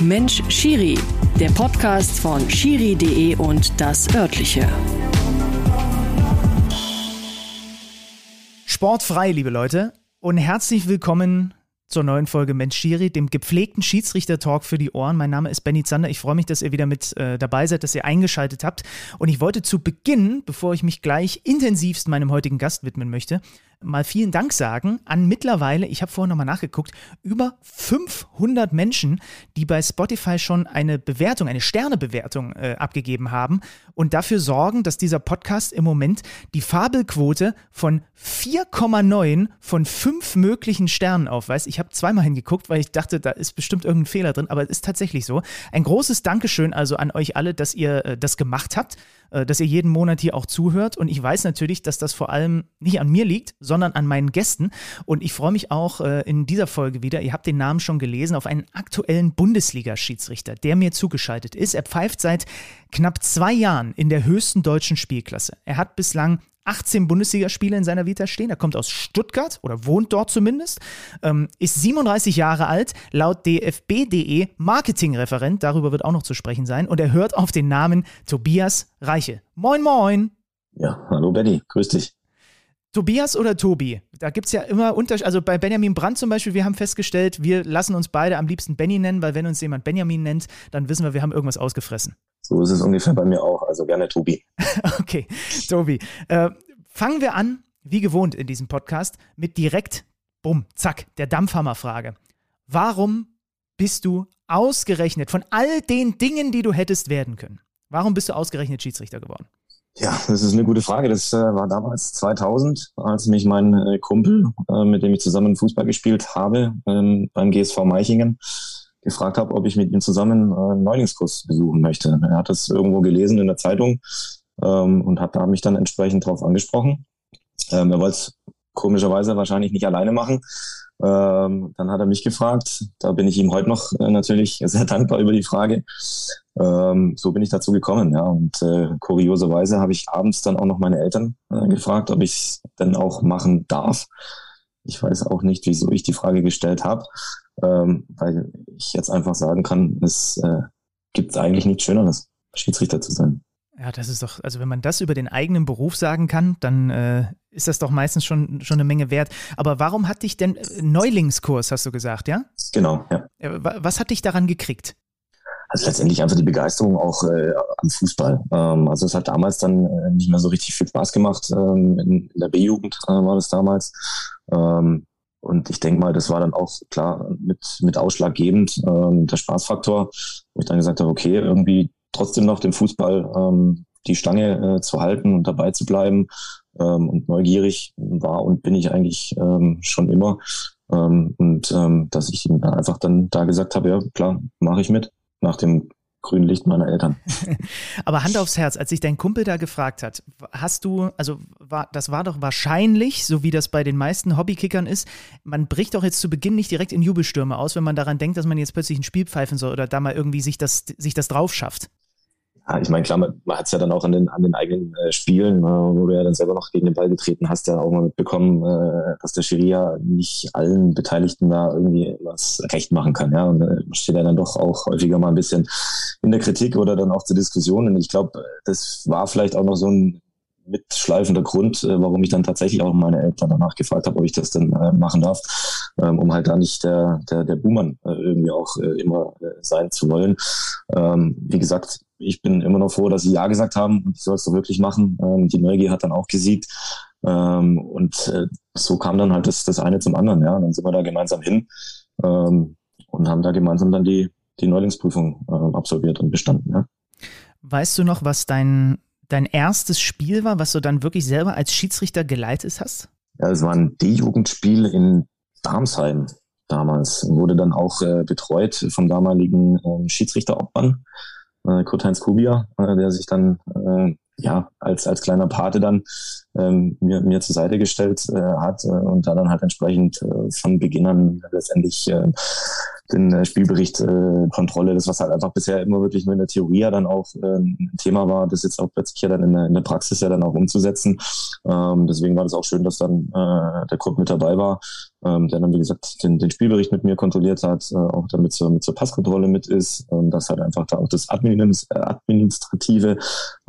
Mensch 0.00 0.42
Schiri, 0.48 0.98
der 1.38 1.50
Podcast 1.50 2.20
von 2.20 2.48
Schiri.de 2.48 3.36
und 3.36 3.78
das 3.78 4.08
örtliche. 4.14 4.66
Sportfrei, 8.64 9.30
liebe 9.30 9.50
Leute, 9.50 9.92
und 10.18 10.38
herzlich 10.38 10.88
willkommen 10.88 11.52
zur 11.86 12.02
neuen 12.02 12.26
Folge 12.26 12.54
Mensch 12.54 12.76
Schiri, 12.76 13.10
dem 13.10 13.28
gepflegten 13.28 13.82
Schiedsrichter-Talk 13.82 14.64
für 14.64 14.78
die 14.78 14.90
Ohren. 14.92 15.18
Mein 15.18 15.28
Name 15.28 15.50
ist 15.50 15.60
Benny 15.62 15.82
Zander. 15.82 16.08
Ich 16.08 16.18
freue 16.18 16.34
mich, 16.34 16.46
dass 16.46 16.62
ihr 16.62 16.72
wieder 16.72 16.86
mit 16.86 17.14
äh, 17.18 17.36
dabei 17.36 17.66
seid, 17.66 17.82
dass 17.82 17.94
ihr 17.94 18.06
eingeschaltet 18.06 18.64
habt. 18.64 18.84
Und 19.18 19.28
ich 19.28 19.40
wollte 19.40 19.60
zu 19.60 19.80
Beginn, 19.80 20.44
bevor 20.46 20.72
ich 20.72 20.82
mich 20.82 21.02
gleich 21.02 21.42
intensivst 21.44 22.08
meinem 22.08 22.30
heutigen 22.30 22.56
Gast 22.56 22.84
widmen 22.84 23.10
möchte, 23.10 23.42
mal 23.82 24.04
vielen 24.04 24.30
Dank 24.30 24.52
sagen 24.52 25.00
an 25.04 25.26
mittlerweile, 25.26 25.86
ich 25.86 26.02
habe 26.02 26.12
vorhin 26.12 26.28
nochmal 26.28 26.46
nachgeguckt, 26.46 26.92
über 27.22 27.58
500 27.62 28.72
Menschen, 28.72 29.20
die 29.56 29.64
bei 29.64 29.80
Spotify 29.80 30.38
schon 30.38 30.66
eine 30.66 30.98
Bewertung, 30.98 31.48
eine 31.48 31.60
Sternebewertung 31.60 32.52
äh, 32.52 32.76
abgegeben 32.78 33.30
haben 33.30 33.60
und 33.94 34.14
dafür 34.14 34.38
sorgen, 34.38 34.82
dass 34.82 34.98
dieser 34.98 35.18
Podcast 35.18 35.72
im 35.72 35.84
Moment 35.84 36.22
die 36.54 36.60
Fabelquote 36.60 37.54
von 37.70 38.02
4,9 38.22 39.48
von 39.58 39.84
5 39.84 40.36
möglichen 40.36 40.88
Sternen 40.88 41.28
aufweist. 41.28 41.66
Ich 41.66 41.78
habe 41.78 41.90
zweimal 41.90 42.24
hingeguckt, 42.24 42.68
weil 42.68 42.80
ich 42.80 42.92
dachte, 42.92 43.20
da 43.20 43.30
ist 43.30 43.56
bestimmt 43.56 43.84
irgendein 43.84 44.06
Fehler 44.06 44.32
drin, 44.32 44.50
aber 44.50 44.62
es 44.62 44.70
ist 44.70 44.84
tatsächlich 44.84 45.24
so. 45.24 45.42
Ein 45.72 45.84
großes 45.84 46.22
Dankeschön 46.22 46.74
also 46.74 46.96
an 46.96 47.10
euch 47.12 47.36
alle, 47.36 47.54
dass 47.54 47.74
ihr 47.74 48.04
äh, 48.04 48.18
das 48.18 48.36
gemacht 48.36 48.76
habt. 48.76 48.96
Äh, 49.30 49.46
dass 49.46 49.60
ihr 49.60 49.66
jeden 49.66 49.90
Monat 49.90 50.20
hier 50.20 50.34
auch 50.34 50.46
zuhört. 50.46 50.96
Und 50.96 51.08
ich 51.08 51.22
weiß 51.22 51.44
natürlich, 51.44 51.82
dass 51.82 51.98
das 51.98 52.12
vor 52.12 52.30
allem 52.30 52.64
nicht 52.80 53.00
an 53.00 53.08
mir 53.08 53.24
liegt, 53.24 53.54
sondern 53.70 53.92
an 53.92 54.04
meinen 54.04 54.32
Gästen. 54.32 54.72
Und 55.06 55.22
ich 55.22 55.32
freue 55.32 55.52
mich 55.52 55.70
auch 55.70 56.00
äh, 56.00 56.22
in 56.28 56.44
dieser 56.44 56.66
Folge 56.66 57.04
wieder, 57.04 57.22
ihr 57.22 57.32
habt 57.32 57.46
den 57.46 57.56
Namen 57.56 57.78
schon 57.78 58.00
gelesen, 58.00 58.34
auf 58.34 58.46
einen 58.46 58.66
aktuellen 58.72 59.30
Bundesliga-Schiedsrichter, 59.32 60.56
der 60.56 60.74
mir 60.74 60.90
zugeschaltet 60.90 61.54
ist. 61.54 61.74
Er 61.74 61.84
pfeift 61.84 62.20
seit 62.20 62.46
knapp 62.90 63.22
zwei 63.22 63.52
Jahren 63.52 63.94
in 63.94 64.08
der 64.08 64.24
höchsten 64.24 64.64
deutschen 64.64 64.96
Spielklasse. 64.96 65.56
Er 65.64 65.76
hat 65.76 65.94
bislang 65.94 66.40
18 66.64 67.06
Bundesligaspiele 67.06 67.76
in 67.76 67.84
seiner 67.84 68.06
Vita 68.06 68.26
stehen. 68.26 68.50
Er 68.50 68.56
kommt 68.56 68.74
aus 68.74 68.90
Stuttgart 68.90 69.60
oder 69.62 69.86
wohnt 69.86 70.12
dort 70.12 70.30
zumindest, 70.30 70.80
ähm, 71.22 71.48
ist 71.60 71.80
37 71.80 72.34
Jahre 72.36 72.66
alt, 72.66 72.92
laut 73.12 73.46
dfb.de 73.46 74.48
Marketingreferent, 74.56 75.62
darüber 75.62 75.92
wird 75.92 76.04
auch 76.04 76.12
noch 76.12 76.24
zu 76.24 76.34
sprechen 76.34 76.66
sein, 76.66 76.88
und 76.88 76.98
er 76.98 77.12
hört 77.12 77.36
auf 77.36 77.52
den 77.52 77.68
Namen 77.68 78.04
Tobias 78.26 78.92
Reiche. 79.00 79.42
Moin, 79.54 79.82
moin! 79.82 80.32
Ja, 80.72 81.06
hallo 81.08 81.32
Benny, 81.32 81.62
grüß 81.68 81.88
dich. 81.88 82.19
Tobias 82.92 83.36
oder 83.36 83.56
Tobi? 83.56 84.02
Da 84.18 84.30
gibt 84.30 84.46
es 84.46 84.52
ja 84.52 84.62
immer 84.62 84.96
Unterschiede. 84.96 85.26
Also 85.26 85.42
bei 85.42 85.58
Benjamin 85.58 85.94
Brandt 85.94 86.18
zum 86.18 86.28
Beispiel, 86.28 86.54
wir 86.54 86.64
haben 86.64 86.74
festgestellt, 86.74 87.42
wir 87.42 87.64
lassen 87.64 87.94
uns 87.94 88.08
beide 88.08 88.36
am 88.36 88.46
liebsten 88.46 88.74
Benny 88.76 88.98
nennen, 88.98 89.22
weil 89.22 89.34
wenn 89.34 89.46
uns 89.46 89.60
jemand 89.60 89.84
Benjamin 89.84 90.22
nennt, 90.22 90.46
dann 90.72 90.88
wissen 90.88 91.04
wir, 91.04 91.14
wir 91.14 91.22
haben 91.22 91.32
irgendwas 91.32 91.56
ausgefressen. 91.56 92.16
So 92.42 92.60
ist 92.62 92.70
es 92.70 92.82
ungefähr 92.82 93.14
bei 93.14 93.24
mir 93.24 93.42
auch. 93.42 93.62
Also 93.62 93.86
gerne 93.86 94.08
Tobi. 94.08 94.44
okay, 94.98 95.26
Tobi. 95.68 96.00
Äh, 96.28 96.50
fangen 96.88 97.20
wir 97.20 97.34
an, 97.34 97.62
wie 97.84 98.00
gewohnt 98.00 98.34
in 98.34 98.46
diesem 98.46 98.66
Podcast, 98.66 99.18
mit 99.36 99.56
direkt, 99.56 100.04
bumm, 100.42 100.66
zack, 100.74 101.06
der 101.16 101.28
Dampfhammerfrage. 101.28 102.14
Warum 102.66 103.28
bist 103.76 104.04
du 104.04 104.26
ausgerechnet 104.48 105.30
von 105.30 105.44
all 105.50 105.80
den 105.82 106.18
Dingen, 106.18 106.50
die 106.50 106.62
du 106.62 106.72
hättest 106.72 107.08
werden 107.08 107.36
können? 107.36 107.60
Warum 107.88 108.14
bist 108.14 108.28
du 108.28 108.32
ausgerechnet 108.32 108.82
Schiedsrichter 108.82 109.20
geworden? 109.20 109.46
Ja, 110.00 110.18
das 110.28 110.40
ist 110.40 110.54
eine 110.54 110.64
gute 110.64 110.80
Frage. 110.80 111.10
Das 111.10 111.30
äh, 111.34 111.36
war 111.36 111.68
damals 111.68 112.12
2000, 112.14 112.92
als 112.96 113.26
mich 113.26 113.44
mein 113.44 113.74
äh, 113.74 113.98
Kumpel, 113.98 114.46
äh, 114.70 114.84
mit 114.84 115.02
dem 115.02 115.12
ich 115.12 115.20
zusammen 115.20 115.56
Fußball 115.56 115.84
gespielt 115.84 116.34
habe, 116.34 116.72
ähm, 116.86 117.28
beim 117.34 117.50
GSV 117.50 117.84
Meichingen, 117.84 118.38
gefragt 119.02 119.36
habe, 119.36 119.54
ob 119.54 119.66
ich 119.66 119.76
mit 119.76 119.92
ihm 119.92 120.00
zusammen 120.00 120.52
äh, 120.52 120.54
einen 120.54 120.84
Neulingskurs 120.84 121.44
besuchen 121.46 121.82
möchte. 121.82 122.18
Er 122.22 122.38
hat 122.38 122.48
das 122.48 122.70
irgendwo 122.70 123.02
gelesen 123.02 123.36
in 123.36 123.46
der 123.46 123.58
Zeitung 123.58 124.00
ähm, 124.62 125.02
und 125.02 125.20
hat 125.20 125.36
da 125.36 125.46
mich 125.46 125.60
dann 125.60 125.76
entsprechend 125.76 126.24
drauf 126.24 126.42
angesprochen. 126.42 127.04
Ähm, 127.70 127.92
er 127.92 128.00
wollte 128.00 128.16
es 128.16 128.38
komischerweise 128.74 129.36
wahrscheinlich 129.36 129.72
nicht 129.72 129.86
alleine 129.86 130.12
machen. 130.12 130.40
Ähm, 131.02 131.74
dann 131.76 131.90
hat 131.90 132.00
er 132.00 132.06
mich 132.06 132.22
gefragt. 132.24 132.84
Da 132.98 133.12
bin 133.12 133.26
ich 133.26 133.38
ihm 133.38 133.52
heute 133.52 133.68
noch 133.68 133.92
äh, 133.98 134.10
natürlich 134.10 134.58
sehr 134.64 134.84
dankbar 134.84 135.18
über 135.18 135.32
die 135.32 135.42
Frage. 135.42 135.84
Ähm, 136.58 137.14
so 137.16 137.32
bin 137.32 137.42
ich 137.42 137.48
dazu 137.48 137.72
gekommen, 137.72 138.12
ja. 138.12 138.22
Und 138.22 138.60
äh, 138.62 138.88
kurioserweise 139.00 139.80
habe 139.80 139.92
ich 139.92 140.08
abends 140.08 140.42
dann 140.42 140.56
auch 140.56 140.66
noch 140.66 140.78
meine 140.78 140.98
Eltern 140.98 141.36
äh, 141.50 141.68
gefragt, 141.68 142.10
ob 142.10 142.22
ich 142.22 142.32
es 142.32 142.62
denn 142.78 142.96
auch 142.96 143.22
machen 143.22 143.66
darf. 143.68 144.06
Ich 144.84 145.02
weiß 145.02 145.26
auch 145.26 145.42
nicht, 145.42 145.66
wieso 145.66 145.90
ich 145.90 146.02
die 146.02 146.12
Frage 146.12 146.42
gestellt 146.42 146.84
habe, 146.84 147.04
ähm, 147.62 148.06
weil 148.08 148.50
ich 148.76 148.92
jetzt 148.92 149.10
einfach 149.10 149.34
sagen 149.34 149.62
kann, 149.62 149.98
es 150.02 150.38
äh, 150.42 150.62
gibt 151.12 151.36
eigentlich 151.36 151.66
nichts 151.66 151.84
Schöneres, 151.84 152.28
Schiedsrichter 152.54 153.00
zu 153.00 153.12
sein. 153.12 153.42
Ja, 153.80 153.90
das 153.92 154.10
ist 154.10 154.22
doch, 154.22 154.40
also 154.44 154.60
wenn 154.60 154.68
man 154.68 154.82
das 154.82 155.00
über 155.00 155.14
den 155.14 155.26
eigenen 155.26 155.64
Beruf 155.64 155.96
sagen 155.96 156.26
kann, 156.26 156.56
dann 156.60 156.90
äh, 156.90 157.32
ist 157.50 157.66
das 157.66 157.78
doch 157.78 157.88
meistens 157.88 158.26
schon, 158.26 158.60
schon 158.60 158.74
eine 158.74 158.84
Menge 158.84 159.10
wert. 159.10 159.30
Aber 159.56 159.78
warum 159.78 160.06
hat 160.06 160.22
dich 160.22 160.36
denn 160.36 160.56
äh, 160.56 160.82
Neulingskurs, 160.82 161.72
hast 161.72 161.86
du 161.86 161.90
gesagt, 161.90 162.28
ja? 162.28 162.44
Genau, 162.74 163.06
ja. 163.10 163.26
Äh, 163.38 163.58
was 163.58 163.98
hat 163.98 164.10
dich 164.10 164.20
daran 164.20 164.46
gekriegt? 164.46 164.96
Also 165.70 165.86
letztendlich 165.86 166.22
einfach 166.22 166.36
die 166.36 166.42
Begeisterung 166.42 166.94
auch 166.94 167.24
äh, 167.24 167.54
am 167.78 167.88
Fußball. 167.88 168.40
Ähm, 168.52 168.86
also 168.88 169.06
es 169.06 169.14
hat 169.14 169.28
damals 169.28 169.56
dann 169.56 169.86
äh, 169.86 170.10
nicht 170.10 170.28
mehr 170.28 170.40
so 170.40 170.48
richtig 170.48 170.74
viel 170.74 170.88
Spaß 170.88 171.12
gemacht. 171.12 171.48
Ähm, 171.50 171.98
in, 172.00 172.28
in 172.34 172.40
der 172.40 172.48
B-Jugend 172.48 172.98
äh, 173.08 173.12
war 173.12 173.36
das 173.36 173.48
damals. 173.48 173.92
Ähm, 174.52 175.06
und 175.40 175.70
ich 175.70 175.80
denke 175.80 176.00
mal, 176.00 176.12
das 176.12 176.28
war 176.28 176.40
dann 176.40 176.52
auch 176.52 176.70
klar 176.90 177.30
mit, 177.38 177.78
mit 177.80 177.96
ausschlaggebend 177.96 178.82
ähm, 178.86 179.26
der 179.26 179.38
Spaßfaktor, 179.38 180.10
wo 180.52 180.60
ich 180.60 180.66
dann 180.66 180.76
gesagt 180.76 181.00
habe, 181.00 181.08
okay, 181.08 181.36
irgendwie 181.36 181.90
trotzdem 182.12 182.44
noch 182.44 182.60
dem 182.60 182.72
Fußball 182.72 183.32
ähm, 183.36 183.84
die 184.06 184.14
Stange 184.14 184.76
äh, 184.76 184.80
zu 184.80 185.00
halten 185.00 185.34
und 185.34 185.46
dabei 185.46 185.70
zu 185.70 185.84
bleiben. 185.84 186.26
Ähm, 186.78 187.08
und 187.08 187.28
neugierig 187.28 187.92
war 187.96 188.44
und 188.44 188.62
bin 188.62 188.74
ich 188.74 188.92
eigentlich 188.92 189.34
ähm, 189.36 189.78
schon 189.80 190.08
immer. 190.08 190.38
Ähm, 190.92 191.34
und 191.36 191.72
ähm, 191.72 192.08
dass 192.10 192.30
ich 192.30 192.48
ihm 192.48 192.62
einfach 192.62 192.98
dann 192.98 193.28
da 193.30 193.44
gesagt 193.44 193.74
habe, 193.74 193.88
ja 193.88 194.00
klar, 194.14 194.40
mache 194.60 194.80
ich 194.80 194.90
mit 194.90 195.12
nach 195.40 195.56
dem 195.56 195.88
grünen 196.22 196.46
Licht 196.46 196.66
meiner 196.66 196.86
Eltern. 196.86 197.16
Aber 198.04 198.24
Hand 198.24 198.36
aufs 198.36 198.58
Herz, 198.58 198.76
als 198.76 198.90
sich 198.90 199.00
dein 199.00 199.16
Kumpel 199.16 199.44
da 199.44 199.56
gefragt 199.56 200.02
hat, 200.02 200.22
hast 200.52 200.84
du, 200.84 201.10
also 201.16 201.40
war, 201.58 201.88
das 201.92 202.10
war 202.10 202.24
doch 202.24 202.42
wahrscheinlich, 202.42 203.24
so 203.26 203.42
wie 203.42 203.50
das 203.50 203.68
bei 203.68 203.84
den 203.84 203.96
meisten 203.96 204.36
Hobbykickern 204.36 204.86
ist, 204.86 205.08
man 205.44 205.66
bricht 205.66 205.94
doch 205.94 206.04
jetzt 206.04 206.20
zu 206.20 206.28
Beginn 206.28 206.54
nicht 206.54 206.70
direkt 206.70 206.92
in 206.92 207.02
Jubelstürme 207.02 207.56
aus, 207.56 207.74
wenn 207.74 207.84
man 207.84 207.96
daran 207.96 208.18
denkt, 208.18 208.36
dass 208.36 208.46
man 208.46 208.58
jetzt 208.58 208.74
plötzlich 208.74 208.98
ein 208.98 209.02
Spiel 209.02 209.24
pfeifen 209.24 209.56
soll 209.56 209.72
oder 209.72 209.86
da 209.86 209.98
mal 209.98 210.12
irgendwie 210.12 210.42
sich 210.42 210.58
das, 210.58 210.84
sich 210.98 211.14
das 211.14 211.28
drauf 211.28 211.54
schafft. 211.54 211.88
Ja, 212.68 212.78
ich 212.78 212.88
meine, 212.88 213.02
klar, 213.02 213.18
man, 213.18 213.40
man 213.44 213.58
hat 213.58 213.66
es 213.66 213.72
ja 213.72 213.78
dann 213.78 213.92
auch 213.92 214.04
an 214.04 214.12
den, 214.12 214.28
an 214.28 214.42
den 214.42 214.54
eigenen 214.54 214.94
äh, 214.94 215.12
Spielen, 215.12 215.58
äh, 215.58 215.62
wo 215.62 216.06
du 216.06 216.14
ja 216.14 216.22
dann 216.22 216.34
selber 216.34 216.54
noch 216.54 216.70
gegen 216.70 216.86
den 216.86 216.94
Ball 216.94 217.08
getreten 217.08 217.48
hast, 217.48 217.66
ja 217.66 217.78
auch 217.78 217.90
mal 217.90 218.02
mitbekommen, 218.02 218.64
äh, 218.64 219.16
dass 219.20 219.32
der 219.32 219.42
Schiria 219.42 219.96
nicht 220.02 220.50
allen 220.52 220.94
Beteiligten 220.94 221.50
da 221.50 221.72
irgendwie 221.72 222.16
was 222.22 222.62
recht 222.72 222.92
machen 222.92 223.12
kann. 223.12 223.32
Ja, 223.32 223.44
und 223.44 223.62
äh, 223.62 223.82
steht 223.92 224.16
ja 224.16 224.22
dann 224.22 224.36
doch 224.36 224.56
auch 224.56 224.86
häufiger 224.86 225.18
mal 225.18 225.28
ein 225.28 225.34
bisschen 225.34 225.66
in 226.22 226.30
der 226.30 226.40
Kritik 226.40 226.76
oder 226.76 226.96
dann 226.96 227.10
auch 227.10 227.24
zur 227.24 227.36
Diskussion. 227.36 227.86
Und 227.86 227.96
ich 227.96 228.08
glaube, 228.08 228.44
das 228.64 229.04
war 229.06 229.26
vielleicht 229.26 229.56
auch 229.56 229.64
noch 229.64 229.76
so 229.76 229.88
ein 229.88 230.20
mitschleifender 230.66 231.42
Grund, 231.42 231.82
äh, 231.84 232.00
warum 232.00 232.22
ich 232.22 232.30
dann 232.30 232.42
tatsächlich 232.42 232.82
auch 232.82 232.92
meine 232.92 233.20
Eltern 233.22 233.50
danach 233.50 233.74
gefragt 233.74 234.06
habe, 234.06 234.18
ob 234.18 234.24
ich 234.24 234.32
das 234.32 234.50
denn 234.50 234.72
äh, 234.72 234.92
machen 234.92 235.20
darf, 235.20 235.40
ähm, 236.00 236.18
um 236.18 236.32
halt 236.32 236.46
da 236.46 236.56
nicht 236.56 236.84
der, 236.84 237.20
der, 237.30 237.44
der 237.44 237.56
Buhmann 237.56 237.98
äh, 238.04 238.12
irgendwie 238.12 238.50
auch 238.50 238.76
äh, 238.76 239.00
immer 239.00 239.34
äh, 239.40 239.46
sein 239.62 239.90
zu 239.90 240.08
wollen. 240.08 240.36
Ähm, 240.94 241.36
wie 241.40 241.58
gesagt, 241.58 242.00
ich 242.20 242.42
bin 242.42 242.60
immer 242.60 242.78
noch 242.78 242.92
froh, 242.92 243.08
dass 243.08 243.22
sie 243.22 243.32
Ja 243.32 243.46
gesagt 243.46 243.76
haben 243.76 244.04
und 244.04 244.16
ich 244.16 244.22
soll 244.22 244.34
es 244.34 244.44
doch 244.44 244.52
wirklich 244.52 244.78
machen. 244.78 245.18
Ähm, 245.22 245.48
die 245.48 245.58
Neugier 245.58 245.90
hat 245.90 246.04
dann 246.04 246.12
auch 246.12 246.26
gesiegt. 246.26 246.66
Ähm, 247.24 247.78
und 247.78 248.28
äh, 248.28 248.46
so 248.74 248.98
kam 248.98 249.18
dann 249.18 249.32
halt 249.32 249.46
das, 249.46 249.64
das 249.64 249.78
eine 249.78 249.98
zum 249.98 250.14
anderen. 250.14 250.42
Ja, 250.42 250.56
und 250.56 250.62
dann 250.62 250.72
sind 250.72 250.84
wir 250.84 250.92
da 250.92 251.02
gemeinsam 251.02 251.42
hin 251.42 251.66
ähm, 252.22 252.76
und 253.08 253.28
haben 253.28 253.42
da 253.42 253.50
gemeinsam 253.50 253.90
dann 253.90 254.04
die, 254.04 254.30
die 254.60 254.66
Neulingsprüfung 254.66 255.44
äh, 255.48 255.76
absolviert 255.76 256.20
und 256.20 256.30
bestanden. 256.30 256.72
Ja. 256.72 256.86
Weißt 257.62 257.98
du 257.98 258.04
noch, 258.04 258.24
was 258.24 258.46
dein 258.46 258.98
dein 259.30 259.46
erstes 259.46 260.00
Spiel 260.00 260.44
war, 260.44 260.58
was 260.58 260.72
du 260.72 260.80
dann 260.80 261.02
wirklich 261.02 261.24
selber 261.24 261.54
als 261.54 261.72
Schiedsrichter 261.72 262.24
geleitet 262.24 262.80
hast? 262.80 263.08
Ja, 263.38 263.50
es 263.50 263.62
war 263.62 263.72
ein 263.72 263.96
D-Jugendspiel 263.98 264.86
in 264.86 265.28
Darmsheim 265.62 266.26
damals. 266.68 267.26
Wurde 267.28 267.56
dann 267.56 267.72
auch 267.72 268.02
äh, 268.02 268.24
betreut 268.24 268.86
vom 268.90 269.08
damaligen 269.08 269.78
äh, 269.78 270.08
Schiedsrichter 270.08 270.60
Obmann, 270.60 271.04
äh, 271.70 271.84
Kurt-Heinz 271.84 272.20
Kubia, 272.20 272.66
äh, 272.78 272.96
der 272.96 273.10
sich 273.10 273.26
dann 273.26 273.58
äh, 273.74 274.14
ja, 274.42 274.70
als, 274.78 275.06
als 275.06 275.20
kleiner 275.20 275.46
Pate 275.46 275.80
dann 275.80 276.02
ähm, 276.58 276.96
mir, 277.00 277.20
mir 277.20 277.40
zur 277.40 277.54
Seite 277.54 277.78
gestellt 277.78 278.24
äh, 278.32 278.40
hat 278.40 278.84
äh, 278.84 278.88
und 278.88 279.26
da 279.26 279.34
dann 279.34 279.50
halt 279.50 279.62
entsprechend 279.62 280.20
äh, 280.22 280.50
von 280.50 280.78
Beginn 280.78 281.06
an 281.06 281.42
letztendlich 281.52 282.08
äh, 282.08 282.32
den 283.12 283.32
äh, 283.32 283.44
Spielbericht 283.44 284.00
äh, 284.00 284.48
Kontrolle, 284.50 284.94
das 284.94 285.06
was 285.06 285.20
halt 285.20 285.32
einfach 285.32 285.52
bisher 285.52 285.82
immer 285.82 286.00
wirklich 286.00 286.26
nur 286.26 286.32
in 286.32 286.38
der 286.38 286.48
Theorie 286.48 286.80
ja 286.80 286.90
dann 286.90 287.06
auch 287.06 287.26
äh, 287.36 287.58
ein 287.58 287.92
Thema 287.98 288.28
war, 288.28 288.46
das 288.46 288.62
jetzt 288.62 288.80
auch 288.80 288.88
plötzlich 288.92 289.20
ja 289.22 289.28
dann 289.28 289.42
in 289.42 289.52
der, 289.52 289.66
in 289.66 289.74
der 289.74 289.80
Praxis 289.82 290.20
ja 290.20 290.28
dann 290.28 290.42
auch 290.42 290.54
umzusetzen. 290.54 291.18
Ähm, 291.68 292.06
deswegen 292.06 292.36
war 292.36 292.44
das 292.44 292.54
auch 292.54 292.64
schön, 292.64 292.84
dass 292.84 292.98
dann 292.98 293.28
äh, 293.34 293.86
der 293.86 293.98
Kurt 293.98 294.18
mit 294.18 294.30
dabei 294.30 294.56
war 294.56 294.80
ähm, 295.24 295.48
der 295.48 295.60
dann, 295.60 295.72
wie 295.72 295.78
gesagt, 295.78 296.22
den, 296.22 296.38
den 296.38 296.50
Spielbericht 296.50 296.92
mit 296.92 297.04
mir 297.04 297.16
kontrolliert 297.16 297.62
hat, 297.62 297.90
äh, 297.92 297.96
auch 297.96 298.26
damit 298.28 298.52
zur, 298.52 298.70
mit 298.70 298.82
zur 298.82 298.94
Passkontrolle 298.94 299.48
mit 299.48 299.66
ist, 299.66 300.06
ähm, 300.10 300.30
dass 300.30 300.48
halt 300.48 300.60
einfach 300.60 300.86
da 300.86 300.96
auch 300.98 301.08
das 301.08 301.28
Administrative 301.28 303.18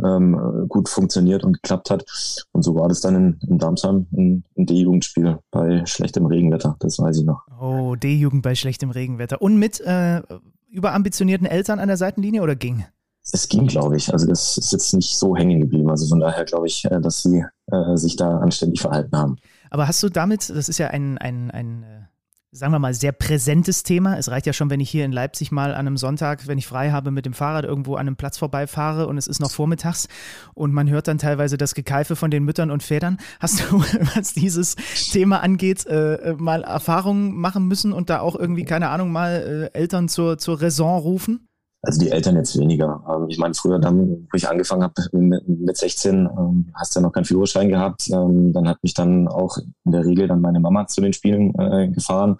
ähm, 0.03 0.65
gut 0.69 0.89
funktioniert 0.89 1.43
und 1.43 1.53
geklappt 1.53 1.89
hat. 1.89 2.05
Und 2.53 2.63
so 2.63 2.70
war 2.75 2.89
das 2.89 3.01
dann 3.01 3.15
in, 3.15 3.39
in 3.47 3.61
ein, 3.61 4.43
ein 4.57 4.65
D-Jugendspiel 4.65 5.39
bei 5.51 5.85
schlechtem 5.85 6.25
Regenwetter, 6.25 6.75
das 6.79 6.99
weiß 6.99 7.19
ich 7.19 7.25
noch. 7.25 7.41
Oh, 7.59 7.95
D-Jugend 7.95 8.41
bei 8.41 8.55
schlechtem 8.55 8.91
Regenwetter. 8.91 9.41
Und 9.41 9.57
mit 9.57 9.79
äh, 9.81 10.21
überambitionierten 10.69 11.47
Eltern 11.47 11.79
an 11.79 11.87
der 11.87 11.97
Seitenlinie 11.97 12.41
oder 12.41 12.55
ging? 12.55 12.85
Es 13.23 13.47
ging, 13.47 13.67
glaube 13.67 13.97
ich. 13.97 14.11
Also 14.11 14.27
das 14.27 14.57
ist 14.57 14.71
jetzt 14.71 14.93
nicht 14.93 15.17
so 15.17 15.35
hängen 15.35 15.59
geblieben. 15.59 15.89
Also 15.89 16.07
von 16.07 16.19
daher 16.19 16.43
glaube 16.45 16.67
ich, 16.67 16.85
äh, 16.85 16.99
dass 16.99 17.21
sie 17.21 17.45
äh, 17.67 17.95
sich 17.95 18.15
da 18.15 18.39
anständig 18.39 18.81
verhalten 18.81 19.15
haben. 19.15 19.35
Aber 19.69 19.87
hast 19.87 20.01
du 20.03 20.09
damit, 20.09 20.49
das 20.49 20.69
ist 20.69 20.79
ja 20.79 20.87
ein, 20.87 21.17
ein, 21.17 21.51
ein 21.51 21.83
äh, 21.83 22.10
sagen 22.53 22.73
wir 22.73 22.79
mal, 22.79 22.93
sehr 22.93 23.13
präsentes 23.13 23.83
Thema. 23.83 24.17
Es 24.17 24.29
reicht 24.29 24.45
ja 24.45 24.51
schon, 24.51 24.69
wenn 24.69 24.81
ich 24.81 24.89
hier 24.89 25.05
in 25.05 25.13
Leipzig 25.13 25.51
mal 25.53 25.71
an 25.71 25.87
einem 25.87 25.95
Sonntag, 25.95 26.47
wenn 26.47 26.57
ich 26.57 26.67
frei 26.67 26.91
habe, 26.91 27.09
mit 27.09 27.25
dem 27.25 27.33
Fahrrad 27.33 27.63
irgendwo 27.63 27.95
an 27.95 28.01
einem 28.01 28.17
Platz 28.17 28.37
vorbeifahre 28.37 29.07
und 29.07 29.17
es 29.17 29.27
ist 29.27 29.39
noch 29.39 29.51
vormittags 29.51 30.09
und 30.53 30.73
man 30.73 30.89
hört 30.89 31.07
dann 31.07 31.17
teilweise 31.17 31.57
das 31.57 31.75
Gekeife 31.75 32.17
von 32.17 32.29
den 32.29 32.43
Müttern 32.43 32.69
und 32.69 32.83
Vätern. 32.83 33.19
Hast 33.39 33.61
du, 33.61 33.79
was 34.15 34.33
dieses 34.33 34.75
Thema 35.11 35.41
angeht, 35.41 35.85
äh, 35.85 36.35
mal 36.37 36.63
Erfahrungen 36.63 37.37
machen 37.37 37.67
müssen 37.67 37.93
und 37.93 38.09
da 38.09 38.19
auch 38.19 38.35
irgendwie, 38.35 38.65
keine 38.65 38.89
Ahnung, 38.89 39.13
mal 39.13 39.69
äh, 39.73 39.77
Eltern 39.77 40.09
zur, 40.09 40.37
zur 40.37 40.61
Raison 40.61 40.99
rufen? 40.99 41.47
Also 41.83 41.99
die 41.99 42.11
Eltern 42.11 42.35
jetzt 42.35 42.57
weniger. 42.59 43.03
Ähm, 43.09 43.27
ich 43.29 43.37
meine, 43.37 43.53
früher 43.53 43.79
dann, 43.79 44.27
wo 44.31 44.35
ich 44.35 44.47
angefangen 44.47 44.83
habe 44.83 44.93
mit 45.11 45.77
16, 45.77 46.29
ähm, 46.37 46.71
hast 46.75 46.95
du 46.95 46.99
ja 46.99 47.05
noch 47.05 47.11
keinen 47.11 47.25
Führerschein 47.25 47.69
gehabt. 47.69 48.09
Ähm, 48.09 48.53
dann 48.53 48.67
hat 48.67 48.83
mich 48.83 48.93
dann 48.93 49.27
auch 49.27 49.57
in 49.85 49.91
der 49.91 50.05
Regel 50.05 50.27
dann 50.27 50.41
meine 50.41 50.59
Mama 50.59 50.87
zu 50.87 51.01
den 51.01 51.13
Spielen 51.13 51.53
äh, 51.59 51.89
gefahren. 51.89 52.37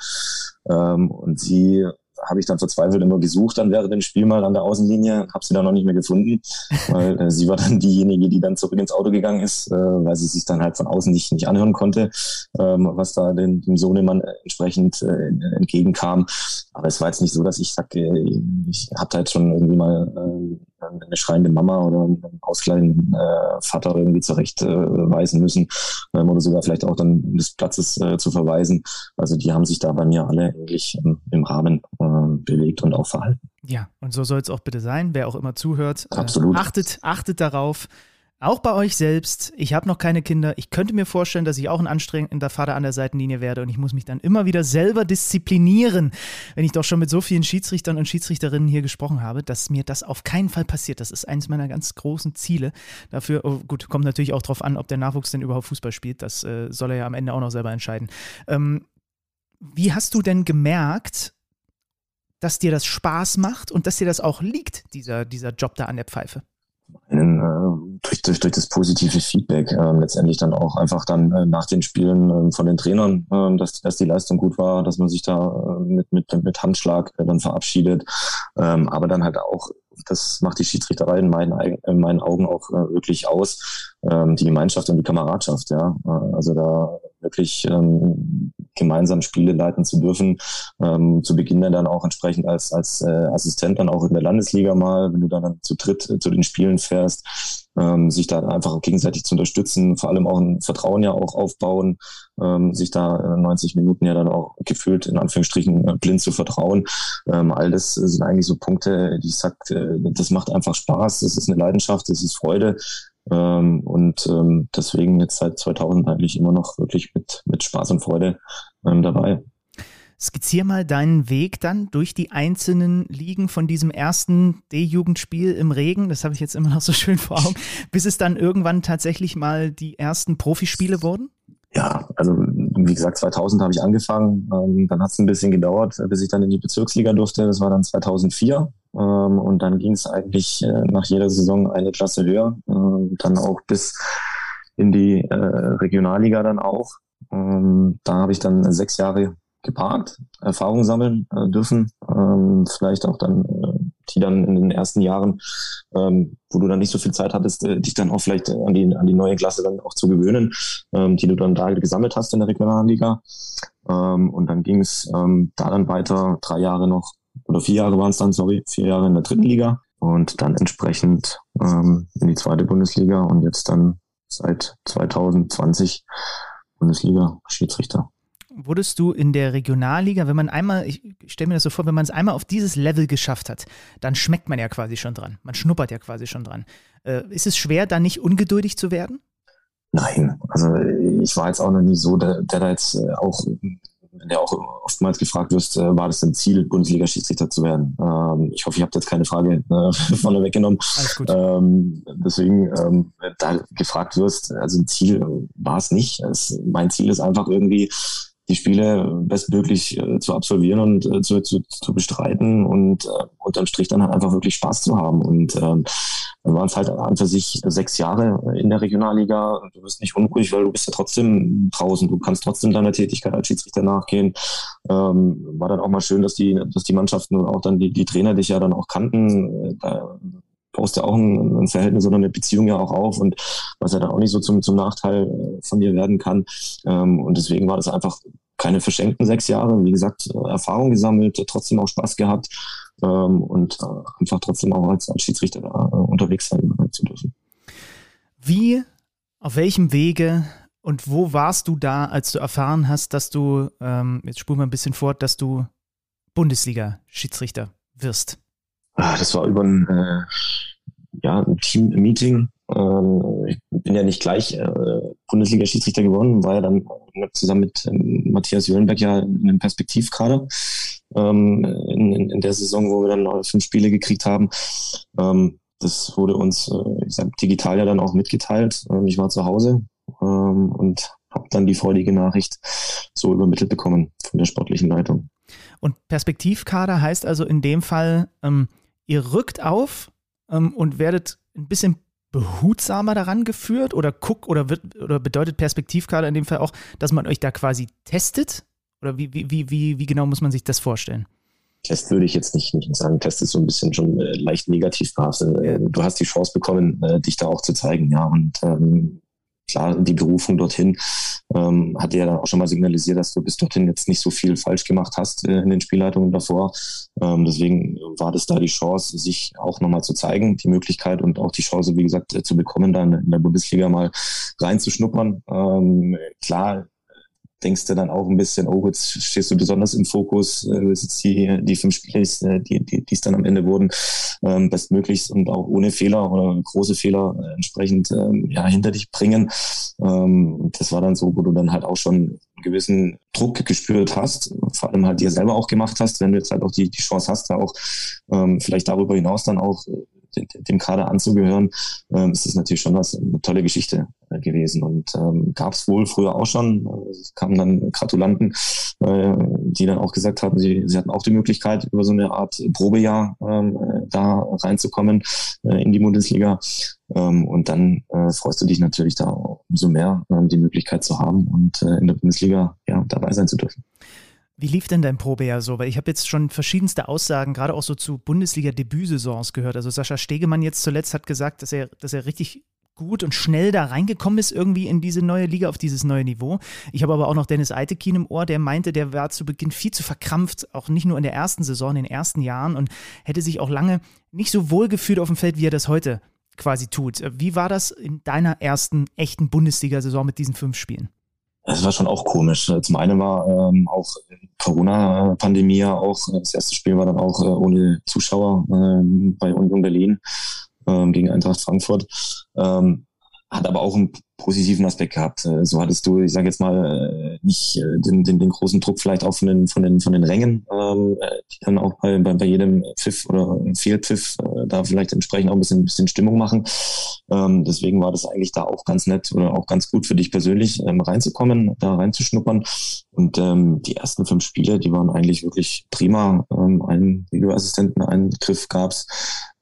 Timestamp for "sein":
34.79-35.13, 246.49-246.71, 373.33-373.47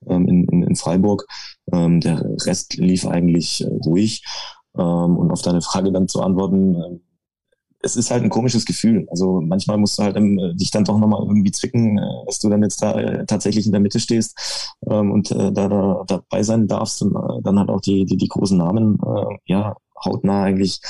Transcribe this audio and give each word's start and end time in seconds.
ähm, 0.08 0.28
in, 0.28 0.44
in, 0.46 0.64
in 0.64 0.76
Freiburg. 0.76 1.26
Ähm, 1.72 2.00
der 2.00 2.24
Rest 2.46 2.76
lief 2.78 3.06
eigentlich 3.06 3.62
äh, 3.62 3.68
ruhig. 3.68 4.24
Ähm, 4.78 5.18
und 5.18 5.32
auf 5.32 5.42
deine 5.42 5.62
Frage 5.62 5.92
dann 5.92 6.08
zu 6.08 6.22
antworten, 6.22 6.76
äh, 6.76 7.00
es 7.82 7.96
ist 7.96 8.12
halt 8.12 8.24
ein 8.24 8.30
komisches 8.30 8.66
Gefühl. 8.66 9.08
Also 9.10 9.42
manchmal 9.42 9.78
musst 9.78 9.98
du 9.98 10.04
halt 10.04 10.18
ähm, 10.18 10.40
dich 10.56 10.72
dann 10.72 10.84
doch 10.84 11.00
nochmal 11.00 11.24
irgendwie 11.24 11.52
zwicken, 11.52 11.98
äh, 11.98 12.26
dass 12.26 12.40
du 12.40 12.50
dann 12.50 12.62
jetzt 12.62 12.82
da 12.82 13.00
äh, 13.00 13.26
tatsächlich 13.26 13.66
in 13.66 13.72
der 13.72 13.82
Mitte 13.82 14.00
stehst 14.00 14.76
ähm, 14.90 15.12
und 15.12 15.32
äh, 15.32 15.52
da, 15.52 15.68
da 15.70 16.04
dabei 16.08 16.44
sein 16.44 16.68
darfst 16.68 17.02
und 17.02 17.16
äh, 17.16 17.42
dann 17.42 17.58
halt 17.58 17.70
auch 17.70 17.82
die, 17.82 18.06
die, 18.06 18.18
die 18.18 18.28
großen 18.28 18.58
Namen 18.58 19.00
äh, 19.06 19.38
ja 19.46 19.76
hautnah 20.04 20.44
eigentlich 20.44 20.82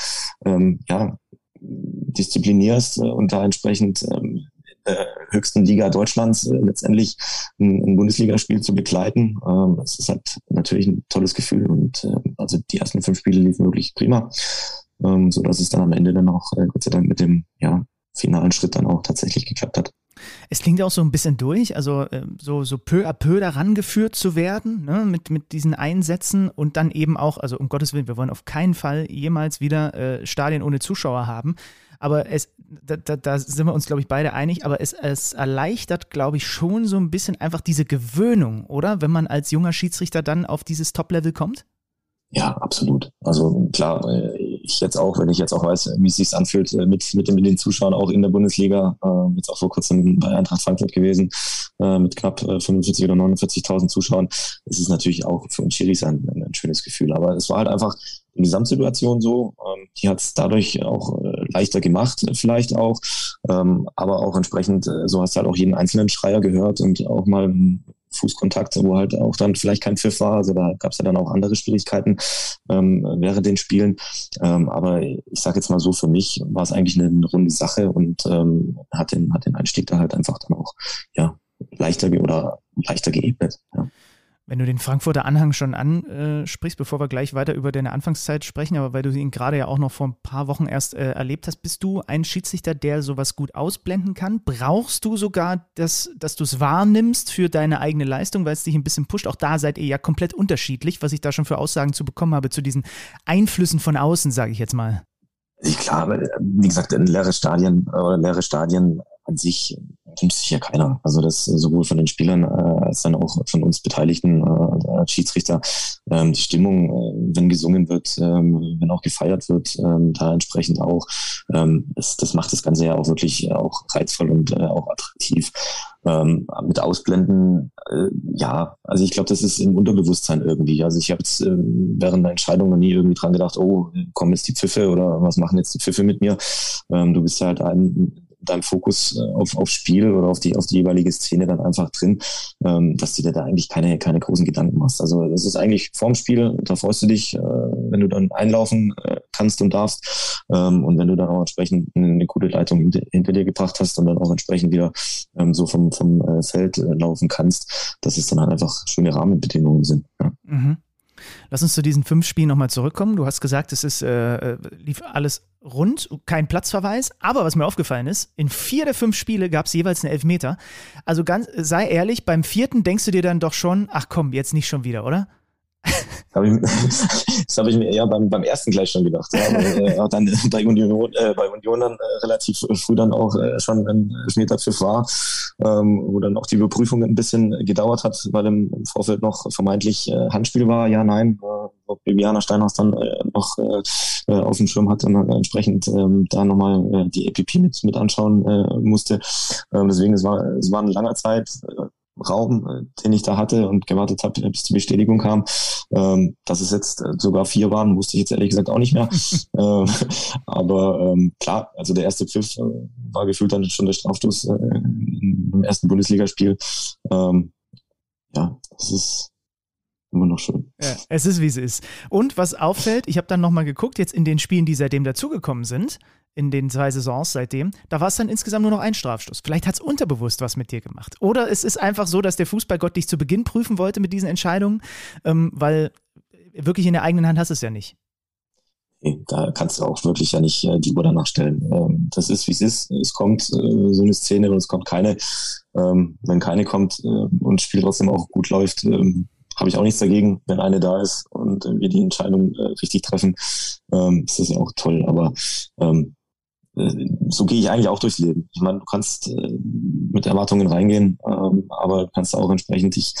ähm, 0.44 0.80
ja 0.88 1.16
disziplinierst 1.60 2.98
äh, 2.98 3.08
und 3.08 3.32
da 3.32 3.44
entsprechend 3.44 4.04
ähm, 4.12 4.46
der 4.86 5.06
höchsten 5.30 5.64
Liga 5.64 5.90
Deutschlands 5.90 6.46
äh, 6.46 6.56
letztendlich 6.56 7.16
ein, 7.58 7.84
ein 7.84 7.96
Bundesligaspiel 7.96 8.60
zu 8.60 8.74
begleiten. 8.74 9.36
Ähm, 9.46 9.76
das 9.76 9.98
ist 9.98 10.08
halt 10.08 10.38
natürlich 10.48 10.86
ein 10.86 11.04
tolles 11.08 11.34
Gefühl 11.34 11.66
und 11.66 12.04
äh, 12.04 12.29
also 12.52 12.64
die 12.70 12.78
ersten 12.78 13.02
fünf 13.02 13.18
Spiele 13.18 13.40
liefen 13.40 13.64
wirklich 13.64 13.94
prima, 13.94 14.30
ähm, 15.04 15.30
so 15.30 15.42
dass 15.42 15.60
es 15.60 15.68
dann 15.68 15.82
am 15.82 15.92
Ende 15.92 16.12
dann 16.12 16.28
auch 16.28 16.52
äh, 16.56 16.66
Gott 16.66 16.82
sei 16.82 16.90
Dank 16.90 17.06
mit 17.06 17.20
dem 17.20 17.44
ja, 17.58 17.84
finalen 18.14 18.52
Schritt 18.52 18.74
dann 18.74 18.86
auch 18.86 19.02
tatsächlich 19.02 19.46
geklappt 19.46 19.78
hat. 19.78 19.92
Es 20.50 20.60
klingt 20.60 20.82
auch 20.82 20.90
so 20.90 21.00
ein 21.00 21.10
bisschen 21.10 21.36
durch, 21.36 21.76
also 21.76 22.02
äh, 22.02 22.26
so, 22.38 22.64
so 22.64 22.76
peu 22.76 23.06
à 23.06 23.12
peu 23.12 23.40
daran 23.40 23.74
geführt 23.74 24.14
zu 24.14 24.34
werden, 24.34 24.84
ne, 24.84 25.04
mit, 25.06 25.30
mit 25.30 25.52
diesen 25.52 25.74
Einsätzen 25.74 26.50
und 26.50 26.76
dann 26.76 26.90
eben 26.90 27.16
auch, 27.16 27.38
also 27.38 27.56
um 27.56 27.68
Gottes 27.68 27.94
Willen, 27.94 28.08
wir 28.08 28.16
wollen 28.16 28.30
auf 28.30 28.44
keinen 28.44 28.74
Fall 28.74 29.06
jemals 29.10 29.60
wieder 29.60 29.94
äh, 29.94 30.26
Stadien 30.26 30.62
ohne 30.62 30.78
Zuschauer 30.78 31.26
haben. 31.26 31.54
Aber 32.02 32.30
es, 32.30 32.48
da, 32.56 32.96
da, 32.96 33.16
da 33.16 33.38
sind 33.38 33.66
wir 33.66 33.74
uns, 33.74 33.86
glaube 33.86 34.00
ich, 34.00 34.08
beide 34.08 34.32
einig, 34.32 34.64
aber 34.64 34.80
es, 34.80 34.94
es 34.94 35.34
erleichtert, 35.34 36.10
glaube 36.10 36.38
ich, 36.38 36.46
schon 36.46 36.86
so 36.86 36.96
ein 36.96 37.10
bisschen 37.10 37.38
einfach 37.40 37.60
diese 37.60 37.84
Gewöhnung, 37.84 38.64
oder? 38.66 39.02
Wenn 39.02 39.10
man 39.10 39.26
als 39.26 39.50
junger 39.50 39.74
Schiedsrichter 39.74 40.22
dann 40.22 40.46
auf 40.46 40.64
dieses 40.64 40.94
Top-Level 40.94 41.32
kommt? 41.32 41.66
Ja, 42.32 42.56
absolut. 42.58 43.10
Also 43.24 43.68
klar, 43.72 44.08
äh, 44.08 44.36
ich 44.62 44.78
jetzt 44.80 44.96
auch, 44.96 45.18
wenn 45.18 45.28
ich 45.30 45.38
jetzt 45.38 45.52
auch 45.52 45.64
weiß, 45.64 45.96
wie 45.98 46.06
es 46.06 46.14
sich 46.16 46.32
anfühlt 46.32 46.72
äh, 46.74 46.86
mit, 46.86 47.12
mit, 47.14 47.26
den, 47.26 47.58
Zuschauern 47.58 47.92
auch 47.92 48.08
in 48.10 48.22
der 48.22 48.28
Bundesliga, 48.28 48.96
äh, 49.02 49.36
jetzt 49.36 49.48
auch 49.48 49.58
vor 49.58 49.68
kurzem 49.68 50.16
bei 50.20 50.28
Eintracht 50.28 50.62
Frankfurt 50.62 50.92
gewesen, 50.92 51.30
mit 51.78 52.14
knapp 52.14 52.40
45 52.40 53.06
oder 53.06 53.14
49.000 53.14 53.88
Zuschauern, 53.88 54.28
das 54.66 54.78
ist 54.78 54.90
natürlich 54.90 55.24
auch 55.24 55.46
für 55.48 55.62
uns 55.62 55.74
Schiris 55.74 56.02
ein, 56.02 56.28
ein 56.28 56.52
schönes 56.52 56.84
Gefühl. 56.84 57.14
Aber 57.14 57.34
es 57.36 57.48
war 57.48 57.56
halt 57.58 57.68
einfach 57.68 57.94
die 58.34 58.42
Gesamtsituation 58.42 59.22
so. 59.22 59.54
Ähm, 59.58 59.88
die 59.96 60.10
hat 60.10 60.20
es 60.20 60.34
dadurch 60.34 60.82
auch 60.84 61.18
leichter 61.48 61.80
gemacht, 61.80 62.22
vielleicht 62.34 62.76
auch. 62.76 63.00
Ähm, 63.48 63.88
aber 63.96 64.18
auch 64.18 64.36
entsprechend, 64.36 64.84
so 65.06 65.22
hast 65.22 65.34
du 65.34 65.38
halt 65.38 65.48
auch 65.48 65.56
jeden 65.56 65.74
einzelnen 65.74 66.10
Schreier 66.10 66.42
gehört 66.42 66.82
und 66.82 67.06
auch 67.06 67.24
mal 67.24 67.50
Fußkontakt, 68.12 68.76
wo 68.76 68.96
halt 68.96 69.14
auch 69.14 69.36
dann 69.36 69.54
vielleicht 69.54 69.82
kein 69.82 69.96
Pfiff 69.96 70.20
war. 70.20 70.34
Also 70.34 70.52
da 70.52 70.74
gab 70.78 70.92
es 70.92 70.98
ja 70.98 71.04
dann 71.04 71.16
auch 71.16 71.30
andere 71.30 71.54
Schwierigkeiten 71.54 72.16
ähm, 72.68 73.04
während 73.18 73.46
den 73.46 73.56
Spielen. 73.56 73.96
Ähm, 74.40 74.68
aber 74.68 75.02
ich 75.02 75.20
sage 75.34 75.56
jetzt 75.56 75.70
mal 75.70 75.80
so, 75.80 75.92
für 75.92 76.08
mich 76.08 76.42
war 76.46 76.62
es 76.62 76.72
eigentlich 76.72 76.98
eine, 76.98 77.08
eine 77.08 77.26
runde 77.26 77.50
Sache 77.50 77.90
und 77.90 78.24
ähm, 78.26 78.78
hat, 78.92 79.12
den, 79.12 79.32
hat 79.32 79.46
den 79.46 79.54
Einstieg 79.54 79.86
da 79.86 79.98
halt 79.98 80.14
einfach 80.14 80.38
dann 80.38 80.58
auch 80.58 80.74
ja, 81.14 81.36
leichter 81.78 82.08
oder 82.08 82.58
leichter 82.76 83.10
geebnet. 83.10 83.60
Ja. 83.74 83.88
Wenn 84.50 84.58
du 84.58 84.66
den 84.66 84.78
Frankfurter 84.78 85.26
Anhang 85.26 85.52
schon 85.52 85.74
ansprichst, 85.74 86.76
bevor 86.76 86.98
wir 86.98 87.06
gleich 87.06 87.34
weiter 87.34 87.54
über 87.54 87.70
deine 87.70 87.92
Anfangszeit 87.92 88.44
sprechen, 88.44 88.76
aber 88.76 88.92
weil 88.92 89.02
du 89.02 89.10
ihn 89.10 89.30
gerade 89.30 89.58
ja 89.58 89.66
auch 89.66 89.78
noch 89.78 89.92
vor 89.92 90.08
ein 90.08 90.16
paar 90.24 90.48
Wochen 90.48 90.66
erst 90.66 90.92
äh, 90.94 91.12
erlebt 91.12 91.46
hast, 91.46 91.58
bist 91.58 91.84
du 91.84 92.02
ein 92.08 92.24
Schiedsrichter, 92.24 92.74
der 92.74 93.02
sowas 93.02 93.36
gut 93.36 93.54
ausblenden 93.54 94.14
kann? 94.14 94.40
Brauchst 94.44 95.04
du 95.04 95.16
sogar, 95.16 95.68
das, 95.76 96.10
dass 96.18 96.34
du 96.34 96.42
es 96.42 96.58
wahrnimmst 96.58 97.30
für 97.30 97.48
deine 97.48 97.80
eigene 97.80 98.02
Leistung, 98.02 98.44
weil 98.44 98.54
es 98.54 98.64
dich 98.64 98.74
ein 98.74 98.82
bisschen 98.82 99.06
pusht? 99.06 99.28
Auch 99.28 99.36
da 99.36 99.60
seid 99.60 99.78
ihr 99.78 99.86
ja 99.86 99.98
komplett 99.98 100.34
unterschiedlich, 100.34 101.00
was 101.00 101.12
ich 101.12 101.20
da 101.20 101.30
schon 101.30 101.44
für 101.44 101.58
Aussagen 101.58 101.92
zu 101.92 102.04
bekommen 102.04 102.34
habe, 102.34 102.50
zu 102.50 102.60
diesen 102.60 102.82
Einflüssen 103.26 103.78
von 103.78 103.96
außen, 103.96 104.32
sage 104.32 104.50
ich 104.50 104.58
jetzt 104.58 104.74
mal. 104.74 105.04
Klar, 105.62 106.10
wie 106.40 106.66
gesagt, 106.66 106.90
leere 106.90 107.32
Stadien 107.32 107.86
oder 107.86 108.18
leere 108.18 108.42
Stadien 108.42 109.00
an 109.30 109.36
sich 109.36 109.76
nimmt 110.20 110.32
sich 110.32 110.50
ja 110.50 110.58
keiner. 110.58 111.00
Also 111.02 111.20
das 111.20 111.44
sowohl 111.44 111.84
von 111.84 111.96
den 111.96 112.06
Spielern 112.06 112.42
äh, 112.44 112.84
als 112.84 113.02
dann 113.02 113.14
auch 113.14 113.38
von 113.46 113.62
uns 113.62 113.80
Beteiligten, 113.80 114.42
äh, 114.42 115.06
Schiedsrichter, 115.06 115.60
ähm, 116.10 116.32
die 116.32 116.40
Stimmung, 116.40 116.90
äh, 116.90 117.36
wenn 117.36 117.48
gesungen 117.48 117.88
wird, 117.88 118.18
ähm, 118.18 118.76
wenn 118.80 118.90
auch 118.90 119.02
gefeiert 119.02 119.48
wird, 119.48 119.76
ähm, 119.78 120.12
da 120.12 120.32
entsprechend 120.32 120.80
auch. 120.80 121.06
Ähm, 121.52 121.86
das, 121.94 122.16
das 122.16 122.34
macht 122.34 122.52
das 122.52 122.62
Ganze 122.62 122.86
ja 122.86 122.96
auch 122.96 123.06
wirklich 123.06 123.52
auch 123.52 123.84
reizvoll 123.94 124.30
und 124.30 124.52
äh, 124.52 124.64
auch 124.64 124.88
attraktiv. 124.88 125.52
Ähm, 126.06 126.46
mit 126.66 126.80
Ausblenden, 126.80 127.72
äh, 127.90 128.08
ja, 128.34 128.76
also 128.84 129.04
ich 129.04 129.10
glaube, 129.10 129.28
das 129.28 129.42
ist 129.42 129.58
im 129.58 129.76
Unterbewusstsein 129.76 130.40
irgendwie. 130.40 130.82
Also 130.82 130.98
ich 130.98 131.10
habe 131.10 131.18
jetzt 131.18 131.42
äh, 131.42 131.50
während 131.50 132.24
der 132.24 132.30
Entscheidung 132.30 132.70
noch 132.70 132.78
nie 132.78 132.92
irgendwie 132.92 133.14
dran 133.14 133.34
gedacht, 133.34 133.58
oh, 133.58 133.92
kommen 134.14 134.32
jetzt 134.32 134.48
die 134.48 134.54
Pfiffe 134.54 134.88
oder 134.88 135.20
was 135.20 135.36
machen 135.36 135.58
jetzt 135.58 135.74
die 135.74 135.78
Pfiffe 135.78 136.02
mit 136.02 136.22
mir? 136.22 136.38
Ähm, 136.90 137.12
du 137.12 137.20
bist 137.20 137.38
halt 137.42 137.60
ein 137.60 138.19
deinem 138.42 138.62
Fokus 138.62 139.16
äh, 139.16 139.34
auf, 139.34 139.56
auf 139.56 139.68
Spiel 139.68 140.10
oder 140.10 140.28
auf 140.28 140.40
die, 140.40 140.56
auf 140.56 140.66
die 140.66 140.76
jeweilige 140.76 141.12
Szene 141.12 141.46
dann 141.46 141.60
einfach 141.60 141.90
drin, 141.90 142.18
ähm, 142.64 142.96
dass 142.96 143.14
du 143.14 143.22
dir 143.22 143.32
da 143.32 143.44
eigentlich 143.44 143.68
keine, 143.68 143.98
keine 143.98 144.20
großen 144.20 144.44
Gedanken 144.44 144.78
machst. 144.78 145.00
Also 145.00 145.28
das 145.28 145.44
ist 145.44 145.56
eigentlich 145.56 145.90
vorm 145.94 146.14
Spiel, 146.14 146.56
da 146.62 146.76
freust 146.76 147.02
du 147.02 147.06
dich, 147.06 147.34
äh, 147.34 147.40
wenn 147.40 148.00
du 148.00 148.08
dann 148.08 148.30
einlaufen 148.32 148.94
äh, 149.04 149.20
kannst 149.32 149.62
und 149.62 149.74
darfst. 149.74 150.44
Ähm, 150.52 150.84
und 150.84 150.98
wenn 150.98 151.08
du 151.08 151.16
dann 151.16 151.28
auch 151.28 151.40
entsprechend 151.40 151.88
eine 151.94 152.26
gute 152.26 152.48
Leitung 152.48 152.80
hinter, 152.80 153.00
hinter 153.12 153.32
dir 153.32 153.44
gebracht 153.44 153.78
hast 153.80 153.98
und 153.98 154.06
dann 154.06 154.18
auch 154.18 154.30
entsprechend 154.30 154.72
wieder 154.72 154.92
ähm, 155.38 155.54
so 155.54 155.66
vom, 155.66 155.92
vom 155.92 156.20
äh, 156.22 156.42
Feld 156.42 156.78
äh, 156.78 156.94
laufen 156.94 157.28
kannst, 157.28 157.96
dass 158.00 158.16
es 158.16 158.26
dann 158.26 158.40
halt 158.40 158.50
einfach 158.50 158.86
schöne 158.86 159.14
Rahmenbedingungen 159.14 159.84
sind. 159.84 160.06
Ja. 160.20 160.32
Mhm. 160.44 160.76
Lass 161.50 161.62
uns 161.62 161.74
zu 161.74 161.82
diesen 161.82 162.04
fünf 162.04 162.26
Spielen 162.26 162.48
nochmal 162.48 162.70
zurückkommen. 162.70 163.16
Du 163.16 163.26
hast 163.26 163.40
gesagt, 163.40 163.72
es 163.72 163.84
ist, 163.84 164.02
äh, 164.02 164.36
äh, 164.36 164.58
lief 164.78 165.02
alles 165.02 165.46
rund, 165.62 166.08
kein 166.26 166.48
Platzverweis. 166.48 167.10
Aber 167.20 167.44
was 167.44 167.56
mir 167.56 167.66
aufgefallen 167.66 168.06
ist, 168.06 168.32
in 168.36 168.48
vier 168.48 168.84
der 168.84 168.94
fünf 168.94 169.16
Spiele 169.16 169.50
gab 169.50 169.66
es 169.66 169.72
jeweils 169.72 170.04
einen 170.04 170.12
Elfmeter. 170.12 170.56
Also 171.04 171.24
ganz, 171.24 171.48
sei 171.54 171.88
ehrlich, 171.88 172.24
beim 172.24 172.44
vierten 172.44 172.82
denkst 172.82 173.04
du 173.04 173.10
dir 173.10 173.22
dann 173.22 173.40
doch 173.40 173.52
schon, 173.52 173.88
ach 173.90 174.08
komm, 174.08 174.32
jetzt 174.32 174.54
nicht 174.54 174.68
schon 174.68 174.84
wieder, 174.84 175.04
oder? 175.04 175.28
Hab 176.32 176.44
ich, 176.44 176.60
das 177.46 177.58
habe 177.58 177.70
ich 177.70 177.76
mir 177.76 177.90
eher 177.90 178.06
beim, 178.06 178.28
beim 178.30 178.44
ersten 178.44 178.70
gleich 178.70 178.90
schon 178.90 179.04
gedacht. 179.04 179.28
Ja, 179.32 179.52
weil, 179.52 179.86
äh, 179.88 180.08
dann 180.08 180.30
bei 180.50 180.64
Union, 180.64 181.12
äh, 181.14 181.34
bei 181.34 181.50
Union 181.50 181.80
dann 181.80 181.92
äh, 181.92 182.18
relativ 182.22 182.58
früh 182.58 182.94
dann 182.94 183.12
auch 183.12 183.34
äh, 183.34 183.58
schon 183.58 183.86
ein 183.88 184.14
Elfmeterpfiff 184.26 184.80
war, 184.80 185.06
ähm, 185.64 186.02
wo 186.06 186.20
dann 186.20 186.36
auch 186.36 186.46
die 186.46 186.54
Überprüfung 186.54 187.02
ein 187.02 187.16
bisschen 187.16 187.64
gedauert 187.64 188.04
hat, 188.04 188.16
weil 188.30 188.46
im, 188.46 188.70
Vorfeld 188.92 189.22
noch 189.22 189.50
vermeintlich 189.52 190.08
äh, 190.08 190.28
Handspiel 190.30 190.68
war. 190.68 190.86
Ja, 190.86 191.02
nein, 191.02 191.38
äh, 191.42 191.68
wo 191.86 191.96
Bibiana 192.04 192.40
Steinhaus 192.40 192.74
dann 192.74 192.92
äh, 192.92 193.24
noch 193.34 193.58
äh, 193.58 194.32
äh 194.32 194.40
auf 194.40 194.56
dem 194.56 194.68
Schirm 194.68 194.88
hat 194.88 195.02
und 195.04 195.14
dann 195.14 195.30
entsprechend 195.30 195.88
ähm, 195.88 196.26
da 196.30 196.44
nochmal 196.44 197.06
äh, 197.06 197.08
die 197.08 197.26
EPP 197.26 197.56
mit, 197.56 197.82
mit 197.82 197.96
anschauen 197.96 198.46
äh, 198.46 198.78
musste. 198.78 199.18
Ähm, 199.72 199.88
deswegen, 199.88 200.14
es 200.14 200.22
war, 200.22 200.44
es 200.58 200.70
war 200.70 200.82
eine 200.82 200.92
lange 200.92 201.14
Zeit, 201.14 201.50
äh, 201.66 201.86
Raum, 202.28 202.66
äh, 202.68 203.02
den 203.02 203.12
ich 203.12 203.22
da 203.22 203.36
hatte 203.36 203.68
und 203.68 203.86
gewartet 203.86 204.22
habe, 204.22 204.48
bis 204.50 204.62
die 204.64 204.74
Bestätigung 204.74 205.18
kam. 205.18 205.44
Ähm, 205.92 206.36
dass 206.44 206.60
es 206.60 206.70
jetzt 206.70 207.00
äh, 207.00 207.12
sogar 207.18 207.44
vier 207.44 207.70
waren, 207.70 207.96
wusste 207.96 208.16
ich 208.16 208.20
jetzt 208.20 208.32
ehrlich 208.32 208.50
gesagt 208.50 208.70
auch 208.70 208.78
nicht 208.78 208.94
mehr. 208.94 209.08
ähm, 209.58 209.86
aber 210.46 211.12
ähm, 211.12 211.32
klar, 211.40 211.70
also 211.76 211.94
der 211.94 212.04
erste 212.04 212.26
Pfiff 212.26 212.56
äh, 212.56 212.62
war 213.12 213.26
gefühlt 213.26 213.52
dann 213.52 213.64
schon 213.64 213.86
der 213.86 213.92
Strafstoß 213.92 214.44
äh, 214.44 214.52
im 214.52 215.62
ersten 215.64 215.88
Bundesligaspiel. 215.88 216.56
Ähm, 217.10 217.52
ja, 218.36 218.56
das 218.70 218.92
ist 218.92 219.30
immer 220.12 220.26
noch 220.26 220.38
schön. 220.38 220.72
Ja, 220.80 220.96
es 221.08 221.26
ist, 221.26 221.40
wie 221.40 221.46
es 221.46 221.56
ist. 221.56 221.84
Und 222.08 222.36
was 222.36 222.54
auffällt, 222.54 223.06
ich 223.06 223.16
habe 223.16 223.26
dann 223.26 223.40
nochmal 223.40 223.64
geguckt, 223.64 223.98
jetzt 223.98 224.12
in 224.12 224.24
den 224.24 224.38
Spielen, 224.38 224.66
die 224.66 224.74
seitdem 224.74 225.04
dazugekommen 225.04 225.64
sind, 225.64 225.98
in 226.34 226.50
den 226.50 226.70
zwei 226.70 226.90
Saisons 226.90 227.32
seitdem, 227.32 227.70
da 227.88 228.00
war 228.00 228.08
es 228.08 228.16
dann 228.16 228.28
insgesamt 228.28 228.62
nur 228.62 228.70
noch 228.70 228.78
ein 228.78 228.94
Strafstoß. 228.94 229.40
Vielleicht 229.44 229.66
hat 229.66 229.74
es 229.74 229.80
unterbewusst 229.80 230.40
was 230.40 230.56
mit 230.56 230.70
dir 230.72 230.80
gemacht. 230.80 231.16
Oder 231.20 231.50
es 231.50 231.64
ist 231.64 231.78
einfach 231.78 232.06
so, 232.06 232.20
dass 232.22 232.36
der 232.36 232.46
Fußballgott 232.46 232.96
dich 232.96 233.08
zu 233.08 233.18
Beginn 233.18 233.44
prüfen 233.44 233.78
wollte 233.78 234.00
mit 234.00 234.12
diesen 234.12 234.28
Entscheidungen, 234.28 234.82
ähm, 235.24 235.50
weil 235.54 235.92
wirklich 236.52 236.86
in 236.86 236.92
der 236.92 237.02
eigenen 237.02 237.26
Hand 237.26 237.38
hast 237.38 237.48
du 237.48 237.54
es 237.54 237.60
ja 237.60 237.70
nicht. 237.70 237.96
Da 239.28 239.50
kannst 239.52 239.78
du 239.78 239.84
auch 239.84 240.04
wirklich 240.04 240.32
ja 240.32 240.40
nicht 240.40 240.62
äh, 240.64 240.78
die 240.78 240.92
Uhr 240.92 241.02
danach 241.02 241.26
stellen. 241.26 241.66
Ähm, 241.72 242.10
das 242.14 242.28
ist, 242.28 242.46
wie 242.48 242.52
es 242.52 242.60
ist. 242.60 242.90
Es 242.90 243.14
kommt 243.14 243.42
äh, 243.44 243.92
so 243.94 244.02
eine 244.02 244.12
Szene 244.12 244.50
und 244.50 244.58
es 244.58 244.68
kommt 244.68 244.84
keine. 244.84 245.16
Ähm, 245.74 246.18
wenn 246.22 246.38
keine 246.38 246.64
kommt 246.64 247.00
äh, 247.02 247.08
und 247.08 247.60
das 247.60 247.62
Spiel 247.62 247.80
trotzdem 247.80 248.10
auch 248.10 248.28
gut 248.28 248.50
läuft, 248.50 248.84
ähm, 248.84 249.28
habe 249.56 249.70
ich 249.70 249.76
auch 249.76 249.82
nichts 249.82 250.00
dagegen, 250.00 250.42
wenn 250.46 250.60
eine 250.60 250.80
da 250.80 251.00
ist 251.00 251.24
und 251.30 251.64
wir 251.64 251.88
die 251.88 252.02
Entscheidung 252.02 252.52
äh, 252.54 252.62
richtig 252.82 253.02
treffen. 253.02 253.34
Ähm, 253.90 254.24
ist 254.26 254.38
das 254.38 254.50
ja 254.50 254.58
auch 254.58 254.72
toll. 254.76 255.04
Aber 255.06 255.32
ähm, 255.80 256.14
äh, 256.18 256.19
so 256.74 257.46
gehe 257.46 257.58
ich 257.58 257.70
eigentlich 257.70 257.88
auch 257.88 257.98
durchs 257.98 258.18
Leben. 258.18 258.48
Ich 258.52 258.62
meine, 258.62 258.78
du 258.78 258.84
kannst 258.84 259.28
äh, 259.28 259.58
mit 260.12 260.26
Erwartungen 260.26 260.66
reingehen, 260.66 261.18
ähm, 261.26 261.64
aber 261.68 262.08
kannst 262.14 262.36
auch 262.36 262.50
entsprechend 262.50 262.96
dich 262.96 263.14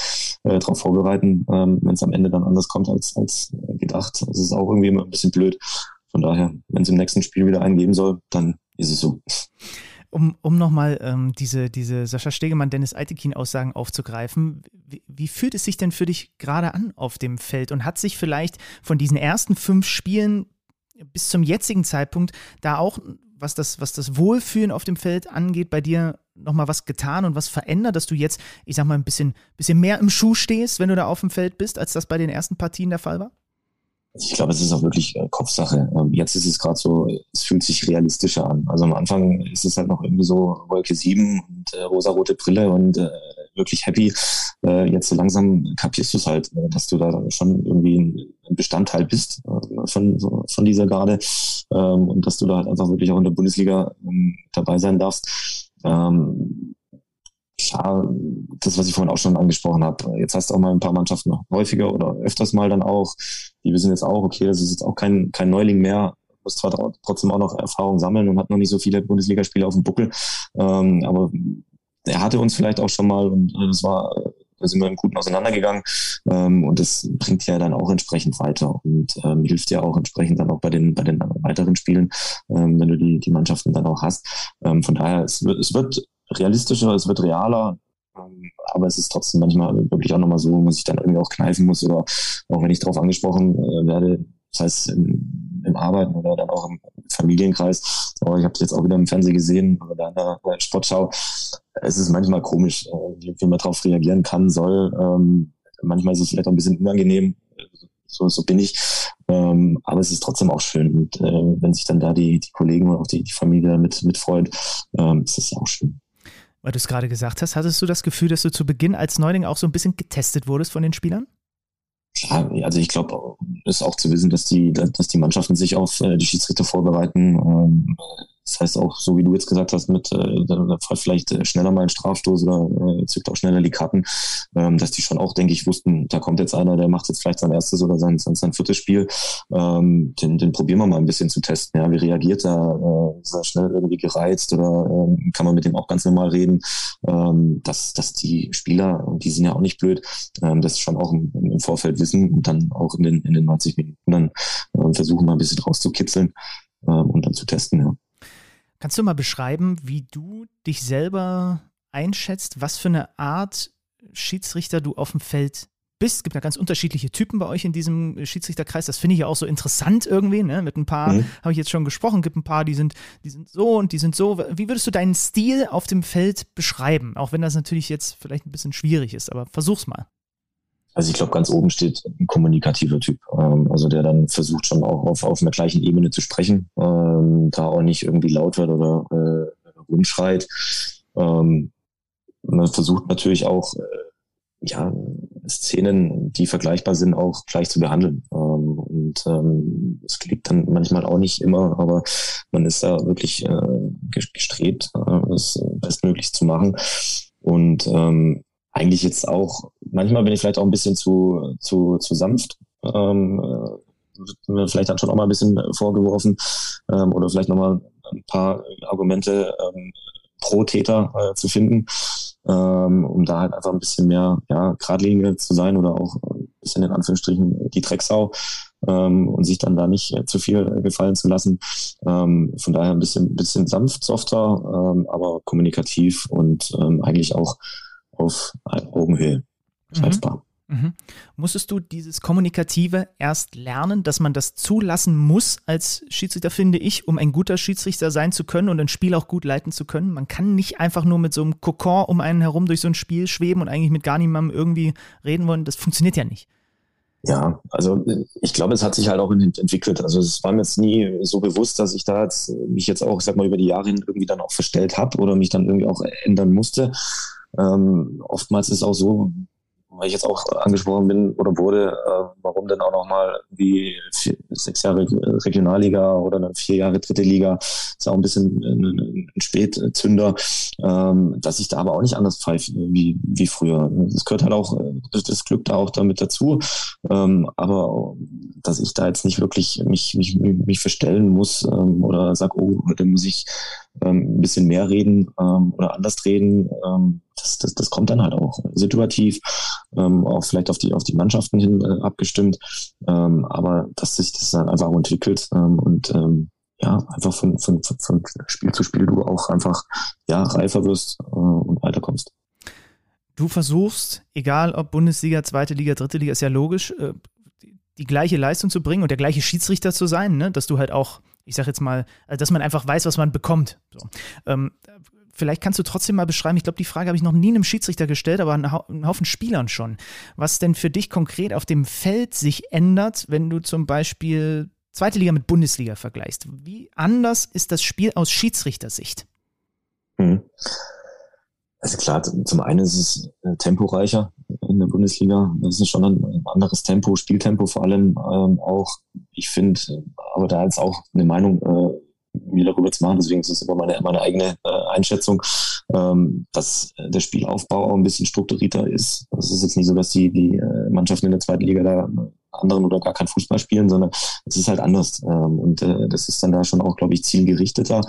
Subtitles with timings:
[0.44, 4.22] äh, darauf vorbereiten, ähm, wenn es am Ende dann anders kommt als, als gedacht.
[4.26, 5.58] Das ist auch irgendwie immer ein bisschen blöd.
[6.10, 9.20] Von daher, wenn es im nächsten Spiel wieder einen geben soll, dann ist es so.
[10.10, 15.64] Um, um nochmal ähm, diese, diese Sascha Stegemann, Dennis Eitekin-Aussagen aufzugreifen, wie, wie fühlt es
[15.64, 17.70] sich denn für dich gerade an auf dem Feld?
[17.70, 20.46] Und hat sich vielleicht von diesen ersten fünf Spielen
[21.12, 22.98] bis zum jetzigen Zeitpunkt da auch
[23.40, 27.34] was das, was das Wohlfühlen auf dem Feld angeht, bei dir nochmal was getan und
[27.34, 30.78] was verändert, dass du jetzt, ich sag mal, ein bisschen, bisschen mehr im Schuh stehst,
[30.78, 33.20] wenn du da auf dem Feld bist, als das bei den ersten Partien der Fall
[33.20, 33.32] war?
[34.14, 35.88] Ich glaube, es ist auch wirklich äh, Kopfsache.
[35.96, 38.64] Ähm, jetzt ist es gerade so, es fühlt sich realistischer an.
[38.66, 42.70] Also am Anfang ist es halt noch irgendwie so Wolke 7 und äh, rosarote Brille
[42.70, 43.08] und äh,
[43.60, 44.12] wirklich happy.
[44.66, 48.56] Äh, jetzt so langsam kapierst du es halt, äh, dass du da schon irgendwie ein
[48.56, 50.18] Bestandteil bist äh, von,
[50.48, 51.18] von dieser Garde
[51.72, 54.98] ähm, und dass du da halt einfach wirklich auch in der Bundesliga ähm, dabei sein
[54.98, 55.70] darfst.
[55.84, 56.74] Ähm,
[58.60, 60.18] das, was ich vorhin auch schon angesprochen habe.
[60.18, 63.14] Jetzt hast du auch mal ein paar Mannschaften häufiger oder öfters mal dann auch.
[63.64, 66.92] Die wissen jetzt auch, okay, das ist jetzt auch kein, kein Neuling mehr, muss zwar
[67.02, 70.10] trotzdem auch noch Erfahrung sammeln und hat noch nicht so viele Bundesligaspiele auf dem Buckel,
[70.58, 71.30] ähm, aber
[72.04, 74.14] er hatte uns vielleicht auch schon mal und äh, das war,
[74.58, 75.82] da sind wir im Guten auseinandergegangen
[76.30, 80.38] ähm, und das bringt ja dann auch entsprechend weiter und ähm, hilft ja auch entsprechend
[80.38, 82.10] dann auch bei den bei den weiteren Spielen,
[82.48, 84.26] ähm, wenn du die die Mannschaften dann auch hast.
[84.62, 87.78] Ähm, von daher es wird es wird realistischer, es wird realer,
[88.16, 91.18] ähm, aber es ist trotzdem manchmal wirklich auch nochmal so, wo man sich dann irgendwie
[91.18, 92.04] auch kneifen muss oder
[92.48, 94.96] auch wenn ich darauf angesprochen äh, werde, das heißt
[95.64, 98.14] im Arbeiten oder dann auch im Familienkreis.
[98.20, 101.10] Aber ich habe es jetzt auch wieder im Fernsehen gesehen oder in der, Sportschau.
[101.82, 102.86] Es ist manchmal komisch,
[103.18, 104.92] wie, wie man darauf reagieren kann, soll.
[104.98, 107.36] Ähm, manchmal ist es vielleicht auch ein bisschen unangenehm.
[108.06, 108.74] So, so bin ich.
[109.28, 110.92] Ähm, aber es ist trotzdem auch schön.
[110.94, 114.02] Und äh, wenn sich dann da die, die Kollegen und auch die, die Familie mit,
[114.02, 114.50] mit freut,
[114.98, 116.00] ähm, ist es auch schön.
[116.62, 119.18] Weil du es gerade gesagt hast, hattest du das Gefühl, dass du zu Beginn als
[119.18, 121.26] Neuling auch so ein bisschen getestet wurdest von den Spielern?
[122.28, 126.00] Ja, also ich glaube, ist auch zu wissen, dass die, dass die Mannschaften sich auf
[126.00, 127.96] äh, die Schiedsrichter vorbereiten.
[128.50, 131.82] Das heißt auch, so wie du jetzt gesagt hast, mit äh, vielleicht äh, schneller mal
[131.82, 134.02] ein Strafstoß oder äh, zückt auch schneller die Karten,
[134.56, 137.22] ähm, dass die schon auch, denke ich, wussten, da kommt jetzt einer, der macht jetzt
[137.22, 139.06] vielleicht sein erstes oder sein, sein, sein viertes Spiel.
[139.52, 141.80] Ähm, den, den probieren wir mal ein bisschen zu testen.
[141.80, 143.14] Ja, wie reagiert er?
[143.16, 146.30] Äh, ist er schnell irgendwie gereizt oder ähm, kann man mit dem auch ganz normal
[146.30, 146.60] reden?
[147.06, 150.02] Ähm, dass, dass die Spieler, und die sind ja auch nicht blöd,
[150.42, 153.44] ähm, das schon auch im, im Vorfeld wissen und dann auch in den, in den
[153.44, 154.30] 90 Minuten dann
[154.72, 156.32] äh, versuchen, mal ein bisschen rauszukitzeln
[156.86, 157.94] äh, und dann zu testen, ja.
[158.80, 161.62] Kannst du mal beschreiben, wie du dich selber
[161.92, 163.70] einschätzt, was für eine Art
[164.14, 166.16] Schiedsrichter du auf dem Feld bist?
[166.16, 168.86] Es gibt ja ganz unterschiedliche Typen bei euch in diesem Schiedsrichterkreis.
[168.86, 170.42] Das finde ich ja auch so interessant irgendwie.
[170.42, 170.62] Ne?
[170.62, 171.26] Mit ein paar mhm.
[171.42, 172.20] habe ich jetzt schon gesprochen.
[172.20, 174.38] Es gibt ein paar, die sind, die sind so und die sind so.
[174.38, 177.18] Wie würdest du deinen Stil auf dem Feld beschreiben?
[177.18, 180.06] Auch wenn das natürlich jetzt vielleicht ein bisschen schwierig ist, aber versuch's mal.
[180.94, 184.82] Also ich glaube, ganz oben steht ein kommunikativer Typ, ähm, also der dann versucht schon
[184.82, 188.70] auch auf, auf einer gleichen Ebene zu sprechen, ähm, da auch nicht irgendwie laut wird
[188.70, 190.46] oder äh, rumschreit.
[191.16, 191.72] Ähm,
[192.42, 194.00] man versucht natürlich auch, äh,
[194.62, 194.92] ja,
[195.48, 198.22] Szenen, die vergleichbar sind, auch gleich zu behandeln.
[198.32, 202.02] Ähm, und ähm, es klingt dann manchmal auch nicht immer, aber
[202.52, 206.76] man ist da wirklich äh, gestrebt, äh, das bestmöglich zu machen.
[207.40, 212.14] Und ähm, eigentlich jetzt auch, manchmal bin ich vielleicht auch ein bisschen zu, zu, zu
[212.14, 212.58] sanft.
[212.84, 216.36] Ähm, äh, vielleicht dann schon auch mal ein bisschen vorgeworfen
[216.92, 217.80] ähm, oder vielleicht nochmal
[218.12, 219.92] ein paar Argumente ähm,
[220.40, 221.86] pro Täter äh, zu finden,
[222.46, 226.48] ähm, um da halt einfach ein bisschen mehr ja, geradliniger zu sein oder auch ein
[226.60, 228.32] bisschen in Anführungsstrichen die Drecksau
[228.88, 231.58] ähm, und sich dann da nicht äh, zu viel gefallen zu lassen.
[232.06, 237.56] Ähm, von daher ein bisschen, bisschen sanft, softer, ähm, aber kommunikativ und ähm, eigentlich auch
[238.20, 239.42] auf Augenhöhe
[239.92, 240.36] schätzbar.
[240.36, 240.42] Mhm.
[240.70, 240.94] Mhm.
[241.36, 247.08] Musstest du dieses Kommunikative erst lernen, dass man das zulassen muss als Schiedsrichter, finde ich,
[247.08, 250.12] um ein guter Schiedsrichter sein zu können und ein Spiel auch gut leiten zu können?
[250.12, 252.94] Man kann nicht einfach nur mit so einem Kokon um einen herum durch so ein
[252.94, 255.64] Spiel schweben und eigentlich mit gar niemandem irgendwie reden wollen.
[255.64, 256.46] Das funktioniert ja nicht.
[257.22, 258.02] Ja, also
[258.40, 260.00] ich glaube, es hat sich halt auch entwickelt.
[260.02, 263.18] Also es war mir jetzt nie so bewusst, dass ich da jetzt mich jetzt auch,
[263.18, 265.66] ich sag mal, über die Jahre hin irgendwie dann auch verstellt habe oder mich dann
[265.66, 266.92] irgendwie auch ändern musste.
[267.60, 269.32] Ähm, oftmals ist es auch so,
[269.90, 274.36] weil ich jetzt auch angesprochen bin oder wurde, äh, warum denn auch nochmal wie vier,
[274.50, 275.06] sechs Jahre
[275.44, 280.34] Regionalliga oder dann vier Jahre dritte Liga, ist auch ein bisschen ein, ein Spätzünder,
[280.82, 283.90] ähm, dass ich da aber auch nicht anders pfeife wie, wie früher.
[284.08, 284.80] Das gehört halt auch,
[285.12, 286.60] das Glück da auch damit dazu,
[287.10, 288.16] ähm, aber
[288.62, 292.82] dass ich da jetzt nicht wirklich mich, mich, mich verstellen muss ähm, oder sag, oh,
[292.88, 293.44] heute muss ich
[294.02, 298.22] ähm, ein bisschen mehr reden ähm, oder anders reden, ähm, das, das, das kommt dann
[298.22, 299.40] halt auch situativ,
[299.96, 302.58] ähm, auch vielleicht auf die, auf die Mannschaften hin äh, abgestimmt,
[303.06, 306.50] ähm, aber dass sich das dann einfach entwickelt ähm, und ähm,
[306.82, 309.84] ja, einfach von, von, von, von Spiel zu Spiel du auch einfach
[310.28, 312.32] ja, reifer wirst äh, und weiterkommst.
[313.36, 317.12] Du versuchst, egal ob Bundesliga, zweite Liga, dritte Liga, ist ja logisch, äh,
[317.98, 320.50] die gleiche Leistung zu bringen und der gleiche Schiedsrichter zu sein, ne?
[320.50, 323.32] dass du halt auch, ich sag jetzt mal, äh, dass man einfach weiß, was man
[323.32, 323.78] bekommt.
[323.92, 324.08] So.
[324.46, 324.70] Ähm,
[325.34, 327.64] vielleicht kannst du trotzdem mal beschreiben, ich glaube, die Frage habe ich noch nie einem
[327.64, 329.96] Schiedsrichter gestellt, aber einen Haufen Spielern schon,
[330.36, 335.18] was denn für dich konkret auf dem Feld sich ändert, wenn du zum Beispiel zweite
[335.18, 336.46] Liga mit Bundesliga vergleichst.
[336.48, 339.26] Wie anders ist das Spiel aus Schiedsrichtersicht?
[340.18, 340.42] Hm.
[341.80, 344.32] Also klar, zum einen ist es äh, temporeicher
[344.68, 345.54] in der Bundesliga.
[345.60, 348.98] Das ist schon ein anderes Tempo, Spieltempo vor allem ähm, auch.
[349.32, 349.80] Ich finde,
[350.34, 352.00] aber da jetzt auch eine Meinung äh,
[352.52, 355.42] mir darüber zu machen, deswegen ist es immer meine, meine eigene äh, Einschätzung,
[355.92, 359.26] ähm, dass der Spielaufbau auch ein bisschen strukturierter ist.
[359.36, 362.08] Es ist jetzt nicht so, dass die, die äh, Mannschaften in der zweiten Liga da
[362.52, 364.10] anderen oder gar kein Fußball spielen, sondern
[364.44, 365.22] es ist halt anders.
[365.22, 368.02] Ähm, und äh, das ist dann da schon auch, glaube ich, zielgerichteter.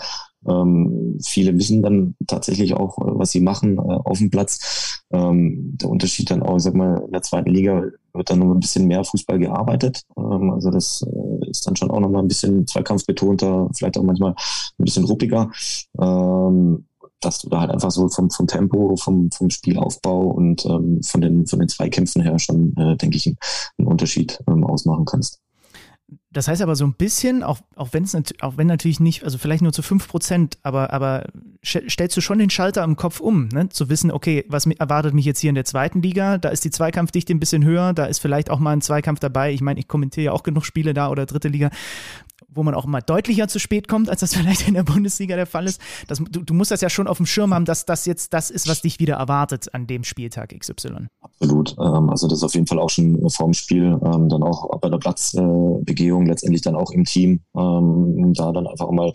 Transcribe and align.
Ähm, 0.48 1.18
viele 1.24 1.58
wissen 1.58 1.82
dann 1.82 2.16
tatsächlich 2.28 2.74
auch, 2.74 2.98
äh, 2.98 3.20
was 3.20 3.32
sie 3.32 3.42
machen 3.42 3.78
äh, 3.78 3.82
auf 3.82 4.18
dem 4.18 4.30
Platz. 4.30 5.02
Ähm, 5.12 5.78
der 5.78 5.90
Unterschied 5.90 6.30
dann 6.32 6.44
auch, 6.44 6.58
ich 6.58 6.64
sag 6.64 6.74
mal, 6.74 7.04
in 7.06 7.12
der 7.12 7.22
zweiten 7.22 7.52
Liga 7.52 7.84
wird 8.14 8.30
dann 8.30 8.40
noch 8.40 8.54
ein 8.54 8.60
bisschen 8.60 8.88
mehr 8.88 9.04
Fußball 9.04 9.40
gearbeitet. 9.40 10.04
Ähm, 10.18 10.52
also 10.52 10.72
das 10.72 11.04
äh, 11.04 11.50
ist 11.50 11.68
dann 11.68 11.76
schon 11.76 11.92
auch 11.92 12.00
noch 12.00 12.10
mal 12.10 12.20
ein 12.20 12.28
bisschen 12.28 12.66
zweikampfbetonter, 12.68 13.70
vielleicht 13.76 13.98
auch 13.98 14.04
manchmal 14.04 14.32
ein 14.32 14.86
bisschen 14.86 15.06
ruppiger. 15.06 15.52
Ähm, 16.00 16.86
dass 17.22 17.40
du 17.40 17.50
da 17.50 17.62
halt 17.62 17.72
einfach 17.72 17.92
so 17.92 18.10
vom, 18.10 18.30
vom 18.30 18.48
Tempo, 18.48 18.96
vom, 18.98 19.32
vom 19.32 19.50
Spielaufbau 19.50 20.22
und 20.22 20.66
ähm, 20.66 21.02
von, 21.04 21.22
den, 21.22 21.46
von 21.48 21.60
den 21.60 21.70
Zweikämpfen 21.70 22.22
her 22.22 22.40
schon, 22.40 22.76
äh, 22.78 22.98
denke 22.98 23.18
ich, 23.18 23.28
einen, 23.78 23.88
Unterschied 23.88 24.40
ähm, 24.48 24.64
ausmachen 24.66 25.06
kannst. 25.06 25.41
Das 26.34 26.48
heißt 26.48 26.62
aber 26.62 26.76
so 26.76 26.86
ein 26.86 26.94
bisschen, 26.94 27.44
auch, 27.44 27.60
auch, 27.76 27.90
wenn's, 27.92 28.16
auch 28.40 28.58
wenn 28.58 28.68
natürlich 28.68 29.00
nicht, 29.02 29.24
also 29.26 29.38
vielleicht 29.38 29.62
nur 29.62 29.74
zu 29.74 29.82
5 29.82 30.08
Prozent, 30.08 30.58
aber, 30.64 30.94
aber 30.94 31.26
stellst 31.64 32.16
du 32.16 32.22
schon 32.22 32.40
den 32.40 32.50
Schalter 32.50 32.84
im 32.84 32.96
Kopf 32.96 33.20
um, 33.20 33.50
ne? 33.50 33.68
zu 33.70 33.90
wissen, 33.90 34.12
okay, 34.12 34.46
was 34.48 34.66
erwartet 34.66 35.14
mich 35.14 35.26
jetzt 35.26 35.40
hier 35.40 35.50
in 35.50 35.56
der 35.56 35.66
zweiten 35.66 36.02
Liga? 36.02 36.38
Da 36.38 36.50
ist 36.50 36.64
die 36.64 36.72
Zweikampfdichte 36.72 37.34
ein 37.34 37.40
bisschen 37.40 37.66
höher, 37.66 37.94
da 37.94 38.06
ist 38.06 38.20
vielleicht 38.20 38.50
auch 38.50 38.60
mal 38.60 38.72
ein 38.72 38.82
Zweikampf 38.82 39.20
dabei. 39.20 39.52
Ich 39.52 39.62
meine, 39.62 39.80
ich 39.80 39.90
kommentiere 39.90 40.26
ja 40.26 40.32
auch 40.32 40.44
genug 40.44 40.66
Spiele 40.66 40.94
da 40.94 41.10
oder 41.10 41.26
dritte 41.26 41.50
Liga 41.50 41.70
wo 42.54 42.64
man 42.64 42.76
auch 42.76 42.86
immer 42.86 43.02
deutlicher 43.02 43.48
zu 43.48 43.60
spät 43.60 43.88
kommt, 43.88 44.10
als 44.10 44.20
das 44.22 44.34
vielleicht 44.36 44.68
in 44.68 44.74
der 44.74 44.84
Bundesliga 44.84 45.36
der 45.36 45.46
Fall 45.46 45.66
ist. 45.66 45.82
Das, 46.08 46.20
du, 46.20 46.42
du, 46.42 46.54
musst 46.54 46.72
das 46.72 46.82
ja 46.82 46.90
schon 46.90 47.08
auf 47.08 47.18
dem 47.18 47.26
Schirm 47.26 47.54
haben, 47.54 47.66
dass 47.66 47.86
das 47.86 48.06
jetzt 48.06 48.34
das 48.34 48.50
ist, 48.50 48.68
was 48.68 48.82
dich 48.82 49.00
wieder 49.00 49.16
erwartet 49.16 49.74
an 49.74 49.88
dem 49.88 50.04
Spieltag 50.04 50.58
XY. 50.58 51.08
Absolut. 51.22 51.76
Ähm, 51.80 52.10
also 52.10 52.28
das 52.28 52.40
ist 52.40 52.44
auf 52.44 52.54
jeden 52.54 52.68
Fall 52.68 52.80
auch 52.80 52.90
schon 52.90 53.30
vorm 53.30 53.54
Spiel, 53.54 54.00
ähm, 54.04 54.30
dann 54.30 54.44
auch 54.44 54.78
bei 54.80 54.90
der 54.90 54.98
Platzbegehung, 54.98 56.21
letztendlich 56.26 56.62
dann 56.62 56.76
auch 56.76 56.92
im 56.92 57.06
Team, 57.06 57.42
ähm, 57.56 58.34
da 58.34 58.52
dann 58.52 58.68
einfach 58.68 58.90
mal 58.92 59.12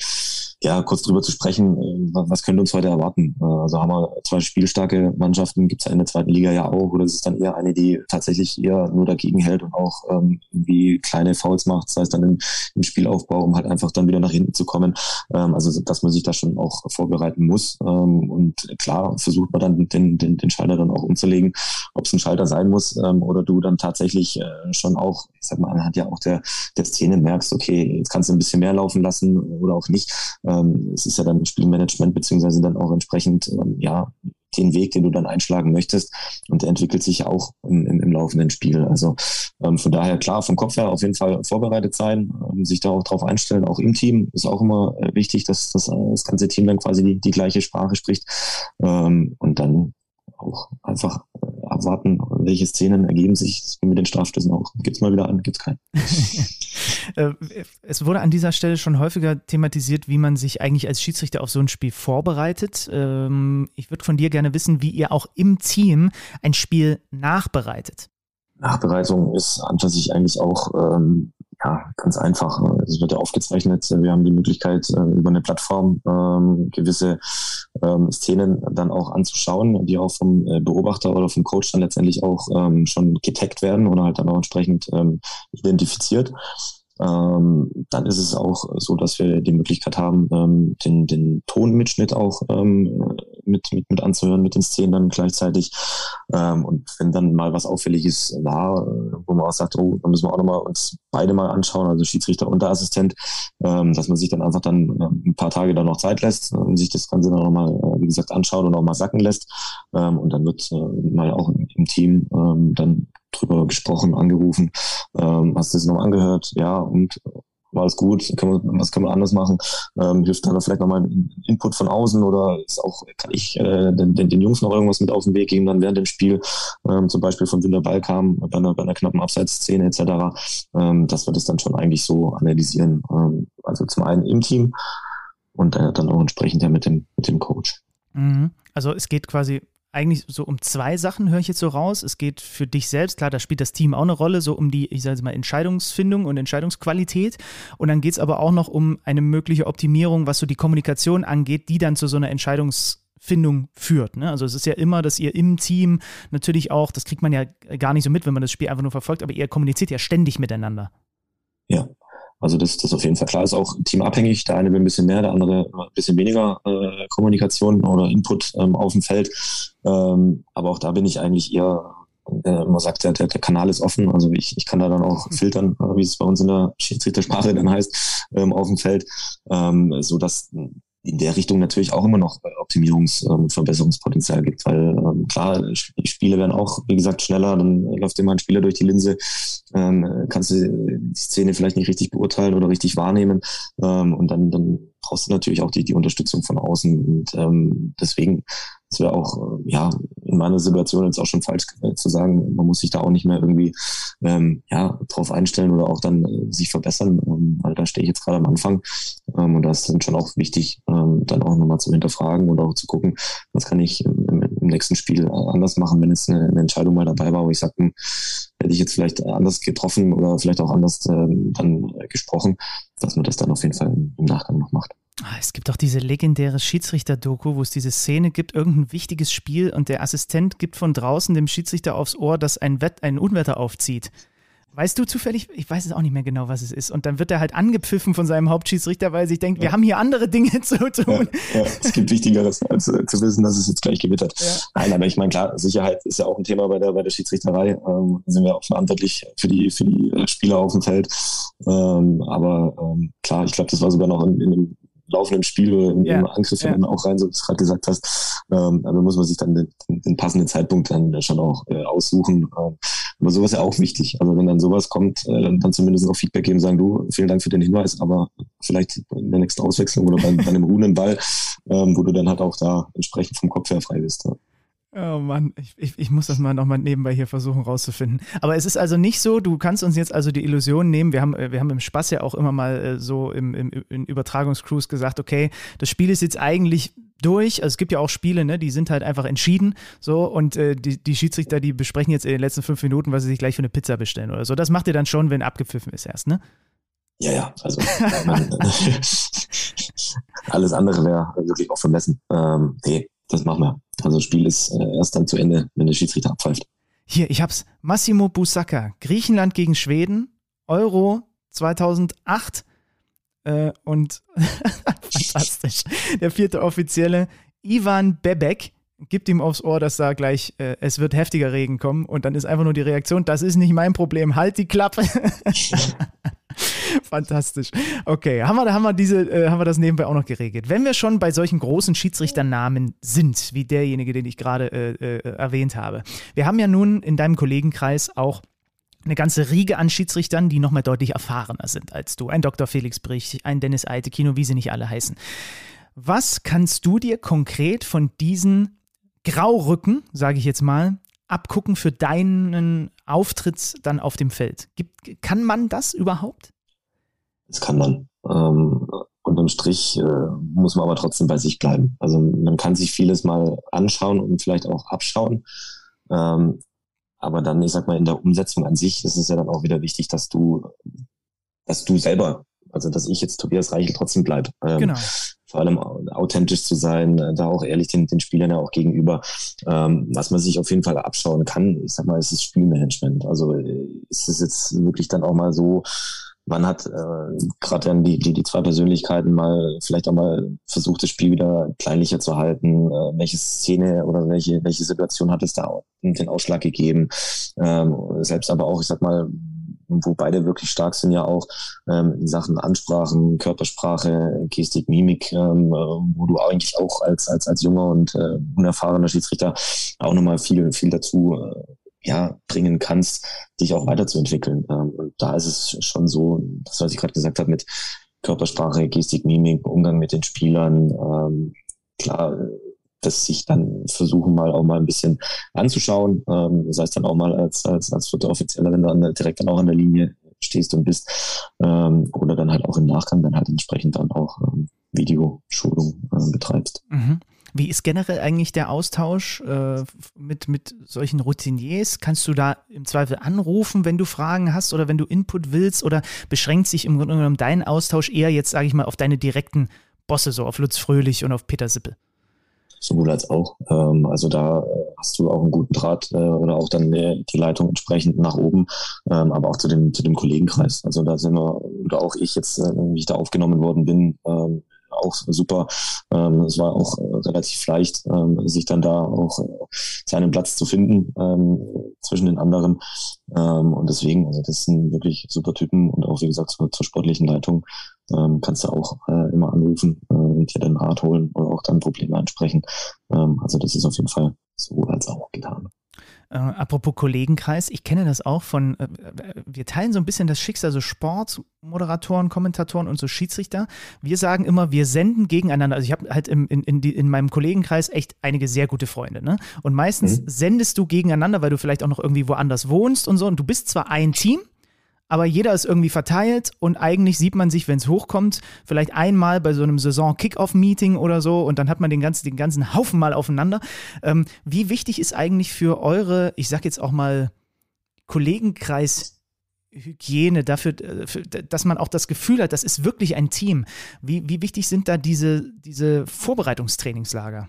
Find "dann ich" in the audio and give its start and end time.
367.43-367.73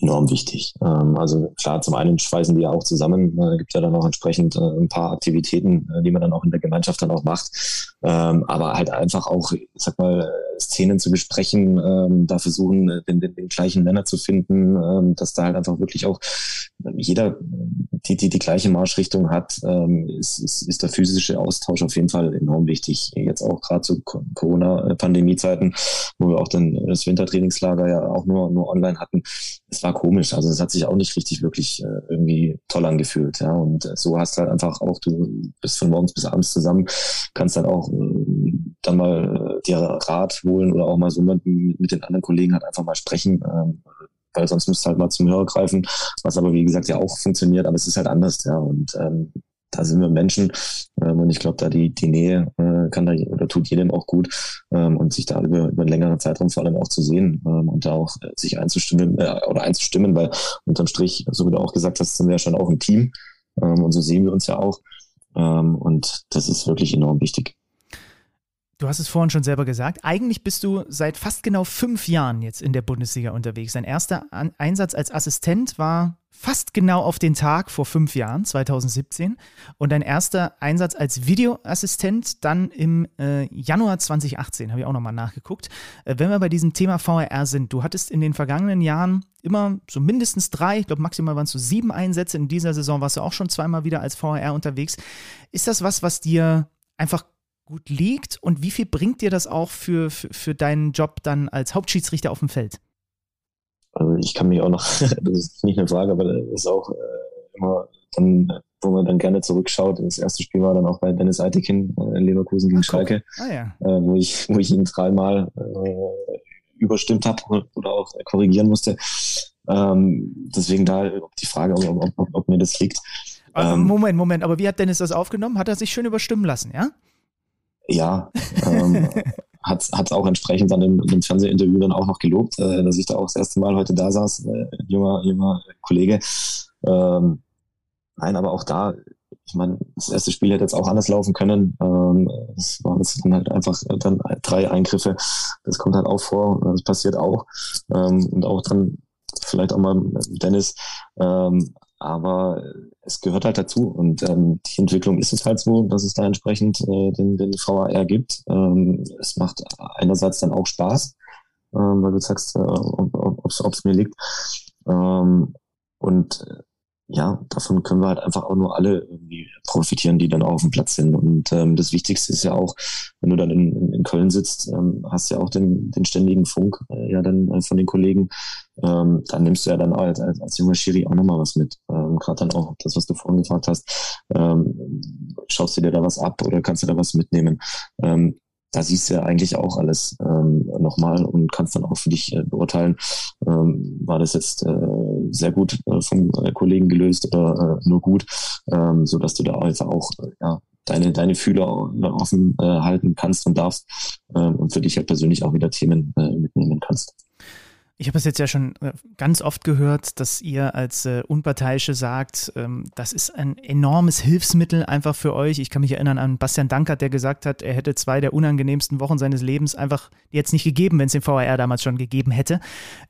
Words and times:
Enorm 0.00 0.30
wichtig. 0.30 0.74
Ähm, 0.82 1.16
also 1.16 1.52
klar, 1.60 1.80
zum 1.80 1.94
einen 1.94 2.18
schweißen 2.18 2.54
die 2.54 2.62
ja 2.62 2.70
auch 2.70 2.84
zusammen. 2.84 3.38
Äh, 3.38 3.58
gibt 3.58 3.74
ja 3.74 3.80
dann 3.80 3.94
auch 3.94 4.04
entsprechend 4.04 4.56
äh, 4.56 4.60
ein 4.60 4.88
paar 4.88 5.12
Aktivitäten, 5.12 5.88
äh, 5.90 6.02
die 6.02 6.10
man 6.10 6.22
dann 6.22 6.32
auch 6.32 6.44
in 6.44 6.50
der 6.50 6.60
Gemeinschaft 6.60 7.02
dann 7.02 7.10
auch 7.10 7.24
macht. 7.24 7.89
Ähm, 8.02 8.44
aber 8.44 8.74
halt 8.74 8.90
einfach 8.90 9.26
auch, 9.26 9.52
ich 9.52 9.68
sag 9.76 9.98
mal, 9.98 10.30
Szenen 10.58 10.98
zu 10.98 11.10
besprechen, 11.10 11.78
ähm, 11.78 12.26
da 12.26 12.38
versuchen, 12.38 13.02
den, 13.06 13.20
den, 13.20 13.34
den 13.34 13.48
gleichen 13.48 13.84
Nenner 13.84 14.04
zu 14.04 14.16
finden, 14.16 14.76
ähm, 14.76 15.14
dass 15.14 15.32
da 15.32 15.44
halt 15.44 15.56
einfach 15.56 15.78
wirklich 15.80 16.06
auch 16.06 16.18
jeder 16.96 17.36
die, 18.06 18.16
die 18.16 18.28
die 18.30 18.38
gleiche 18.38 18.70
Marschrichtung 18.70 19.30
hat, 19.30 19.60
ähm, 19.64 20.08
ist, 20.08 20.38
ist, 20.38 20.62
ist 20.62 20.82
der 20.82 20.88
physische 20.88 21.38
Austausch 21.38 21.82
auf 21.82 21.94
jeden 21.96 22.08
Fall 22.08 22.34
enorm 22.34 22.66
wichtig. 22.66 23.12
Jetzt 23.14 23.42
auch 23.42 23.60
gerade 23.60 23.82
zu 23.82 24.00
Corona-Pandemie-Zeiten, 24.00 25.74
wo 26.18 26.30
wir 26.30 26.38
auch 26.38 26.48
dann 26.48 26.74
das 26.86 27.06
Wintertrainingslager 27.06 27.88
ja 27.88 28.06
auch 28.06 28.24
nur, 28.24 28.50
nur 28.50 28.68
online 28.68 28.98
hatten. 28.98 29.22
Es 29.68 29.82
war 29.82 29.92
komisch. 29.92 30.34
Also 30.34 30.48
es 30.48 30.60
hat 30.60 30.70
sich 30.70 30.86
auch 30.86 30.96
nicht 30.96 31.14
richtig 31.16 31.42
wirklich 31.42 31.82
äh, 31.82 32.00
irgendwie 32.08 32.58
toll 32.68 32.86
angefühlt. 32.86 33.40
Ja. 33.40 33.52
Und 33.52 33.84
äh, 33.84 33.96
so 33.96 34.18
hast 34.18 34.36
du 34.36 34.42
halt 34.42 34.50
einfach 34.50 34.80
auch, 34.80 34.98
du 35.00 35.52
bist 35.60 35.78
von 35.78 35.90
morgens 35.90 36.14
bis 36.14 36.24
abends 36.24 36.52
zusammen, 36.52 36.86
kannst 37.34 37.56
dann 37.56 37.66
auch 37.66 37.89
äh, 37.89 37.89
dann 38.82 38.96
mal 38.96 39.58
äh, 39.58 39.62
dir 39.66 39.78
Rat 39.78 40.42
holen 40.44 40.72
oder 40.72 40.86
auch 40.86 40.96
mal 40.96 41.10
so 41.10 41.22
mit, 41.22 41.44
mit 41.44 41.92
den 41.92 42.02
anderen 42.02 42.22
Kollegen 42.22 42.52
halt 42.52 42.64
einfach 42.64 42.84
mal 42.84 42.94
sprechen. 42.94 43.42
Ähm, 43.44 43.82
weil 44.34 44.48
sonst 44.48 44.68
müsst 44.68 44.86
halt 44.86 44.98
mal 44.98 45.10
zum 45.10 45.28
Hörer 45.28 45.46
greifen, 45.46 45.86
was 46.22 46.38
aber 46.38 46.52
wie 46.52 46.64
gesagt 46.64 46.88
ja 46.88 46.96
auch 46.96 47.18
funktioniert, 47.18 47.66
aber 47.66 47.74
es 47.76 47.86
ist 47.86 47.96
halt 47.96 48.06
anders, 48.06 48.44
ja. 48.44 48.56
Und 48.56 48.94
ähm, 49.00 49.32
da 49.70 49.84
sind 49.84 50.00
wir 50.00 50.08
Menschen 50.08 50.52
ähm, 51.00 51.20
und 51.20 51.30
ich 51.30 51.38
glaube, 51.38 51.56
da 51.56 51.68
die, 51.68 51.94
die 51.94 52.08
Nähe 52.08 52.52
äh, 52.58 52.90
kann 52.90 53.06
da 53.06 53.12
oder 53.12 53.46
tut 53.46 53.68
jedem 53.68 53.90
auch 53.90 54.06
gut 54.06 54.62
ähm, 54.72 54.96
und 54.96 55.12
sich 55.12 55.26
da 55.26 55.40
über, 55.40 55.68
über 55.68 55.82
einen 55.82 55.90
längeren 55.90 56.18
Zeitraum 56.18 56.50
vor 56.50 56.64
allem 56.64 56.76
auch 56.76 56.88
zu 56.88 57.02
sehen 57.02 57.42
ähm, 57.46 57.68
und 57.68 57.86
da 57.86 57.92
auch 57.92 58.16
äh, 58.22 58.30
sich 58.36 58.58
einzustimmen 58.58 59.18
äh, 59.18 59.40
oder 59.46 59.62
einzustimmen, 59.62 60.14
weil 60.14 60.30
unterm 60.64 60.88
Strich, 60.88 61.24
so 61.30 61.46
wie 61.46 61.52
du 61.52 61.58
auch 61.58 61.72
gesagt 61.72 62.00
hast, 62.00 62.16
sind 62.16 62.26
wir 62.26 62.34
ja 62.34 62.38
schon 62.38 62.56
auch 62.56 62.68
ein 62.68 62.80
Team 62.80 63.12
ähm, 63.62 63.84
und 63.84 63.92
so 63.92 64.00
sehen 64.00 64.24
wir 64.24 64.32
uns 64.32 64.46
ja 64.48 64.58
auch 64.58 64.80
ähm, 65.36 65.76
und 65.76 66.22
das 66.30 66.48
ist 66.48 66.66
wirklich 66.66 66.92
enorm 66.92 67.20
wichtig. 67.20 67.54
Du 68.80 68.88
hast 68.88 68.98
es 68.98 69.08
vorhin 69.08 69.28
schon 69.28 69.42
selber 69.42 69.66
gesagt. 69.66 69.98
Eigentlich 70.04 70.42
bist 70.42 70.64
du 70.64 70.84
seit 70.88 71.18
fast 71.18 71.42
genau 71.42 71.64
fünf 71.64 72.08
Jahren 72.08 72.40
jetzt 72.40 72.62
in 72.62 72.72
der 72.72 72.80
Bundesliga 72.80 73.32
unterwegs. 73.32 73.74
Dein 73.74 73.84
erster 73.84 74.24
An 74.30 74.52
Einsatz 74.56 74.94
als 74.94 75.12
Assistent 75.12 75.78
war 75.78 76.16
fast 76.30 76.72
genau 76.72 77.02
auf 77.02 77.18
den 77.18 77.34
Tag 77.34 77.70
vor 77.70 77.84
fünf 77.84 78.14
Jahren, 78.14 78.46
2017. 78.46 79.36
Und 79.76 79.92
dein 79.92 80.00
erster 80.00 80.54
Einsatz 80.60 80.94
als 80.94 81.26
Videoassistent 81.26 82.42
dann 82.42 82.70
im 82.70 83.06
äh, 83.18 83.54
Januar 83.54 83.98
2018, 83.98 84.70
habe 84.70 84.80
ich 84.80 84.86
auch 84.86 84.94
nochmal 84.94 85.12
nachgeguckt. 85.12 85.68
Äh, 86.06 86.14
wenn 86.16 86.30
wir 86.30 86.38
bei 86.38 86.48
diesem 86.48 86.72
Thema 86.72 86.96
VRR 86.96 87.44
sind, 87.44 87.74
du 87.74 87.82
hattest 87.82 88.10
in 88.10 88.22
den 88.22 88.32
vergangenen 88.32 88.80
Jahren 88.80 89.26
immer 89.42 89.78
so 89.90 90.00
mindestens 90.00 90.48
drei, 90.48 90.78
ich 90.78 90.86
glaube 90.86 91.02
maximal 91.02 91.36
waren 91.36 91.44
es 91.44 91.50
so 91.50 91.58
sieben 91.58 91.92
Einsätze. 91.92 92.38
In 92.38 92.48
dieser 92.48 92.72
Saison 92.72 93.02
warst 93.02 93.18
du 93.18 93.20
auch 93.20 93.34
schon 93.34 93.50
zweimal 93.50 93.84
wieder 93.84 94.00
als 94.00 94.14
VRR 94.14 94.54
unterwegs. 94.54 94.96
Ist 95.52 95.66
das 95.66 95.82
was, 95.82 96.02
was 96.02 96.22
dir 96.22 96.70
einfach 96.96 97.24
gut 97.70 97.88
liegt 97.88 98.38
und 98.42 98.62
wie 98.62 98.70
viel 98.70 98.86
bringt 98.86 99.22
dir 99.22 99.30
das 99.30 99.46
auch 99.46 99.70
für, 99.70 100.10
für, 100.10 100.28
für 100.32 100.54
deinen 100.54 100.90
Job 100.90 101.22
dann 101.22 101.48
als 101.48 101.74
Hauptschiedsrichter 101.74 102.30
auf 102.30 102.40
dem 102.40 102.48
Feld? 102.48 102.80
Also 103.92 104.16
ich 104.16 104.34
kann 104.34 104.48
mich 104.48 104.60
auch 104.60 104.68
noch, 104.68 104.82
das 105.00 105.38
ist 105.38 105.64
nicht 105.64 105.78
eine 105.78 105.88
Frage, 105.88 106.12
aber 106.12 106.24
das 106.24 106.42
ist 106.52 106.66
auch 106.66 106.90
äh, 106.90 107.58
immer 107.58 107.88
dann, 108.16 108.52
wo 108.82 108.90
man 108.90 109.04
dann 109.04 109.18
gerne 109.18 109.40
zurückschaut. 109.40 110.00
Das 110.00 110.18
erste 110.18 110.42
Spiel 110.42 110.62
war 110.62 110.74
dann 110.74 110.84
auch 110.84 110.98
bei 110.98 111.12
Dennis 111.12 111.40
Eitekin 111.40 111.94
äh, 111.96 112.18
in 112.18 112.26
Leverkusen 112.26 112.68
gegen 112.68 112.80
Ach, 112.80 112.84
Schalke, 112.84 113.22
ah, 113.38 113.52
ja. 113.52 113.62
äh, 113.80 114.02
wo 114.02 114.16
ich, 114.16 114.48
wo 114.48 114.58
ich 114.58 114.70
ihn 114.70 114.84
dreimal 114.84 115.52
überstimmt 116.76 117.24
habe 117.26 117.42
oder 117.74 117.90
auch 117.90 118.12
korrigieren 118.24 118.68
musste. 118.68 118.96
Ähm, 119.68 120.32
deswegen 120.56 120.84
da 120.84 121.08
die 121.40 121.46
Frage, 121.46 121.74
ob, 121.74 122.12
ob, 122.16 122.28
ob 122.32 122.48
mir 122.48 122.58
das 122.58 122.80
liegt. 122.80 122.98
Ähm, 123.54 123.84
Moment, 123.84 124.16
Moment, 124.16 124.42
aber 124.42 124.58
wie 124.58 124.66
hat 124.66 124.78
Dennis 124.78 124.98
das 124.98 125.12
aufgenommen? 125.12 125.58
Hat 125.58 125.68
er 125.68 125.76
sich 125.76 125.92
schön 125.92 126.06
überstimmen 126.06 126.44
lassen, 126.44 126.72
ja? 126.74 126.90
Ja, 127.90 128.30
ähm, 128.66 129.08
hat 129.62 129.82
es 129.82 130.12
auch 130.12 130.26
entsprechend 130.26 130.70
dann 130.70 130.82
im, 130.82 131.00
im 131.00 131.22
Fernsehinterview 131.22 131.78
dann 131.78 131.92
auch 131.92 132.06
noch 132.06 132.18
gelobt, 132.18 132.58
äh, 132.58 132.82
dass 132.82 132.98
ich 132.98 133.06
da 133.06 133.16
auch 133.16 133.26
das 133.26 133.36
erste 133.36 133.60
Mal 133.60 133.74
heute 133.74 133.94
da 133.94 134.10
saß, 134.10 134.46
äh, 134.46 134.66
junger, 134.88 135.22
junger 135.24 135.62
Kollege. 135.80 136.18
Ähm, 136.86 137.42
nein, 138.16 138.36
aber 138.36 138.52
auch 138.52 138.64
da, 138.64 138.94
ich 139.44 139.54
meine, 139.54 139.78
das 139.96 140.08
erste 140.08 140.32
Spiel 140.32 140.52
hätte 140.52 140.64
jetzt 140.64 140.74
auch 140.74 140.88
anders 140.88 141.08
laufen 141.08 141.34
können. 141.34 141.76
Ähm, 141.80 142.30
es 142.56 142.82
waren 142.84 142.98
jetzt 142.98 143.22
dann 143.22 143.34
halt 143.34 143.50
einfach 143.50 143.78
dann 143.98 144.18
drei 144.42 144.70
Eingriffe. 144.70 145.16
Das 145.64 145.78
kommt 145.78 145.94
halt 145.94 146.06
auch 146.06 146.20
vor, 146.20 146.60
das 146.64 146.82
passiert 146.82 147.16
auch. 147.16 147.46
Ähm, 147.94 148.26
und 148.26 148.44
auch 148.46 148.62
dann 148.62 148.98
vielleicht 149.44 149.72
auch 149.72 149.78
mal 149.78 150.00
Dennis. 150.42 150.74
Ähm, 151.20 151.74
aber 152.00 152.62
es 153.02 153.20
gehört 153.20 153.44
halt 153.44 153.58
dazu 153.58 153.88
und 153.88 154.22
ähm, 154.28 154.60
die 154.66 154.80
Entwicklung 154.80 155.18
ist 155.18 155.32
es 155.32 155.44
halt 155.44 155.60
so, 155.60 155.82
dass 155.84 156.02
es 156.02 156.14
da 156.14 156.24
entsprechend 156.24 156.80
äh, 156.80 157.12
den, 157.12 157.36
den 157.36 157.52
VAR 157.52 158.04
gibt. 158.06 158.42
Ähm, 158.48 159.04
es 159.20 159.36
macht 159.36 159.62
einerseits 159.96 160.40
dann 160.40 160.52
auch 160.52 160.66
Spaß, 160.66 161.14
ähm, 161.74 162.02
weil 162.02 162.12
du 162.12 162.18
sagst, 162.18 162.56
äh, 162.56 162.60
ob 162.60 163.72
es 163.72 163.84
mir 163.84 163.92
liegt. 163.92 164.14
Ähm, 164.88 165.54
und 165.98 166.44
ja, 167.12 167.44
davon 167.48 167.82
können 167.82 168.00
wir 168.00 168.08
halt 168.08 168.20
einfach 168.20 168.44
auch 168.44 168.54
nur 168.54 168.76
alle 168.76 169.00
irgendwie 169.00 169.48
profitieren, 169.66 170.18
die 170.18 170.28
dann 170.28 170.42
auch 170.42 170.52
auf 170.52 170.62
dem 170.62 170.70
Platz 170.70 170.94
sind. 170.94 171.14
Und 171.14 171.52
ähm, 171.52 171.76
das 171.76 171.92
Wichtigste 171.92 172.32
ist 172.32 172.44
ja 172.44 172.52
auch, 172.52 172.74
wenn 173.20 173.30
du 173.30 173.36
dann 173.36 173.50
in, 173.50 173.72
in, 173.74 173.92
in 173.92 174.02
Köln 174.02 174.30
sitzt, 174.30 174.68
ähm, 174.68 175.04
hast 175.10 175.30
ja 175.30 175.38
auch 175.38 175.50
den, 175.50 175.90
den 175.90 176.04
ständigen 176.04 176.46
Funk 176.46 176.78
äh, 176.88 177.10
ja 177.10 177.22
dann 177.22 177.48
äh, 177.48 177.60
von 177.62 177.76
den 177.76 177.86
Kollegen. 177.86 178.28
Ähm, 178.82 179.24
dann 179.28 179.42
nimmst 179.42 179.66
du 179.66 179.70
ja 179.70 179.76
dann 179.76 179.92
als, 179.92 180.20
als, 180.20 180.40
als 180.40 180.58
junger 180.58 180.74
Schiri 180.74 181.06
auch 181.06 181.14
nochmal 181.14 181.38
was 181.38 181.56
mit. 181.56 181.76
Ähm, 181.90 182.16
Gerade 182.18 182.46
dann 182.46 182.52
auch 182.52 182.74
das, 182.78 182.96
was 182.96 183.06
du 183.06 183.14
vorhin 183.14 183.42
gefragt 183.42 183.66
hast. 183.68 184.22
Ähm, 184.34 185.02
schaust 185.48 185.76
du 185.76 185.80
dir 185.80 185.90
da 185.90 186.02
was 186.02 186.18
ab 186.18 186.40
oder 186.44 186.62
kannst 186.62 186.82
du 186.82 186.86
da 186.86 186.96
was 186.96 187.14
mitnehmen? 187.14 187.58
Ähm, 188.02 188.38
da 188.72 188.82
siehst 188.82 189.10
du 189.10 189.14
ja 189.14 189.22
eigentlich 189.22 189.56
auch 189.56 189.78
alles 189.78 190.16
ähm, 190.20 190.66
nochmal 190.78 191.24
und 191.24 191.50
kannst 191.52 191.76
dann 191.76 191.84
auch 191.84 191.96
für 191.96 192.10
dich 192.10 192.34
äh, 192.34 192.42
beurteilen, 192.42 192.96
ähm, 193.46 194.00
war 194.04 194.18
das 194.18 194.34
jetzt 194.34 194.64
äh, 194.64 194.88
sehr 195.30 195.52
gut 195.52 195.78
äh, 195.86 196.00
vom 196.00 196.30
äh, 196.44 196.52
Kollegen 196.52 196.88
gelöst 196.88 197.26
oder 197.26 197.78
äh, 197.84 197.88
nur 197.88 198.00
gut, 198.00 198.26
ähm, 198.72 199.06
so 199.06 199.18
dass 199.18 199.34
du 199.34 199.42
da 199.42 199.54
einfach 199.54 199.86
auch 199.86 200.10
äh, 200.22 200.30
ja, 200.40 200.60
deine, 200.84 201.12
deine 201.12 201.34
Fühler 201.34 201.68
offen 201.68 202.56
äh, 202.60 202.64
halten 202.64 203.14
kannst 203.14 203.46
und 203.46 203.58
darfst 203.58 204.20
ähm, 204.34 204.56
und 204.56 204.72
für 204.72 204.80
dich 204.80 204.96
halt 204.96 205.06
persönlich 205.06 205.44
auch 205.44 205.52
wieder 205.52 205.70
Themen 205.70 206.12
äh, 206.16 206.30
mitnehmen 206.30 206.80
kannst. 206.80 207.14
Ich 208.00 208.08
habe 208.08 208.16
es 208.16 208.24
jetzt 208.24 208.38
ja 208.38 208.46
schon 208.46 208.76
äh, 208.80 208.94
ganz 209.18 209.42
oft 209.42 209.62
gehört, 209.62 210.20
dass 210.20 210.40
ihr 210.40 210.74
als 210.74 211.04
äh, 211.04 211.22
Unparteiische 211.28 211.92
sagt, 211.92 212.50
ähm, 212.56 212.90
das 212.94 213.12
ist 213.12 213.28
ein 213.28 213.58
enormes 213.58 214.20
Hilfsmittel 214.20 214.86
einfach 214.86 215.14
für 215.14 215.34
euch. 215.34 215.58
Ich 215.58 215.68
kann 215.68 215.82
mich 215.82 215.92
erinnern 215.92 216.16
an 216.16 216.38
Bastian 216.38 216.68
Dankert, 216.68 217.02
der 217.02 217.10
gesagt 217.10 217.44
hat, 217.44 217.60
er 217.60 217.74
hätte 217.74 217.94
zwei 217.94 218.22
der 218.22 218.32
unangenehmsten 218.32 219.00
Wochen 219.00 219.18
seines 219.18 219.42
Lebens 219.42 219.74
einfach 219.74 220.10
jetzt 220.30 220.54
nicht 220.54 220.64
gegeben, 220.64 220.98
wenn 220.98 221.08
es 221.08 221.12
den 221.12 221.26
VAR 221.26 221.58
damals 221.58 221.82
schon 221.82 221.98
gegeben 221.98 222.30
hätte. 222.30 222.60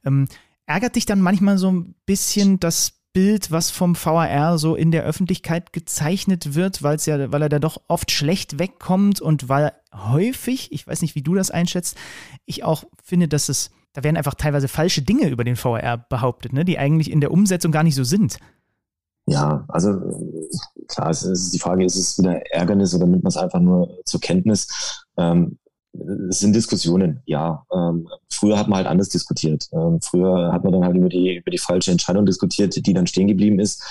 Ähm, 0.05 0.27
ärgert 0.67 0.97
dich 0.97 1.07
dann 1.07 1.21
manchmal 1.21 1.57
so 1.57 1.71
ein 1.71 1.95
bisschen 2.05 2.59
das 2.59 2.95
Bild, 3.13 3.53
was 3.53 3.71
vom 3.71 3.95
VAR 3.95 4.59
so 4.59 4.75
in 4.75 4.91
der 4.91 5.05
Öffentlichkeit 5.05 5.73
gezeichnet 5.73 6.57
wird, 6.57 6.83
weil 6.83 6.97
es 6.97 7.07
ja, 7.07 7.31
weil 7.31 7.43
er 7.43 7.49
da 7.49 7.61
doch 7.61 7.81
oft 7.87 8.11
schlecht 8.11 8.59
wegkommt 8.59 9.21
und 9.21 9.49
weil 9.49 9.73
häufig, 9.95 10.73
ich 10.73 10.85
weiß 10.85 11.01
nicht, 11.03 11.15
wie 11.15 11.23
du 11.23 11.37
das 11.37 11.53
einschätzt, 11.53 11.97
ich 12.45 12.65
auch 12.65 12.83
finde, 13.05 13.29
dass 13.29 13.49
es 13.49 13.71
da 13.93 14.05
werden 14.05 14.17
einfach 14.17 14.35
teilweise 14.35 14.69
falsche 14.69 15.03
Dinge 15.03 15.29
über 15.29 15.45
den 15.45 15.57
VR 15.57 15.99
behauptet, 15.99 16.53
ne, 16.53 16.65
die 16.65 16.79
eigentlich 16.79 17.11
in 17.11 17.21
der 17.21 17.31
Umsetzung 17.31 17.73
gar 17.73 17.83
nicht 17.83 17.95
so 17.95 18.05
sind. 18.05 18.39
Ja, 19.27 19.65
also 19.69 19.93
klar, 20.89 21.11
es 21.11 21.23
ist 21.23 21.55
die 21.55 21.61
Frage, 21.61 21.85
ist 21.85 21.95
es 21.95 22.19
wieder 22.19 22.41
Ärgernis 22.53 22.95
oder 22.95 23.07
nimmt 23.07 23.23
man 23.23 23.29
es 23.29 23.37
einfach 23.37 23.61
nur 23.61 23.99
zur 24.05 24.21
Kenntnis? 24.21 25.07
Ähm, 25.17 25.60
es 25.93 26.39
sind 26.39 26.55
Diskussionen, 26.55 27.21
ja. 27.27 27.65
Ähm, 27.73 28.09
früher 28.31 28.59
hat 28.59 28.69
man 28.69 28.79
halt 28.79 28.87
anders 28.87 29.09
diskutiert. 29.09 29.67
Ähm, 29.73 30.01
früher 30.01 30.53
hat 30.53 30.63
man 30.63 30.73
dann 30.73 30.85
halt 30.85 30.97
über 30.97 31.09
die, 31.09 31.37
über 31.37 31.51
die 31.51 31.59
falsche 31.59 31.91
Entscheidung 31.91 32.27
diskutiert, 32.27 32.75
die 32.87 32.95
dann 32.95 33.07
stehen 33.07 33.27
geblieben 33.27 33.59
ist. 33.59 33.83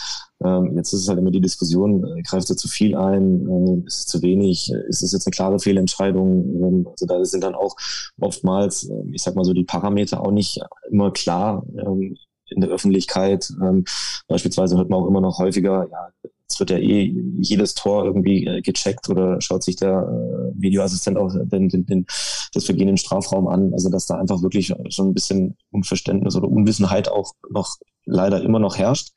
Ähm, 0.44 0.78
jetzt 0.78 0.94
ist 0.94 1.02
es 1.02 1.10
halt 1.10 1.20
immer 1.20 1.32
die 1.32 1.42
Diskussion, 1.42 2.06
äh, 2.06 2.22
greift 2.22 2.50
er 2.50 2.56
zu 2.56 2.70
viel 2.70 2.96
ein, 2.96 3.48
äh, 3.48 3.88
ist 3.88 4.00
es 4.00 4.06
zu 4.06 4.22
wenig, 4.22 4.72
ist 4.88 5.04
es 5.04 5.12
jetzt 5.12 5.28
eine 5.28 5.32
klare 5.32 5.60
Fehlentscheidung? 5.60 6.64
Ähm, 6.64 6.88
also 6.90 7.06
da 7.06 7.24
sind 7.26 7.44
dann 7.44 7.56
auch 7.56 7.76
oftmals, 8.20 8.90
äh, 8.90 9.04
ich 9.12 9.22
sag 9.22 9.36
mal 9.36 9.44
so, 9.44 9.54
die 9.54 9.66
Parameter 9.66 10.22
auch 10.22 10.32
nicht 10.32 10.62
immer 10.90 11.12
klar 11.12 11.66
ähm, 11.78 12.16
in 12.50 12.62
der 12.62 12.70
Öffentlichkeit. 12.70 13.52
Ähm, 13.62 13.84
beispielsweise 14.28 14.78
hört 14.78 14.90
man 14.90 15.02
auch 15.02 15.08
immer 15.08 15.22
noch 15.22 15.40
häufiger, 15.40 15.88
ja, 15.92 16.30
es 16.50 16.60
wird 16.60 16.72
ja 16.72 16.78
eh 16.78 17.16
jedes 17.40 17.76
Tor 17.76 18.06
irgendwie 18.06 18.46
äh, 18.46 18.62
gecheckt 18.62 19.10
oder 19.10 19.40
schaut 19.40 19.64
sich 19.64 19.76
der 19.76 19.92
äh, 19.92 20.62
Videoassistent 20.62 21.18
auch 21.18 21.32
den, 21.34 21.70
den, 21.70 21.86
den, 21.86 22.06
das 22.54 22.66
Vergehen 22.66 22.88
im 22.88 22.98
Strafraum 22.98 23.48
an. 23.48 23.72
Also 23.74 23.90
dass 23.90 24.08
da 24.08 24.16
einfach 24.16 24.42
wirklich 24.42 24.74
schon 24.90 25.10
ein 25.10 25.14
bisschen 25.14 25.58
Unverständnis 25.72 26.36
oder 26.36 26.50
Unwissenheit 26.50 27.10
auch 27.10 27.34
noch 27.50 27.78
leider 28.06 28.42
immer 28.42 28.60
noch 28.60 28.78
herrscht, 28.78 29.12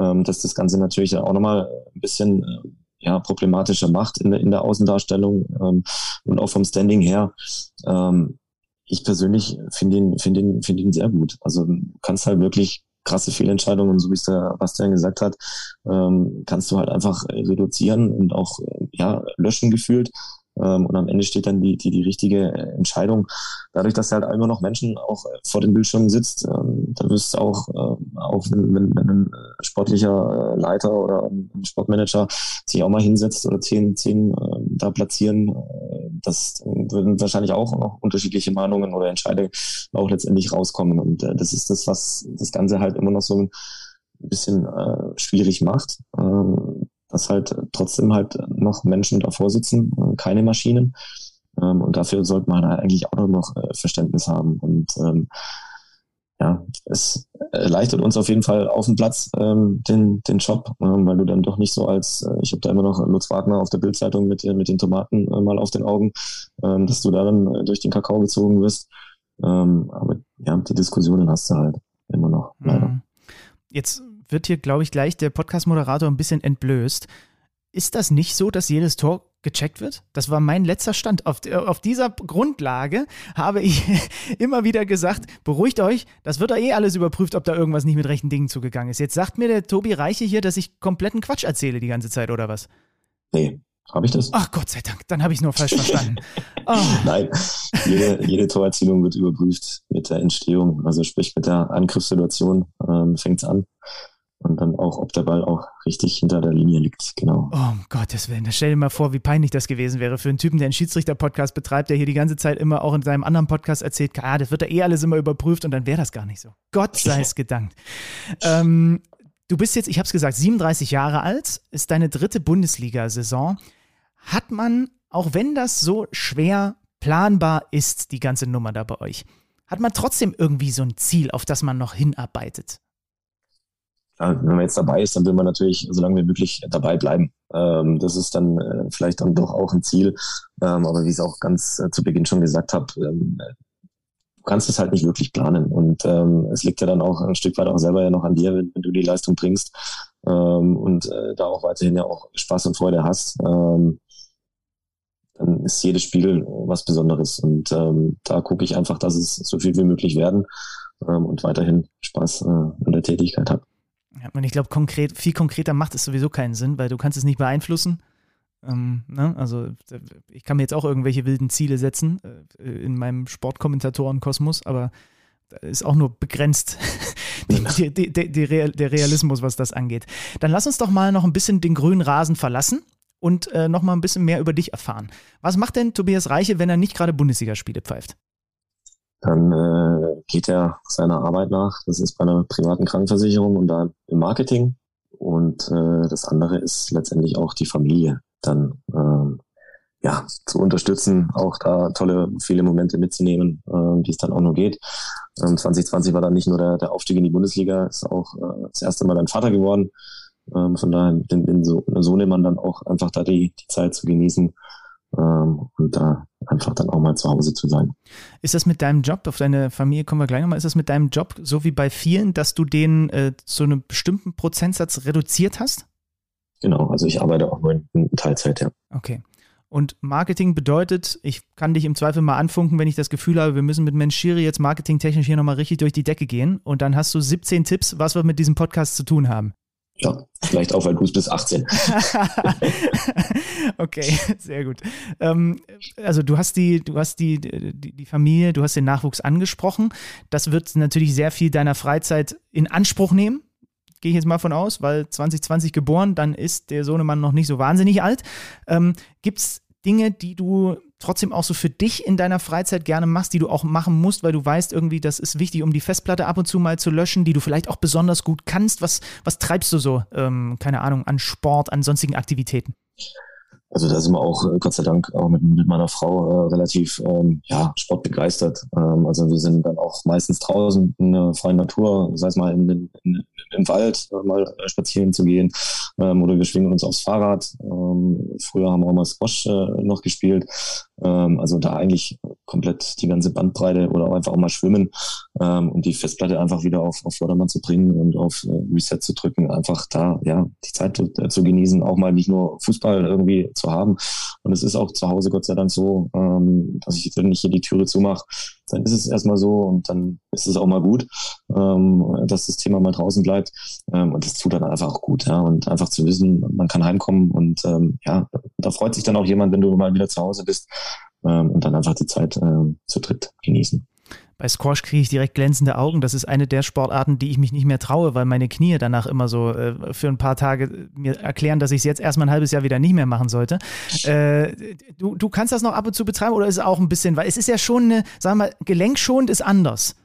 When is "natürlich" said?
0.78-1.16, 135.46-135.88, 250.76-251.14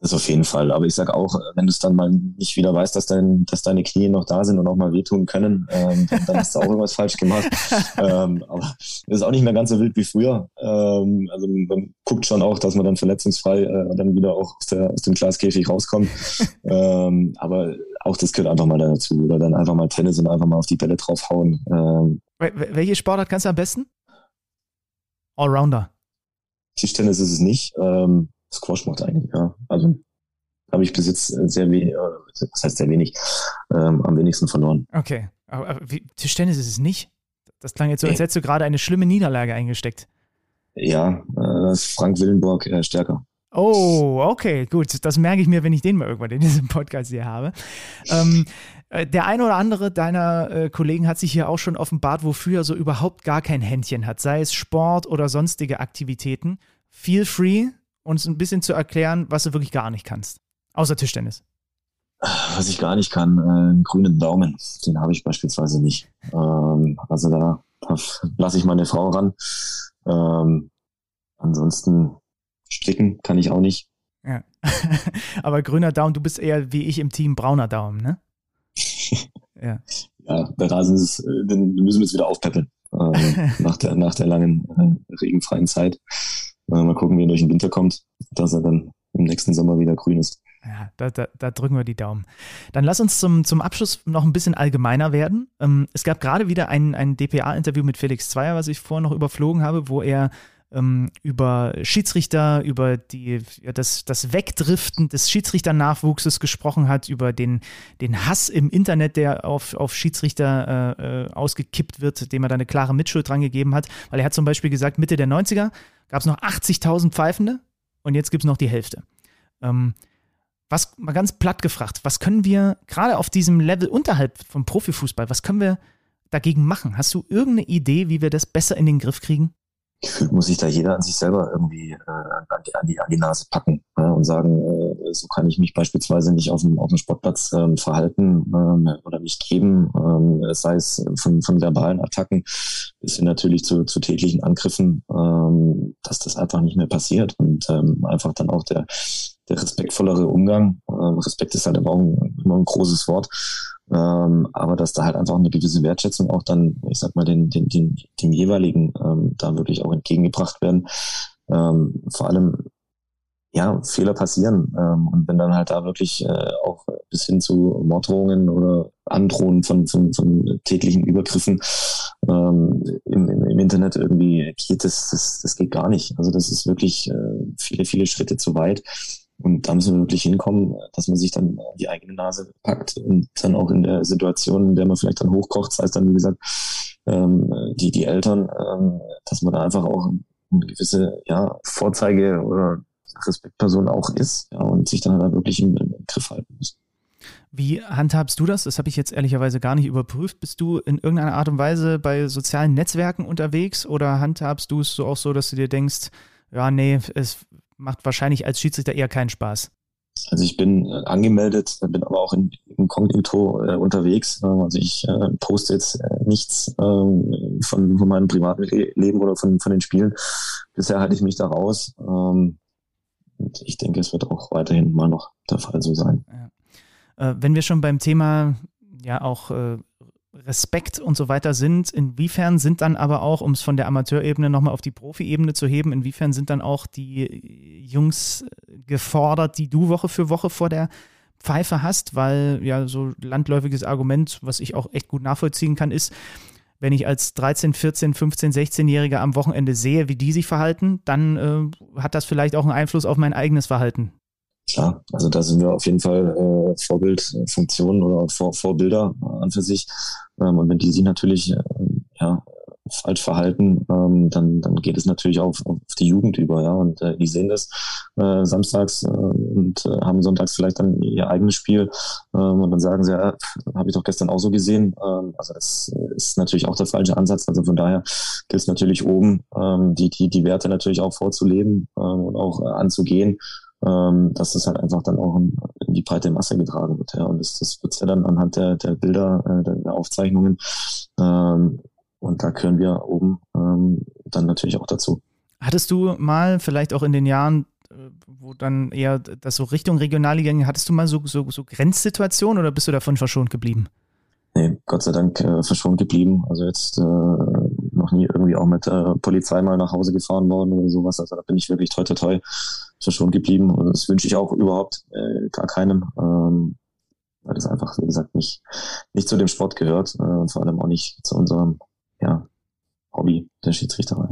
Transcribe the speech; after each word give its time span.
Das 0.00 0.14
auf 0.14 0.26
jeden 0.30 0.44
Fall. 0.44 0.72
Aber 0.72 0.86
ich 0.86 0.94
sag 0.94 1.10
auch, 1.10 1.38
wenn 1.54 1.66
du 1.66 1.70
es 1.70 1.78
dann 1.78 1.94
mal 1.94 2.10
nicht 2.10 2.56
wieder 2.56 2.72
weißt, 2.72 2.96
dass, 2.96 3.04
dein, 3.04 3.44
dass 3.44 3.60
deine 3.60 3.82
Knie 3.82 4.08
noch 4.08 4.24
da 4.24 4.44
sind 4.44 4.58
und 4.58 4.66
auch 4.66 4.74
mal 4.76 4.94
wehtun 4.94 5.26
können, 5.26 5.68
ähm, 5.70 6.06
dann, 6.08 6.24
dann, 6.26 6.36
hast 6.38 6.54
du 6.54 6.60
auch 6.60 6.64
irgendwas 6.64 6.94
falsch 6.94 7.18
gemacht. 7.18 7.46
ähm, 7.98 8.42
aber 8.48 8.74
es 8.80 9.02
ist 9.06 9.22
auch 9.22 9.30
nicht 9.30 9.44
mehr 9.44 9.52
ganz 9.52 9.68
so 9.68 9.78
wild 9.78 9.94
wie 9.96 10.04
früher. 10.04 10.48
Ähm, 10.58 11.28
also 11.30 11.46
man 11.46 11.94
guckt 12.04 12.24
schon 12.24 12.40
auch, 12.40 12.58
dass 12.58 12.74
man 12.76 12.86
dann 12.86 12.96
verletzungsfrei 12.96 13.64
äh, 13.64 13.94
dann 13.94 14.16
wieder 14.16 14.32
auch 14.32 14.56
aus, 14.56 14.66
der, 14.66 14.90
aus 14.90 15.02
dem 15.02 15.12
Glaskäfig 15.12 15.68
rauskommt. 15.68 16.08
ähm, 16.64 17.34
aber 17.36 17.74
auch 18.00 18.16
das 18.16 18.32
gehört 18.32 18.50
einfach 18.50 18.66
mal 18.66 18.78
dazu. 18.78 19.22
Oder 19.22 19.38
dann 19.38 19.54
einfach 19.54 19.74
mal 19.74 19.88
Tennis 19.88 20.18
und 20.18 20.28
einfach 20.28 20.46
mal 20.46 20.56
auf 20.56 20.66
die 20.66 20.76
Bälle 20.76 20.96
draufhauen. 20.96 21.62
Ähm, 21.70 22.22
Welche 22.38 22.96
Sportart 22.96 23.28
kannst 23.28 23.44
du 23.44 23.50
am 23.50 23.54
besten? 23.54 23.86
Allrounder. 25.36 25.90
Tischtennis 26.76 27.18
ist 27.18 27.32
es 27.32 27.40
nicht. 27.40 27.74
Ähm, 27.78 28.30
Squash 28.52 28.86
macht 28.86 29.02
eigentlich, 29.02 29.32
ja. 29.32 29.54
Also 29.68 29.94
habe 30.72 30.82
ich 30.82 30.92
bis 30.92 31.06
jetzt 31.06 31.26
sehr 31.26 31.70
wenig, 31.70 31.94
äh, 31.94 32.46
das 32.50 32.64
heißt 32.64 32.76
sehr 32.76 32.88
wenig, 32.88 33.14
ähm, 33.72 34.02
am 34.02 34.16
wenigsten 34.16 34.48
verloren. 34.48 34.86
Okay, 34.92 35.28
aber, 35.46 35.68
aber 35.68 35.90
wie, 35.90 36.04
Tischtennis 36.16 36.56
ist 36.56 36.68
es 36.68 36.78
nicht? 36.78 37.10
Das 37.60 37.74
klang 37.74 37.90
jetzt 37.90 38.00
so, 38.00 38.06
als 38.06 38.18
hättest 38.18 38.36
du 38.36 38.40
gerade 38.40 38.64
eine 38.64 38.78
schlimme 38.78 39.06
Niederlage 39.06 39.54
eingesteckt. 39.54 40.08
Ja, 40.74 41.22
äh, 41.36 41.72
ist 41.72 41.94
Frank 41.94 42.18
Willenborg 42.18 42.66
äh, 42.66 42.82
stärker. 42.82 43.24
Oh, 43.52 44.20
okay, 44.22 44.66
gut. 44.66 45.04
Das 45.04 45.18
merke 45.18 45.42
ich 45.42 45.48
mir, 45.48 45.64
wenn 45.64 45.72
ich 45.72 45.82
den 45.82 45.96
mal 45.96 46.06
irgendwann 46.06 46.30
in 46.30 46.40
diesem 46.40 46.68
Podcast 46.68 47.10
hier 47.10 47.24
habe. 47.24 47.52
Ähm, 48.08 48.44
äh, 48.90 49.06
der 49.06 49.26
eine 49.26 49.44
oder 49.44 49.56
andere 49.56 49.90
deiner 49.90 50.50
äh, 50.50 50.70
Kollegen 50.70 51.08
hat 51.08 51.18
sich 51.18 51.32
hier 51.32 51.48
auch 51.48 51.58
schon 51.58 51.76
offenbart, 51.76 52.22
wofür 52.22 52.60
er 52.60 52.64
so 52.64 52.74
überhaupt 52.74 53.24
gar 53.24 53.42
kein 53.42 53.60
Händchen 53.60 54.06
hat, 54.06 54.20
sei 54.20 54.40
es 54.40 54.52
Sport 54.52 55.06
oder 55.06 55.28
sonstige 55.28 55.80
Aktivitäten. 55.80 56.58
Feel 56.88 57.24
free, 57.24 57.66
uns 58.02 58.26
ein 58.26 58.38
bisschen 58.38 58.62
zu 58.62 58.72
erklären, 58.72 59.26
was 59.28 59.44
du 59.44 59.52
wirklich 59.52 59.72
gar 59.72 59.90
nicht 59.90 60.04
kannst. 60.04 60.40
Außer 60.74 60.96
Tischtennis. 60.96 61.44
Was 62.20 62.68
ich 62.68 62.78
gar 62.78 62.96
nicht 62.96 63.10
kann, 63.10 63.38
äh, 63.38 63.42
einen 63.42 63.82
grünen 63.82 64.18
Daumen. 64.18 64.56
Den 64.86 65.00
habe 65.00 65.12
ich 65.12 65.24
beispielsweise 65.24 65.82
nicht. 65.82 66.08
Ähm, 66.32 66.98
also 67.08 67.30
da, 67.30 67.64
lasse 68.36 68.58
ich 68.58 68.64
meine 68.64 68.84
Frau 68.84 69.10
ran. 69.10 69.34
Ähm, 70.06 70.70
ansonsten 71.38 72.16
stricken 72.68 73.18
kann 73.22 73.38
ich 73.38 73.50
auch 73.50 73.60
nicht. 73.60 73.88
Ja. 74.24 74.44
Aber 75.42 75.62
grüner 75.62 75.92
Daumen, 75.92 76.14
du 76.14 76.20
bist 76.20 76.38
eher 76.38 76.72
wie 76.72 76.84
ich 76.84 76.98
im 76.98 77.10
Team 77.10 77.34
brauner 77.34 77.68
Daumen, 77.68 78.00
ne? 78.00 78.20
ja. 79.60 79.80
Ja, 80.24 80.52
bei 80.56 80.66
Rasen 80.66 80.96
ist, 80.96 81.24
dann 81.46 81.74
müssen 81.74 82.00
wir 82.00 82.04
es 82.04 82.12
wieder 82.12 82.26
aufpeppeln. 82.26 82.70
Ähm, 82.92 83.52
nach, 83.58 83.76
der, 83.78 83.94
nach 83.94 84.14
der 84.14 84.26
langen 84.26 85.00
äh, 85.08 85.14
regenfreien 85.16 85.66
Zeit. 85.66 85.98
Mal 86.70 86.94
gucken, 86.94 87.18
wie 87.18 87.24
er 87.24 87.28
durch 87.28 87.40
den 87.40 87.50
Winter 87.50 87.68
kommt, 87.68 88.02
dass 88.30 88.52
er 88.52 88.60
dann 88.60 88.90
im 89.12 89.24
nächsten 89.24 89.54
Sommer 89.54 89.78
wieder 89.78 89.96
grün 89.96 90.18
ist. 90.18 90.40
Ja, 90.64 90.90
da, 90.96 91.10
da, 91.10 91.28
da, 91.38 91.50
drücken 91.50 91.76
wir 91.76 91.84
die 91.84 91.96
Daumen. 91.96 92.26
Dann 92.72 92.84
lass 92.84 93.00
uns 93.00 93.18
zum, 93.18 93.44
zum 93.44 93.62
Abschluss 93.62 94.00
noch 94.04 94.24
ein 94.24 94.32
bisschen 94.32 94.54
allgemeiner 94.54 95.10
werden. 95.10 95.48
Ähm, 95.58 95.88
es 95.94 96.04
gab 96.04 96.20
gerade 96.20 96.48
wieder 96.48 96.68
ein, 96.68 96.94
ein 96.94 97.16
DPA-Interview 97.16 97.82
mit 97.82 97.96
Felix 97.96 98.28
Zweier, 98.28 98.54
was 98.54 98.68
ich 98.68 98.78
vorher 98.78 99.00
noch 99.00 99.12
überflogen 99.12 99.62
habe, 99.62 99.88
wo 99.88 100.02
er 100.02 100.30
ähm, 100.72 101.10
über 101.22 101.74
Schiedsrichter, 101.82 102.62
über 102.62 102.96
die, 102.96 103.40
ja, 103.62 103.72
das, 103.72 104.04
das 104.04 104.32
Wegdriften 104.32 105.08
des 105.08 105.30
Schiedsrichternachwuchses 105.30 106.40
gesprochen 106.40 106.88
hat, 106.88 107.08
über 107.08 107.32
den, 107.32 107.60
den 108.00 108.26
Hass 108.26 108.48
im 108.48 108.70
Internet, 108.70 109.16
der 109.16 109.44
auf, 109.44 109.74
auf 109.74 109.94
Schiedsrichter 109.94 110.96
äh, 110.98 111.24
äh 111.24 111.32
ausgekippt 111.32 112.00
wird, 112.00 112.32
dem 112.32 112.44
er 112.44 112.48
da 112.48 112.54
eine 112.54 112.66
klare 112.66 112.94
Mitschuld 112.94 113.28
dran 113.28 113.40
gegeben 113.40 113.74
hat. 113.74 113.88
Weil 114.10 114.20
er 114.20 114.26
hat 114.26 114.34
zum 114.34 114.44
Beispiel 114.44 114.70
gesagt, 114.70 114.98
Mitte 114.98 115.16
der 115.16 115.26
90er 115.26 115.70
gab 116.08 116.20
es 116.20 116.26
noch 116.26 116.38
80.000 116.38 117.10
Pfeifende 117.10 117.60
und 118.02 118.14
jetzt 118.14 118.30
gibt 118.30 118.44
es 118.44 118.46
noch 118.46 118.56
die 118.56 118.68
Hälfte. 118.68 119.02
Ähm, 119.62 119.94
was 120.68 120.96
mal 120.98 121.12
ganz 121.12 121.32
platt 121.32 121.62
gefragt, 121.62 122.00
was 122.04 122.20
können 122.20 122.44
wir 122.44 122.78
gerade 122.86 123.18
auf 123.18 123.28
diesem 123.28 123.58
Level 123.58 123.88
unterhalb 123.88 124.38
vom 124.48 124.64
Profifußball, 124.64 125.28
was 125.28 125.42
können 125.42 125.60
wir 125.60 125.78
dagegen 126.30 126.64
machen? 126.64 126.96
Hast 126.96 127.12
du 127.12 127.24
irgendeine 127.28 127.66
Idee, 127.66 128.08
wie 128.08 128.22
wir 128.22 128.30
das 128.30 128.46
besser 128.46 128.76
in 128.76 128.86
den 128.86 129.00
Griff 129.00 129.20
kriegen? 129.20 129.52
Gefühlt 130.00 130.32
muss 130.32 130.46
sich 130.46 130.56
da 130.56 130.66
jeder 130.66 130.94
an 130.94 131.02
sich 131.02 131.16
selber 131.16 131.50
irgendwie 131.52 131.92
äh, 131.92 131.96
an, 132.06 132.62
die, 132.66 132.74
an, 132.74 132.86
die, 132.86 133.00
an 133.00 133.06
die 133.10 133.16
Nase 133.16 133.46
packen 133.50 133.82
äh, 133.96 134.02
und 134.02 134.24
sagen, 134.24 134.58
äh, 134.58 135.12
so 135.12 135.26
kann 135.28 135.48
ich 135.48 135.58
mich 135.58 135.74
beispielsweise 135.74 136.32
nicht 136.32 136.50
auf 136.50 136.62
dem, 136.62 136.78
auf 136.78 136.88
dem 136.88 136.98
Sportplatz 136.98 137.52
ähm, 137.52 137.76
verhalten 137.76 138.44
ähm, 138.54 138.88
oder 139.04 139.20
nicht 139.20 139.48
geben, 139.48 139.90
ähm, 139.96 140.42
sei 140.54 140.74
es 140.74 141.04
von, 141.16 141.42
von 141.42 141.60
verbalen 141.60 142.00
Attacken 142.00 142.44
bis 143.00 143.16
hin 143.16 143.24
natürlich 143.24 143.64
zu, 143.64 143.84
zu 143.84 144.00
täglichen 144.00 144.42
Angriffen, 144.42 145.02
ähm, 145.10 145.96
dass 146.02 146.18
das 146.18 146.36
einfach 146.36 146.60
nicht 146.60 146.76
mehr 146.76 146.86
passiert 146.86 147.34
und 147.38 147.68
ähm, 147.70 148.04
einfach 148.04 148.32
dann 148.34 148.50
auch 148.50 148.64
der, 148.64 148.86
der 149.48 149.60
respektvollere 149.60 150.26
Umgang. 150.26 150.80
Ähm, 150.88 151.18
Respekt 151.18 151.54
ist 151.54 151.66
halt 151.66 151.76
immer 151.76 151.94
ein, 151.94 152.36
immer 152.44 152.56
ein 152.56 152.64
großes 152.64 153.08
Wort. 153.08 153.28
Ähm, 153.92 154.48
aber 154.52 154.76
dass 154.76 154.92
da 154.92 155.04
halt 155.04 155.16
einfach 155.16 155.36
eine 155.36 155.50
gewisse 155.50 155.82
Wertschätzung 155.82 156.30
auch 156.30 156.42
dann, 156.42 156.80
ich 156.88 156.98
sag 156.98 157.16
mal, 157.16 157.24
den, 157.24 157.50
den, 157.50 157.68
den, 157.68 157.96
dem 158.20 158.32
jeweiligen 158.32 158.92
ähm, 159.02 159.34
da 159.36 159.56
wirklich 159.56 159.84
auch 159.84 159.92
entgegengebracht 159.92 160.62
werden. 160.62 160.86
Ähm, 161.48 162.02
vor 162.08 162.28
allem, 162.28 162.56
ja, 163.52 163.82
Fehler 163.82 164.14
passieren. 164.14 164.72
Ähm, 164.78 165.08
und 165.08 165.26
wenn 165.26 165.38
dann 165.38 165.54
halt 165.54 165.70
da 165.70 165.84
wirklich 165.84 166.24
äh, 166.24 166.50
auch 166.64 166.86
bis 167.10 167.24
hin 167.26 167.40
zu 167.40 167.82
Morddrohungen 167.84 168.48
oder 168.48 168.90
Androhen 169.06 169.64
von, 169.64 169.88
von, 169.88 170.12
von 170.12 170.60
täglichen 170.64 171.02
Übergriffen 171.04 171.60
ähm, 172.28 172.84
im, 173.04 173.28
im, 173.28 173.58
Internet 173.58 173.96
irgendwie 173.96 174.54
geht, 174.56 174.84
das, 174.84 175.10
das, 175.10 175.40
das 175.42 175.56
geht 175.56 175.72
gar 175.72 175.88
nicht. 175.88 176.16
Also 176.16 176.30
das 176.30 176.50
ist 176.50 176.66
wirklich 176.68 177.10
äh, 177.10 177.54
viele, 177.58 177.84
viele 177.84 178.06
Schritte 178.06 178.36
zu 178.36 178.54
weit. 178.54 178.82
Und 179.42 179.68
da 179.68 179.74
müssen 179.74 179.94
wir 179.94 180.00
wirklich 180.02 180.22
hinkommen, 180.22 180.76
dass 180.92 181.08
man 181.08 181.16
sich 181.16 181.30
dann 181.30 181.58
die 181.78 181.88
eigene 181.88 182.14
Nase 182.14 182.52
packt 182.62 182.96
und 182.96 183.28
dann 183.42 183.54
auch 183.54 183.70
in 183.70 183.82
der 183.82 184.04
Situation, 184.04 184.70
in 184.70 184.74
der 184.76 184.86
man 184.86 184.96
vielleicht 184.96 185.20
dann 185.20 185.30
hochkocht, 185.30 185.72
sei 185.72 185.84
es 185.84 185.92
dann, 185.92 186.08
wie 186.08 186.14
gesagt, 186.14 186.38
ähm, 187.06 187.52
die, 187.76 187.90
die 187.90 188.04
Eltern, 188.04 188.48
ähm, 188.48 189.00
dass 189.24 189.42
man 189.42 189.54
da 189.54 189.62
einfach 189.62 189.84
auch 189.84 190.10
eine 190.52 190.66
gewisse 190.66 191.20
ja, 191.26 191.58
Vorzeige 191.64 192.42
oder 192.42 192.82
Respektperson 193.26 193.88
auch 193.88 194.10
ist 194.10 194.48
ja, 194.52 194.60
und 194.60 194.88
sich 194.88 195.00
dann 195.00 195.22
halt 195.22 195.32
wirklich 195.32 195.60
im, 195.60 195.76
im 195.76 195.94
Griff 196.06 196.30
halten 196.30 196.54
muss. 196.58 196.76
Wie 197.52 197.82
handhabst 197.82 198.38
du 198.38 198.46
das? 198.46 198.64
Das 198.64 198.78
habe 198.78 198.88
ich 198.88 198.96
jetzt 198.96 199.12
ehrlicherweise 199.12 199.58
gar 199.58 199.74
nicht 199.74 199.86
überprüft. 199.86 200.40
Bist 200.40 200.60
du 200.60 200.78
in 200.78 200.98
irgendeiner 200.98 201.34
Art 201.34 201.48
und 201.48 201.58
Weise 201.58 201.98
bei 201.98 202.28
sozialen 202.28 202.74
Netzwerken 202.74 203.26
unterwegs 203.26 203.84
oder 203.84 204.20
handhabst 204.20 204.70
du 204.70 204.80
es 204.80 204.94
so 204.94 205.06
auch 205.06 205.16
so, 205.16 205.32
dass 205.32 205.50
du 205.50 205.56
dir 205.56 205.68
denkst, 205.68 206.10
ja, 206.52 206.70
nee, 206.70 206.98
es 207.14 207.44
macht 207.80 208.04
wahrscheinlich 208.04 208.46
als 208.46 208.60
Schiedsrichter 208.60 208.94
eher 208.94 209.08
keinen 209.08 209.30
Spaß. 209.30 209.70
Also 210.30 210.44
ich 210.44 210.56
bin 210.56 210.86
äh, 210.86 211.04
angemeldet, 211.06 211.78
bin 211.88 212.02
aber 212.02 212.20
auch 212.20 212.32
in, 212.32 212.50
Inkognito 212.76 213.64
äh, 213.64 213.76
unterwegs. 213.76 214.40
Ähm, 214.42 214.60
also 214.60 214.78
ich 214.78 215.06
äh, 215.08 215.28
poste 215.38 215.74
jetzt 215.74 216.00
äh, 216.00 216.24
nichts 216.24 216.74
ähm, 216.80 217.60
von, 217.64 217.96
von 217.98 218.08
meinem 218.08 218.28
privaten 218.28 218.64
Leben 218.64 219.20
oder 219.20 219.36
von, 219.36 219.60
von 219.60 219.72
den 219.72 219.80
Spielen. 219.80 220.14
Bisher 220.74 221.00
halte 221.00 221.14
ich 221.14 221.22
mich 221.22 221.36
da 221.36 221.46
raus. 221.46 221.94
Ähm, 221.98 222.58
ich 223.64 223.78
denke, 223.78 224.00
es 224.00 224.12
wird 224.12 224.30
auch 224.30 224.50
weiterhin 224.50 224.92
mal 224.92 225.08
noch 225.08 225.30
der 225.48 225.58
Fall 225.58 225.80
so 225.80 225.94
sein. 225.94 226.24
Ja. 226.28 227.30
Äh, 227.30 227.34
wenn 227.38 227.54
wir 227.54 227.62
schon 227.62 227.80
beim 227.80 227.98
Thema 227.98 228.56
ja 229.02 229.22
auch 229.22 229.50
äh, 229.50 229.78
Respekt 230.32 230.98
und 231.00 231.16
so 231.16 231.28
weiter 231.28 231.54
sind, 231.54 231.90
inwiefern 231.90 232.58
sind 232.58 232.80
dann 232.80 232.96
aber 232.96 233.22
auch, 233.22 233.40
um 233.40 233.52
es 233.52 233.62
von 233.62 233.76
der 233.76 233.86
Amateurebene 233.88 234.48
nochmal 234.48 234.72
auf 234.72 234.80
die 234.80 234.92
Profi-Ebene 234.92 235.54
zu 235.54 235.66
heben, 235.66 235.92
inwiefern 235.92 236.32
sind 236.32 236.50
dann 236.50 236.62
auch 236.62 236.86
die 236.86 237.82
Jungs 237.84 238.44
gefordert, 238.86 239.58
die 239.58 239.68
du 239.68 239.88
Woche 239.88 240.08
für 240.08 240.28
Woche 240.28 240.48
vor 240.50 240.68
der 240.68 240.88
Pfeife 241.40 241.82
hast, 241.82 242.14
weil 242.14 242.60
ja 242.62 242.86
so 242.86 243.12
landläufiges 243.20 243.82
Argument, 243.82 244.38
was 244.42 244.60
ich 244.60 244.74
auch 244.74 244.92
echt 244.92 245.08
gut 245.08 245.22
nachvollziehen 245.22 245.74
kann, 245.74 245.90
ist, 245.90 246.12
wenn 246.78 246.92
ich 246.92 247.06
als 247.06 247.34
13, 247.34 247.74
14, 247.74 248.14
15, 248.14 248.52
16-Jähriger 248.52 249.18
am 249.18 249.34
Wochenende 249.34 249.74
sehe, 249.74 250.08
wie 250.08 250.16
die 250.16 250.32
sich 250.32 250.46
verhalten, 250.46 251.00
dann 251.04 251.36
äh, 251.36 252.00
hat 252.00 252.14
das 252.14 252.24
vielleicht 252.24 252.56
auch 252.56 252.64
einen 252.64 252.72
Einfluss 252.72 253.04
auf 253.04 253.16
mein 253.16 253.32
eigenes 253.32 253.66
Verhalten. 253.66 254.12
Klar, 254.72 255.04
also 255.12 255.28
da 255.28 255.42
sind 255.42 255.60
wir 255.60 255.72
auf 255.72 255.86
jeden 255.86 256.00
Fall 256.00 256.36
äh, 256.36 256.74
Vorbildfunktionen 256.86 258.02
oder 258.02 258.28
Vor 258.28 258.52
Vorbilder 258.52 259.14
an 259.40 259.50
für 259.50 259.62
sich. 259.62 259.86
Ähm, 260.40 260.58
und 260.58 260.68
wenn 260.68 260.78
die 260.78 260.92
sich 260.92 261.02
natürlich 261.02 261.52
äh, 261.52 261.62
ja, 262.20 262.42
falsch 262.90 263.22
verhalten, 263.22 263.86
ähm, 263.90 264.30
dann, 264.30 264.60
dann 264.60 264.76
geht 264.76 264.96
es 264.96 265.06
natürlich 265.06 265.40
auf, 265.40 265.64
auf 265.64 265.78
die 265.98 266.06
Jugend 266.06 266.38
über, 266.38 266.62
ja. 266.62 266.72
Und 266.72 267.00
äh, 267.02 267.16
die 267.16 267.26
sehen 267.26 267.48
das 267.48 267.68
äh, 268.16 268.44
samstags 268.44 269.02
äh, 269.02 269.08
und 269.08 269.84
äh, 269.86 270.00
haben 270.04 270.22
sonntags 270.22 270.54
vielleicht 270.54 270.78
dann 270.80 271.00
ihr 271.02 271.28
eigenes 271.28 271.54
Spiel 271.54 271.90
ähm, 272.34 272.62
und 272.62 272.70
dann 272.70 272.80
sagen 272.80 273.04
sie, 273.04 273.12
ja, 273.12 273.34
habe 273.74 273.88
ich 273.88 273.94
doch 273.94 274.04
gestern 274.04 274.30
auch 274.30 274.38
so 274.38 274.50
gesehen. 274.50 274.94
Ähm, 275.02 275.34
also 275.38 275.54
das 275.54 275.92
ist 276.16 276.38
natürlich 276.38 276.66
auch 276.66 276.76
der 276.76 276.86
falsche 276.86 277.16
Ansatz. 277.16 277.48
Also 277.48 277.62
von 277.62 277.76
daher 277.76 278.02
gilt 278.48 278.62
es 278.62 278.66
natürlich 278.66 279.06
oben, 279.06 279.44
ähm, 279.56 279.94
die, 279.94 280.10
die, 280.10 280.28
die 280.28 280.44
Werte 280.44 280.68
natürlich 280.68 281.00
auch 281.00 281.14
vorzuleben 281.14 281.88
ähm, 281.96 282.20
und 282.24 282.36
auch 282.36 282.60
äh, 282.62 282.68
anzugehen 282.68 283.38
ähm, 283.86 284.32
dass 284.34 284.52
das 284.52 284.66
halt 284.66 284.78
einfach 284.78 285.02
dann 285.02 285.18
auch 285.18 285.36
in, 285.36 285.56
in 285.86 285.94
die 285.94 286.02
breite 286.02 286.30
Masse 286.30 286.56
getragen 286.56 286.98
wird. 286.98 287.12
Ja. 287.14 287.24
Und 287.24 287.38
das, 287.38 287.58
das 287.58 287.82
wird 287.82 287.98
ja 288.00 288.06
dann 288.06 288.26
anhand 288.26 288.56
der, 288.56 288.76
der 288.76 288.94
Bilder, 288.94 289.42
äh, 289.46 289.64
der, 289.64 289.76
der 289.76 289.94
Aufzeichnungen. 289.94 290.58
Ähm, 291.18 291.80
und 292.18 292.42
da 292.42 292.50
können 292.50 292.78
wir 292.78 293.02
oben 293.06 293.40
ähm, 293.56 294.04
dann 294.26 294.46
natürlich 294.46 294.76
auch 294.78 294.86
dazu. 294.86 295.22
Hattest 295.60 295.90
du 295.90 296.14
mal, 296.18 296.58
vielleicht 296.58 296.92
auch 296.92 297.02
in 297.02 297.12
den 297.12 297.26
Jahren, 297.26 297.66
äh, 297.90 298.10
wo 298.26 298.54
dann 298.54 298.92
eher 298.92 299.18
das 299.18 299.56
so 299.56 299.64
Richtung 299.64 299.98
Regionalliga 299.98 300.50
ging, 300.50 300.66
hattest 300.66 300.88
du 300.88 300.92
mal 300.92 301.06
so, 301.06 301.22
so, 301.24 301.50
so 301.50 301.64
Grenzsituationen 301.64 302.58
oder 302.58 302.72
bist 302.72 302.88
du 302.88 302.92
davon 302.92 303.16
verschont 303.16 303.50
geblieben? 303.50 303.86
Nee, 304.54 304.78
Gott 304.84 305.02
sei 305.02 305.12
Dank 305.12 305.40
äh, 305.40 305.62
verschont 305.62 305.98
geblieben. 305.98 306.44
Also 306.48 306.64
jetzt 306.64 306.98
äh, 306.98 307.02
noch 307.02 308.12
nie 308.12 308.24
irgendwie 308.24 308.56
auch 308.56 308.66
mit 308.66 308.86
äh, 308.86 309.14
Polizei 309.22 309.62
mal 309.62 309.76
nach 309.76 309.92
Hause 309.92 310.12
gefahren 310.12 310.48
worden 310.50 310.72
oder 310.72 310.88
sowas. 310.88 311.20
Also 311.20 311.36
da 311.36 311.42
bin 311.42 311.56
ich 311.56 311.68
wirklich 311.68 311.90
toi 311.90 312.02
toi 312.02 312.14
toi 312.14 312.40
verschont 313.00 313.32
geblieben. 313.32 313.70
Und 313.70 313.86
das 313.86 314.08
wünsche 314.08 314.26
ich 314.26 314.36
auch 314.36 314.52
überhaupt 314.52 315.04
äh, 315.10 315.48
gar 315.50 315.66
keinem. 315.66 316.10
Ähm, 316.18 316.76
weil 317.42 317.54
das 317.54 317.66
einfach, 317.66 317.96
wie 317.98 318.06
gesagt, 318.06 318.34
nicht, 318.34 318.62
nicht 319.14 319.28
zu 319.28 319.36
dem 319.36 319.48
Sport 319.48 319.76
gehört 319.76 320.14
äh, 320.18 320.22
und 320.22 320.52
vor 320.52 320.62
allem 320.62 320.80
auch 320.80 320.86
nicht 320.86 321.24
zu 321.26 321.36
unserem 321.36 321.78
ja, 322.20 322.46
Hobby 323.12 323.48
der 323.64 323.72
Schiedsrichterei. 323.72 324.28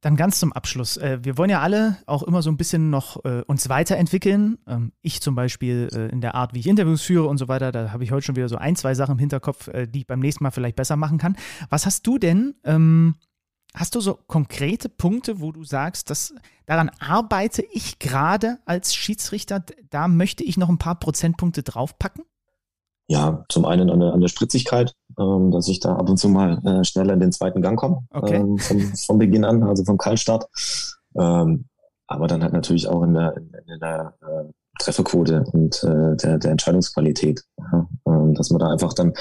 Dann 0.00 0.16
ganz 0.16 0.40
zum 0.40 0.54
Abschluss. 0.54 0.96
Äh, 0.96 1.18
wir 1.22 1.36
wollen 1.36 1.50
ja 1.50 1.60
alle 1.60 1.98
auch 2.06 2.22
immer 2.22 2.40
so 2.40 2.50
ein 2.50 2.56
bisschen 2.56 2.88
noch 2.88 3.22
äh, 3.24 3.42
uns 3.46 3.68
weiterentwickeln. 3.68 4.56
Ähm, 4.66 4.92
ich 5.02 5.20
zum 5.20 5.34
Beispiel 5.34 5.88
äh, 5.92 6.08
in 6.10 6.22
der 6.22 6.34
Art, 6.34 6.54
wie 6.54 6.60
ich 6.60 6.66
Interviews 6.66 7.02
führe 7.02 7.28
und 7.28 7.36
so 7.36 7.48
weiter. 7.48 7.70
Da 7.70 7.92
habe 7.92 8.02
ich 8.02 8.10
heute 8.10 8.24
schon 8.24 8.36
wieder 8.36 8.48
so 8.48 8.56
ein, 8.56 8.76
zwei 8.76 8.94
Sachen 8.94 9.12
im 9.12 9.18
Hinterkopf, 9.18 9.68
die 9.88 10.00
ich 10.00 10.06
beim 10.06 10.20
nächsten 10.20 10.42
Mal 10.42 10.52
vielleicht 10.52 10.76
besser 10.76 10.96
machen 10.96 11.18
kann. 11.18 11.36
Was 11.68 11.84
hast 11.84 12.06
du 12.06 12.16
denn? 12.16 12.54
Ähm, 12.64 13.16
hast 13.74 13.94
du 13.94 14.00
so 14.00 14.18
konkrete 14.26 14.88
Punkte, 14.88 15.40
wo 15.40 15.52
du 15.52 15.64
sagst, 15.64 16.10
dass 16.10 16.34
daran 16.66 16.90
arbeite 16.98 17.62
ich 17.72 17.98
gerade 17.98 18.58
als 18.64 18.94
Schiedsrichter? 18.94 19.64
Da 19.90 20.08
möchte 20.08 20.44
ich 20.44 20.56
noch 20.56 20.68
ein 20.68 20.78
paar 20.78 20.98
Prozentpunkte 20.98 21.62
draufpacken? 21.62 22.24
Ja, 23.06 23.44
zum 23.48 23.64
einen 23.64 23.90
an 23.90 23.98
der, 23.98 24.12
an 24.12 24.20
der 24.20 24.28
Spritzigkeit, 24.28 24.94
ähm, 25.18 25.50
dass 25.50 25.66
ich 25.66 25.80
da 25.80 25.96
ab 25.96 26.08
und 26.08 26.16
zu 26.16 26.28
mal 26.28 26.64
äh, 26.64 26.84
schneller 26.84 27.14
in 27.14 27.20
den 27.20 27.32
zweiten 27.32 27.60
Gang 27.60 27.76
komme, 27.76 28.04
okay. 28.10 28.36
ähm, 28.36 28.56
vom, 28.58 28.80
vom 28.94 29.18
Beginn 29.18 29.44
an, 29.44 29.64
also 29.64 29.84
vom 29.84 29.98
Kaltstart. 29.98 30.46
Ähm, 31.16 31.64
aber 32.06 32.28
dann 32.28 32.42
halt 32.42 32.52
natürlich 32.52 32.86
auch 32.86 33.02
in 33.02 33.14
der, 33.14 33.36
in, 33.36 33.52
in 33.66 33.80
der 33.80 34.14
äh, 34.20 34.52
Trefferquote 34.78 35.44
und 35.52 35.82
äh, 35.82 36.16
der, 36.16 36.38
der 36.38 36.50
Entscheidungsqualität, 36.52 37.42
ja, 37.58 37.88
ähm, 38.06 38.34
dass 38.34 38.50
man 38.50 38.60
da 38.60 38.68
einfach 38.68 38.92
dann 38.92 39.12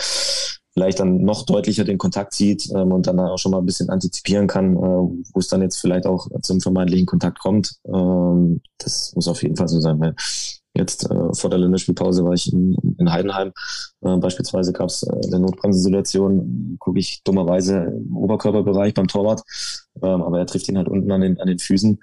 vielleicht 0.79 1.01
dann 1.01 1.23
noch 1.23 1.45
deutlicher 1.45 1.83
den 1.83 1.97
Kontakt 1.97 2.33
sieht 2.33 2.69
ähm, 2.73 2.93
und 2.93 3.05
dann 3.05 3.19
auch 3.19 3.37
schon 3.37 3.51
mal 3.51 3.59
ein 3.59 3.65
bisschen 3.65 3.89
antizipieren 3.89 4.47
kann, 4.47 4.77
äh, 4.77 4.79
wo 4.79 5.39
es 5.39 5.49
dann 5.49 5.61
jetzt 5.61 5.79
vielleicht 5.79 6.05
auch 6.05 6.27
zum 6.41 6.61
vermeintlichen 6.61 7.05
Kontakt 7.05 7.39
kommt. 7.39 7.75
Ähm, 7.85 8.61
das 8.77 9.11
muss 9.13 9.27
auf 9.27 9.43
jeden 9.43 9.57
Fall 9.57 9.67
so 9.67 9.81
sein, 9.81 9.99
weil 9.99 10.15
Jetzt 10.75 11.09
äh, 11.09 11.33
vor 11.33 11.49
der 11.49 11.59
Länderspielpause 11.59 12.23
war 12.23 12.33
ich 12.33 12.53
in, 12.53 12.75
in 12.97 13.11
Heidenheim. 13.11 13.51
Äh, 14.01 14.17
beispielsweise 14.17 14.71
gab 14.71 14.87
es 14.87 15.03
äh, 15.03 15.27
eine 15.27 15.39
Notbremsensituation, 15.39 16.77
gucke 16.79 16.99
ich 16.99 17.21
dummerweise 17.23 17.75
im 17.85 18.15
Oberkörperbereich 18.15 18.93
beim 18.93 19.07
Torwart, 19.07 19.41
ähm, 20.01 20.21
aber 20.21 20.39
er 20.39 20.45
trifft 20.45 20.69
ihn 20.69 20.77
halt 20.77 20.87
unten 20.87 21.11
an 21.11 21.21
den, 21.21 21.41
an 21.41 21.47
den 21.47 21.59
Füßen, 21.59 21.99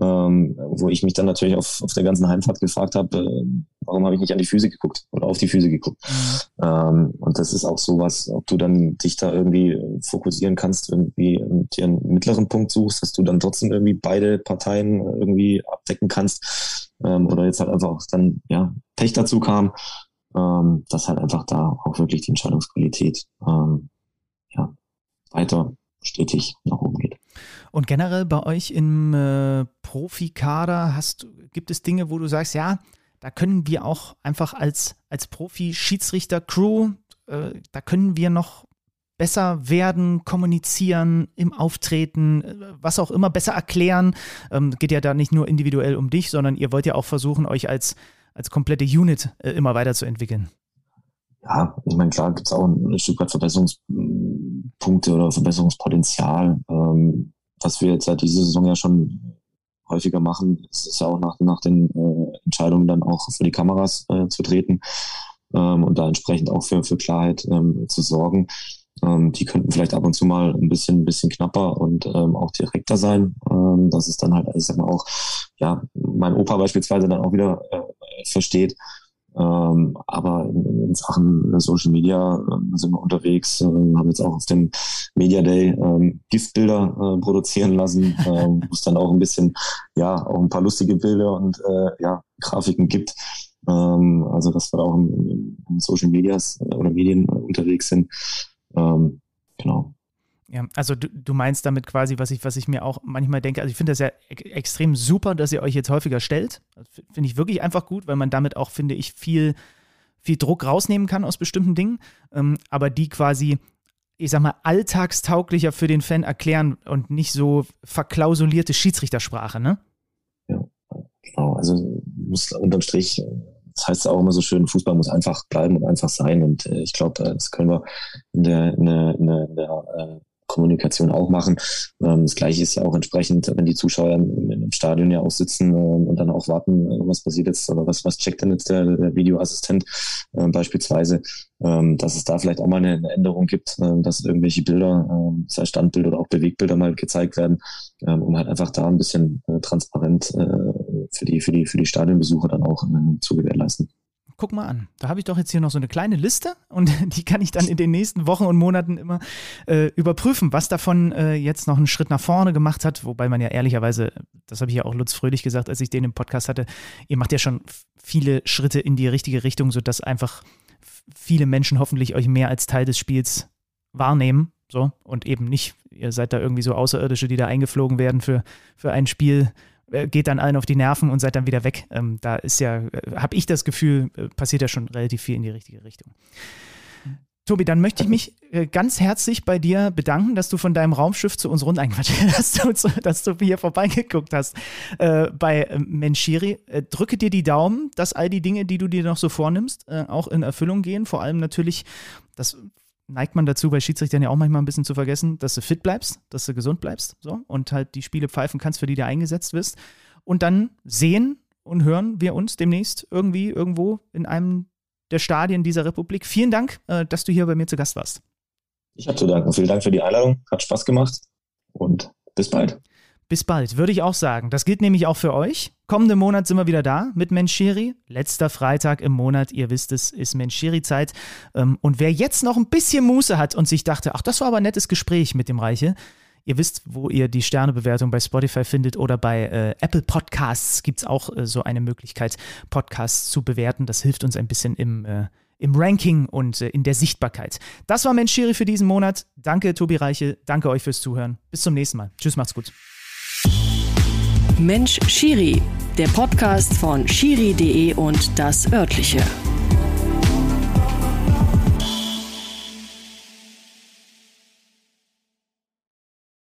ähm, 0.00 0.56
wo 0.58 0.88
ich 0.88 1.02
mich 1.02 1.12
dann 1.12 1.26
natürlich 1.26 1.56
auf, 1.56 1.82
auf 1.82 1.92
der 1.92 2.04
ganzen 2.04 2.28
Heimfahrt 2.28 2.60
gefragt 2.60 2.94
habe, 2.94 3.18
äh, 3.18 3.44
warum 3.84 4.04
habe 4.04 4.14
ich 4.14 4.20
nicht 4.20 4.32
an 4.32 4.38
die 4.38 4.46
Füße 4.46 4.70
geguckt 4.70 5.04
oder 5.10 5.26
auf 5.26 5.38
die 5.38 5.48
Füße 5.48 5.68
geguckt. 5.68 6.02
Mhm. 6.08 6.64
Ähm, 6.64 7.14
und 7.18 7.38
das 7.38 7.52
ist 7.52 7.64
auch 7.64 7.78
sowas, 7.78 8.28
ob 8.28 8.46
du 8.46 8.56
dann 8.56 8.96
dich 8.98 9.16
da 9.16 9.32
irgendwie 9.32 9.78
fokussieren 10.02 10.56
kannst, 10.56 10.90
irgendwie 10.90 11.42
dir 11.76 11.84
einen 11.84 12.00
mittleren 12.06 12.48
Punkt 12.48 12.70
suchst, 12.70 13.02
dass 13.02 13.12
du 13.12 13.22
dann 13.22 13.40
trotzdem 13.40 13.72
irgendwie 13.72 13.94
beide 13.94 14.38
Parteien 14.38 15.00
irgendwie 15.00 15.62
abdecken 15.66 16.08
kannst 16.08 16.90
ähm, 17.04 17.26
oder 17.26 17.44
jetzt 17.44 17.60
halt 17.60 17.70
einfach 17.70 17.98
dann 18.10 18.42
ja 18.48 18.74
Pech 18.96 19.12
dazu 19.12 19.40
kam, 19.40 19.72
ähm, 20.34 20.84
dass 20.88 21.08
halt 21.08 21.18
einfach 21.18 21.44
da 21.44 21.78
auch 21.84 21.98
wirklich 21.98 22.22
die 22.22 22.30
Entscheidungsqualität 22.30 23.24
ähm, 23.46 23.90
ja, 24.50 24.72
weiter 25.30 25.72
stetig 26.02 26.54
nach 26.64 26.80
oben 26.80 26.98
geht. 26.98 27.09
Und 27.72 27.86
generell 27.86 28.24
bei 28.24 28.42
euch 28.42 28.70
im 28.70 29.14
äh, 29.14 29.64
Profikader 29.82 30.94
hast, 30.94 31.26
gibt 31.52 31.70
es 31.70 31.82
Dinge, 31.82 32.10
wo 32.10 32.18
du 32.18 32.26
sagst, 32.26 32.54
ja, 32.54 32.78
da 33.20 33.30
können 33.30 33.66
wir 33.66 33.84
auch 33.84 34.16
einfach 34.22 34.54
als, 34.54 34.96
als 35.08 35.26
Profi-Schiedsrichter-Crew, 35.26 36.92
äh, 37.26 37.50
da 37.72 37.80
können 37.80 38.16
wir 38.16 38.30
noch 38.30 38.64
besser 39.18 39.68
werden, 39.68 40.24
kommunizieren, 40.24 41.28
im 41.36 41.52
Auftreten, 41.52 42.42
äh, 42.42 42.54
was 42.80 42.98
auch 42.98 43.10
immer, 43.10 43.28
besser 43.28 43.52
erklären. 43.52 44.14
Ähm, 44.50 44.70
geht 44.78 44.92
ja 44.92 45.02
da 45.02 45.12
nicht 45.12 45.30
nur 45.30 45.46
individuell 45.46 45.94
um 45.94 46.08
dich, 46.08 46.30
sondern 46.30 46.56
ihr 46.56 46.72
wollt 46.72 46.86
ja 46.86 46.94
auch 46.94 47.04
versuchen, 47.04 47.44
euch 47.44 47.68
als, 47.68 47.96
als 48.32 48.48
komplette 48.48 48.86
Unit 48.86 49.28
äh, 49.38 49.50
immer 49.50 49.74
weiterzuentwickeln. 49.74 50.48
Ja, 51.42 51.76
ich 51.84 51.96
meine, 51.96 52.08
klar 52.08 52.34
gibt 52.34 52.48
es 52.48 52.52
auch 52.52 52.66
ein 52.66 52.98
Stück 52.98 53.20
weit 53.20 53.30
Verbesserungspunkte 53.30 55.12
oder 55.12 55.30
Verbesserungspotenzial. 55.30 56.58
Ähm, 56.70 57.32
was 57.62 57.80
wir 57.80 57.92
jetzt 57.92 58.06
seit 58.06 58.22
dieser 58.22 58.44
Saison 58.44 58.66
ja 58.66 58.76
schon 58.76 59.36
häufiger 59.88 60.20
machen, 60.20 60.66
ist 60.70 60.86
es 60.86 60.98
ja 61.00 61.08
auch 61.08 61.18
nach, 61.18 61.38
nach 61.40 61.60
den 61.60 61.90
äh, 61.90 62.38
Entscheidungen 62.44 62.86
dann 62.86 63.02
auch 63.02 63.28
für 63.30 63.44
die 63.44 63.50
Kameras 63.50 64.06
äh, 64.08 64.28
zu 64.28 64.42
treten 64.42 64.80
ähm, 65.54 65.84
und 65.84 65.98
da 65.98 66.06
entsprechend 66.06 66.50
auch 66.50 66.62
für, 66.62 66.82
für 66.84 66.96
Klarheit 66.96 67.44
ähm, 67.50 67.86
zu 67.88 68.02
sorgen. 68.02 68.46
Ähm, 69.02 69.32
die 69.32 69.44
könnten 69.44 69.70
vielleicht 69.70 69.94
ab 69.94 70.04
und 70.04 70.14
zu 70.14 70.26
mal 70.26 70.54
ein 70.54 70.68
bisschen, 70.68 71.00
ein 71.00 71.04
bisschen 71.04 71.30
knapper 71.30 71.76
und 71.76 72.06
ähm, 72.06 72.36
auch 72.36 72.50
direkter 72.52 72.96
sein. 72.96 73.34
Ähm, 73.50 73.90
dass 73.90 74.08
es 74.08 74.16
dann 74.16 74.34
halt, 74.34 74.48
ich 74.54 74.66
sag 74.66 74.76
mal 74.76 74.90
auch, 74.90 75.04
ja, 75.58 75.82
mein 75.94 76.34
Opa 76.34 76.56
beispielsweise 76.56 77.08
dann 77.08 77.24
auch 77.24 77.32
wieder 77.32 77.60
äh, 77.70 77.80
versteht. 78.28 78.76
Ähm, 79.40 79.96
aber 80.06 80.50
in, 80.50 80.88
in 80.88 80.94
Sachen 80.94 81.58
Social 81.60 81.92
Media 81.92 82.36
äh, 82.36 82.76
sind 82.76 82.90
wir 82.92 83.00
unterwegs, 83.00 83.60
äh, 83.62 83.64
haben 83.64 84.08
jetzt 84.08 84.20
auch 84.20 84.34
auf 84.34 84.44
dem 84.44 84.70
Media 85.14 85.40
Day 85.40 85.68
ähm, 85.68 86.20
Giftbilder 86.28 86.94
äh, 87.16 87.20
produzieren 87.20 87.74
lassen, 87.74 88.04
äh, 88.18 88.26
wo 88.26 88.72
es 88.72 88.82
dann 88.82 88.98
auch 88.98 89.10
ein 89.10 89.18
bisschen, 89.18 89.54
ja, 89.96 90.14
auch 90.26 90.42
ein 90.42 90.50
paar 90.50 90.60
lustige 90.60 90.96
Bilder 90.96 91.32
und 91.32 91.58
äh, 91.66 92.02
ja, 92.02 92.22
Grafiken 92.40 92.88
gibt. 92.88 93.14
Ähm, 93.68 94.26
also 94.30 94.50
dass 94.50 94.72
wir 94.72 94.80
auch 94.80 94.94
in, 94.96 95.56
in 95.68 95.80
Social 95.80 96.10
Medias 96.10 96.60
äh, 96.60 96.74
oder 96.74 96.90
Medien 96.90 97.26
äh, 97.26 97.32
unterwegs 97.32 97.88
sind. 97.88 98.10
Ähm, 98.76 99.20
genau. 99.56 99.94
Ja, 100.52 100.66
also 100.74 100.96
du, 100.96 101.08
du 101.08 101.32
meinst 101.32 101.64
damit 101.64 101.86
quasi, 101.86 102.18
was 102.18 102.32
ich, 102.32 102.44
was 102.44 102.56
ich 102.56 102.66
mir 102.66 102.84
auch 102.84 102.98
manchmal 103.04 103.40
denke, 103.40 103.62
also 103.62 103.70
ich 103.70 103.76
finde 103.76 103.92
das 103.92 104.00
ja 104.00 104.10
extrem 104.28 104.96
super, 104.96 105.36
dass 105.36 105.52
ihr 105.52 105.62
euch 105.62 105.74
jetzt 105.74 105.90
häufiger 105.90 106.18
stellt. 106.18 106.60
Finde 107.12 107.28
ich 107.28 107.36
wirklich 107.36 107.62
einfach 107.62 107.86
gut, 107.86 108.08
weil 108.08 108.16
man 108.16 108.30
damit 108.30 108.56
auch, 108.56 108.70
finde 108.70 108.96
ich, 108.96 109.12
viel, 109.12 109.54
viel 110.18 110.36
Druck 110.36 110.64
rausnehmen 110.64 111.06
kann 111.06 111.24
aus 111.24 111.38
bestimmten 111.38 111.76
Dingen, 111.76 112.00
ähm, 112.32 112.58
aber 112.68 112.90
die 112.90 113.08
quasi, 113.08 113.58
ich 114.16 114.30
sag 114.30 114.40
mal, 114.40 114.56
alltagstauglicher 114.64 115.70
für 115.70 115.86
den 115.86 116.00
Fan 116.00 116.24
erklären 116.24 116.78
und 116.84 117.10
nicht 117.10 117.30
so 117.30 117.64
verklausulierte 117.84 118.74
Schiedsrichtersprache, 118.74 119.60
ne? 119.60 119.78
Ja, 120.48 120.64
genau. 121.22 121.52
Also 121.52 122.02
muss 122.16 122.50
unterm 122.50 122.80
Strich 122.80 123.22
das 123.76 123.86
heißt 123.86 124.08
auch 124.08 124.20
immer 124.20 124.32
so 124.32 124.40
schön, 124.40 124.66
Fußball 124.66 124.94
muss 124.94 125.08
einfach 125.08 125.44
bleiben 125.48 125.76
und 125.76 125.84
einfach 125.84 126.08
sein. 126.08 126.42
Und 126.42 126.66
äh, 126.66 126.82
ich 126.82 126.92
glaube, 126.92 127.22
das 127.22 127.50
können 127.50 127.70
wir 127.70 127.84
in 128.32 128.42
der, 128.42 128.74
in 128.74 128.84
der, 128.84 129.14
in 129.14 129.26
der, 129.26 129.48
in 129.48 129.56
der 129.56 129.84
äh, 129.96 130.20
Kommunikation 130.50 131.12
auch 131.12 131.30
machen. 131.30 131.56
Ähm, 132.02 132.22
das 132.22 132.34
gleiche 132.34 132.62
ist 132.62 132.74
ja 132.74 132.82
auch 132.82 132.94
entsprechend, 132.94 133.52
wenn 133.54 133.66
die 133.66 133.74
Zuschauer 133.74 134.14
im, 134.14 134.50
im 134.50 134.72
Stadion 134.72 135.10
ja 135.10 135.20
auch 135.20 135.30
sitzen 135.30 135.70
ähm, 135.70 136.08
und 136.08 136.16
dann 136.16 136.28
auch 136.28 136.48
warten, 136.48 136.90
äh, 136.90 136.98
was 137.06 137.22
passiert 137.22 137.46
jetzt 137.46 137.70
oder 137.70 137.86
was, 137.86 138.04
was 138.04 138.18
checkt 138.18 138.42
denn 138.42 138.50
jetzt 138.50 138.68
der, 138.68 138.84
der 138.84 139.14
Videoassistent 139.14 139.84
äh, 140.32 140.48
beispielsweise, 140.48 141.22
ähm, 141.62 141.96
dass 141.98 142.16
es 142.16 142.24
da 142.24 142.38
vielleicht 142.38 142.60
auch 142.60 142.66
mal 142.66 142.78
eine, 142.78 142.94
eine 142.94 143.12
Änderung 143.12 143.46
gibt, 143.46 143.76
äh, 143.80 144.02
dass 144.02 144.24
irgendwelche 144.24 144.62
Bilder, 144.62 145.06
äh, 145.08 145.44
sei 145.46 145.64
Standbild 145.64 146.06
oder 146.08 146.18
auch 146.18 146.28
Bewegbilder 146.28 146.74
mal 146.74 146.94
gezeigt 146.96 147.36
werden, 147.36 147.58
ähm, 148.06 148.22
um 148.22 148.36
halt 148.36 148.48
einfach 148.48 148.70
da 148.70 148.88
ein 148.88 148.98
bisschen 148.98 149.42
äh, 149.46 149.60
transparent 149.60 150.34
äh, 150.34 151.06
für 151.12 151.24
die, 151.24 151.40
für 151.40 151.52
die, 151.52 151.66
für 151.66 151.78
die 151.78 151.86
Stadionbesucher 151.86 152.48
dann 152.48 152.64
auch 152.64 152.82
äh, 152.82 153.20
zu 153.20 153.36
gewährleisten 153.36 153.88
guck 154.40 154.52
mal 154.52 154.66
an. 154.66 154.88
Da 154.98 155.10
habe 155.10 155.20
ich 155.20 155.24
doch 155.24 155.36
jetzt 155.36 155.50
hier 155.50 155.60
noch 155.60 155.70
so 155.70 155.78
eine 155.78 155.86
kleine 155.86 156.16
Liste 156.16 156.54
und 156.70 156.90
die 157.14 157.24
kann 157.24 157.42
ich 157.42 157.50
dann 157.50 157.68
in 157.68 157.76
den 157.76 157.90
nächsten 157.90 158.26
Wochen 158.26 158.46
und 158.46 158.56
Monaten 158.56 158.96
immer 158.96 159.20
äh, 159.66 159.88
überprüfen, 159.96 160.50
was 160.52 160.68
davon 160.68 161.12
äh, 161.12 161.34
jetzt 161.34 161.68
noch 161.68 161.76
einen 161.76 161.86
Schritt 161.86 162.08
nach 162.08 162.20
vorne 162.20 162.54
gemacht 162.54 162.86
hat. 162.86 163.04
Wobei 163.04 163.28
man 163.28 163.42
ja 163.42 163.48
ehrlicherweise, 163.48 164.12
das 164.46 164.62
habe 164.62 164.70
ich 164.70 164.78
ja 164.78 164.86
auch 164.86 164.94
Lutz 164.94 165.12
Fröhlich 165.12 165.42
gesagt, 165.42 165.68
als 165.68 165.82
ich 165.82 165.90
den 165.90 166.04
im 166.04 166.14
Podcast 166.14 166.48
hatte, 166.48 166.64
ihr 167.06 167.18
macht 167.18 167.32
ja 167.32 167.38
schon 167.38 167.60
viele 168.02 168.40
Schritte 168.46 168.80
in 168.80 168.96
die 168.96 169.08
richtige 169.08 169.44
Richtung, 169.44 169.70
sodass 169.70 170.00
einfach 170.00 170.42
viele 171.14 171.44
Menschen 171.44 171.78
hoffentlich 171.78 172.14
euch 172.14 172.26
mehr 172.26 172.48
als 172.48 172.64
Teil 172.64 172.86
des 172.86 172.96
Spiels 172.96 173.50
wahrnehmen 173.92 174.52
So, 174.72 174.90
und 175.04 175.26
eben 175.26 175.44
nicht, 175.44 175.74
ihr 175.90 176.12
seid 176.12 176.32
da 176.32 176.40
irgendwie 176.40 176.62
so 176.62 176.74
Außerirdische, 176.74 177.28
die 177.28 177.36
da 177.36 177.46
eingeflogen 177.46 177.98
werden 177.98 178.22
für, 178.22 178.42
für 178.74 178.90
ein 178.90 179.06
Spiel, 179.06 179.52
geht 179.90 180.28
dann 180.28 180.38
allen 180.38 180.56
auf 180.56 180.66
die 180.66 180.76
Nerven 180.76 181.10
und 181.10 181.18
seid 181.20 181.36
dann 181.36 181.46
wieder 181.46 181.64
weg. 181.64 181.86
Ähm, 181.90 182.18
da 182.20 182.36
ist 182.36 182.60
ja, 182.60 182.78
äh, 182.78 182.90
habe 183.16 183.36
ich 183.36 183.46
das 183.46 183.64
Gefühl, 183.64 184.10
äh, 184.16 184.28
passiert 184.28 184.62
ja 184.62 184.68
schon 184.68 184.88
relativ 184.88 185.22
viel 185.22 185.36
in 185.36 185.42
die 185.42 185.50
richtige 185.50 185.84
Richtung. 185.84 186.14
Tobi, 187.46 187.64
dann 187.64 187.80
möchte 187.80 188.04
ich 188.04 188.08
mich 188.08 188.34
äh, 188.52 188.66
ganz 188.66 189.00
herzlich 189.00 189.44
bei 189.44 189.58
dir 189.58 189.90
bedanken, 189.90 190.36
dass 190.36 190.48
du 190.48 190.56
von 190.56 190.72
deinem 190.72 190.92
Raumschiff 190.92 191.36
zu 191.36 191.50
uns 191.50 191.64
rund 191.64 191.80
einquartiert 191.80 192.32
hast, 192.38 192.64
dass 193.02 193.24
du 193.24 193.34
hier 193.40 193.58
vorbeigeguckt 193.58 194.32
hast 194.32 194.54
äh, 194.98 195.30
bei 195.30 195.62
äh, 195.62 195.78
Menschiri. 195.78 196.58
Äh, 196.66 196.82
drücke 196.82 197.16
dir 197.16 197.30
die 197.30 197.42
Daumen, 197.42 197.90
dass 197.96 198.12
all 198.12 198.30
die 198.30 198.40
Dinge, 198.40 198.66
die 198.66 198.78
du 198.78 198.86
dir 198.86 199.02
noch 199.02 199.16
so 199.16 199.28
vornimmst, 199.28 199.88
äh, 199.88 200.04
auch 200.06 200.28
in 200.28 200.44
Erfüllung 200.44 200.82
gehen. 200.82 201.06
Vor 201.06 201.22
allem 201.22 201.38
natürlich, 201.38 201.84
das 202.36 202.56
neigt 203.10 203.34
man 203.34 203.46
dazu, 203.46 203.70
bei 203.70 203.80
Schiedsrichtern 203.80 204.22
ja 204.22 204.28
auch 204.28 204.36
manchmal 204.36 204.62
ein 204.62 204.64
bisschen 204.64 204.84
zu 204.84 204.94
vergessen, 204.94 205.38
dass 205.38 205.54
du 205.54 205.62
fit 205.62 205.82
bleibst, 205.82 206.20
dass 206.30 206.46
du 206.46 206.54
gesund 206.54 206.80
bleibst 206.80 207.16
so, 207.20 207.40
und 207.46 207.72
halt 207.72 207.94
die 207.94 208.02
Spiele 208.02 208.28
pfeifen 208.28 208.58
kannst, 208.60 208.80
für 208.80 208.86
die 208.86 208.94
du 208.94 209.04
eingesetzt 209.04 209.52
wirst. 209.52 209.76
Und 210.24 210.42
dann 210.42 210.70
sehen 210.84 211.38
und 211.62 211.84
hören 211.84 212.20
wir 212.20 212.34
uns 212.34 212.56
demnächst 212.56 213.06
irgendwie 213.10 213.50
irgendwo 213.50 214.00
in 214.12 214.26
einem 214.26 214.66
der 215.10 215.18
Stadien 215.18 215.62
dieser 215.62 215.84
Republik. 215.84 216.24
Vielen 216.24 216.50
Dank, 216.50 216.80
äh, 216.86 217.04
dass 217.04 217.24
du 217.24 217.32
hier 217.32 217.46
bei 217.46 217.54
mir 217.54 217.66
zu 217.66 217.76
Gast 217.76 217.96
warst. 217.96 218.22
Ich 218.94 219.08
habe 219.08 219.16
zu 219.16 219.26
danken. 219.26 219.52
Vielen 219.52 219.68
Dank 219.68 219.82
für 219.82 219.90
die 219.90 220.02
Einladung. 220.02 220.42
Hat 220.50 220.62
Spaß 220.62 220.84
gemacht 220.84 221.20
und 221.72 222.12
bis 222.34 222.50
bald. 222.50 222.80
Bis 223.28 223.44
bald, 223.44 223.76
würde 223.76 223.92
ich 223.92 224.02
auch 224.02 224.14
sagen. 224.14 224.50
Das 224.50 224.64
gilt 224.64 224.80
nämlich 224.80 225.06
auch 225.06 225.16
für 225.16 225.32
euch. 225.32 225.72
Kommenden 225.90 226.20
Monat 226.20 226.46
sind 226.46 226.56
wir 226.56 226.68
wieder 226.68 226.84
da 226.84 227.10
mit 227.16 227.32
Menschiri. 227.32 227.96
Letzter 228.06 228.48
Freitag 228.48 229.00
im 229.00 229.10
Monat, 229.10 229.50
ihr 229.50 229.70
wisst 229.70 229.90
es, 229.90 230.12
ist 230.12 230.36
Menschiri-Zeit. 230.36 231.12
Ähm, 231.52 231.78
und 231.80 231.98
wer 231.98 232.12
jetzt 232.12 232.44
noch 232.44 232.56
ein 232.56 232.66
bisschen 232.66 233.02
Muße 233.02 233.36
hat 233.36 233.56
und 233.56 233.66
sich 233.66 233.82
dachte, 233.82 234.14
ach, 234.14 234.22
das 234.22 234.40
war 234.40 234.46
aber 234.46 234.58
ein 234.58 234.62
nettes 234.62 234.86
Gespräch 234.86 235.34
mit 235.34 235.48
dem 235.48 235.58
Reiche, 235.58 235.96
Ihr 236.44 236.58
wisst, 236.58 236.82
wo 236.84 237.10
ihr 237.10 237.26
die 237.28 237.42
Sternebewertung 237.42 238.12
bei 238.12 238.20
Spotify 238.20 238.64
findet 238.64 238.96
oder 238.96 239.18
bei 239.18 239.42
äh, 239.46 239.74
Apple 239.80 240.02
Podcasts 240.02 240.84
gibt 240.84 241.00
es 241.00 241.04
auch 241.04 241.36
äh, 241.36 241.44
so 241.44 241.64
eine 241.64 241.80
Möglichkeit, 241.80 242.36
Podcasts 242.70 243.30
zu 243.30 243.42
bewerten. 243.42 243.84
Das 243.84 244.00
hilft 244.00 244.22
uns 244.22 244.36
ein 244.36 244.46
bisschen 244.46 244.76
im, 244.76 245.04
äh, 245.04 245.26
im 245.58 245.74
Ranking 245.74 246.26
und 246.26 246.60
äh, 246.60 246.68
in 246.68 246.84
der 246.84 246.94
Sichtbarkeit. 246.94 247.58
Das 247.88 248.04
war 248.04 248.14
Mensch 248.14 248.32
Schiri 248.32 248.54
für 248.54 248.64
diesen 248.64 248.86
Monat. 248.86 249.26
Danke, 249.36 249.74
Tobi 249.74 249.96
Reiche. 249.96 250.38
Danke 250.46 250.70
euch 250.70 250.84
fürs 250.84 251.00
Zuhören. 251.00 251.38
Bis 251.50 251.62
zum 251.62 251.74
nächsten 251.74 251.98
Mal. 251.98 252.12
Tschüss, 252.16 252.36
macht's 252.36 252.54
gut. 252.54 252.72
Mensch 254.60 255.00
Schiri, 255.08 255.62
der 255.96 256.08
Podcast 256.08 256.74
von 256.74 257.08
Schiri.de 257.08 257.94
und 257.94 258.38
das 258.38 258.70
örtliche. 258.72 259.20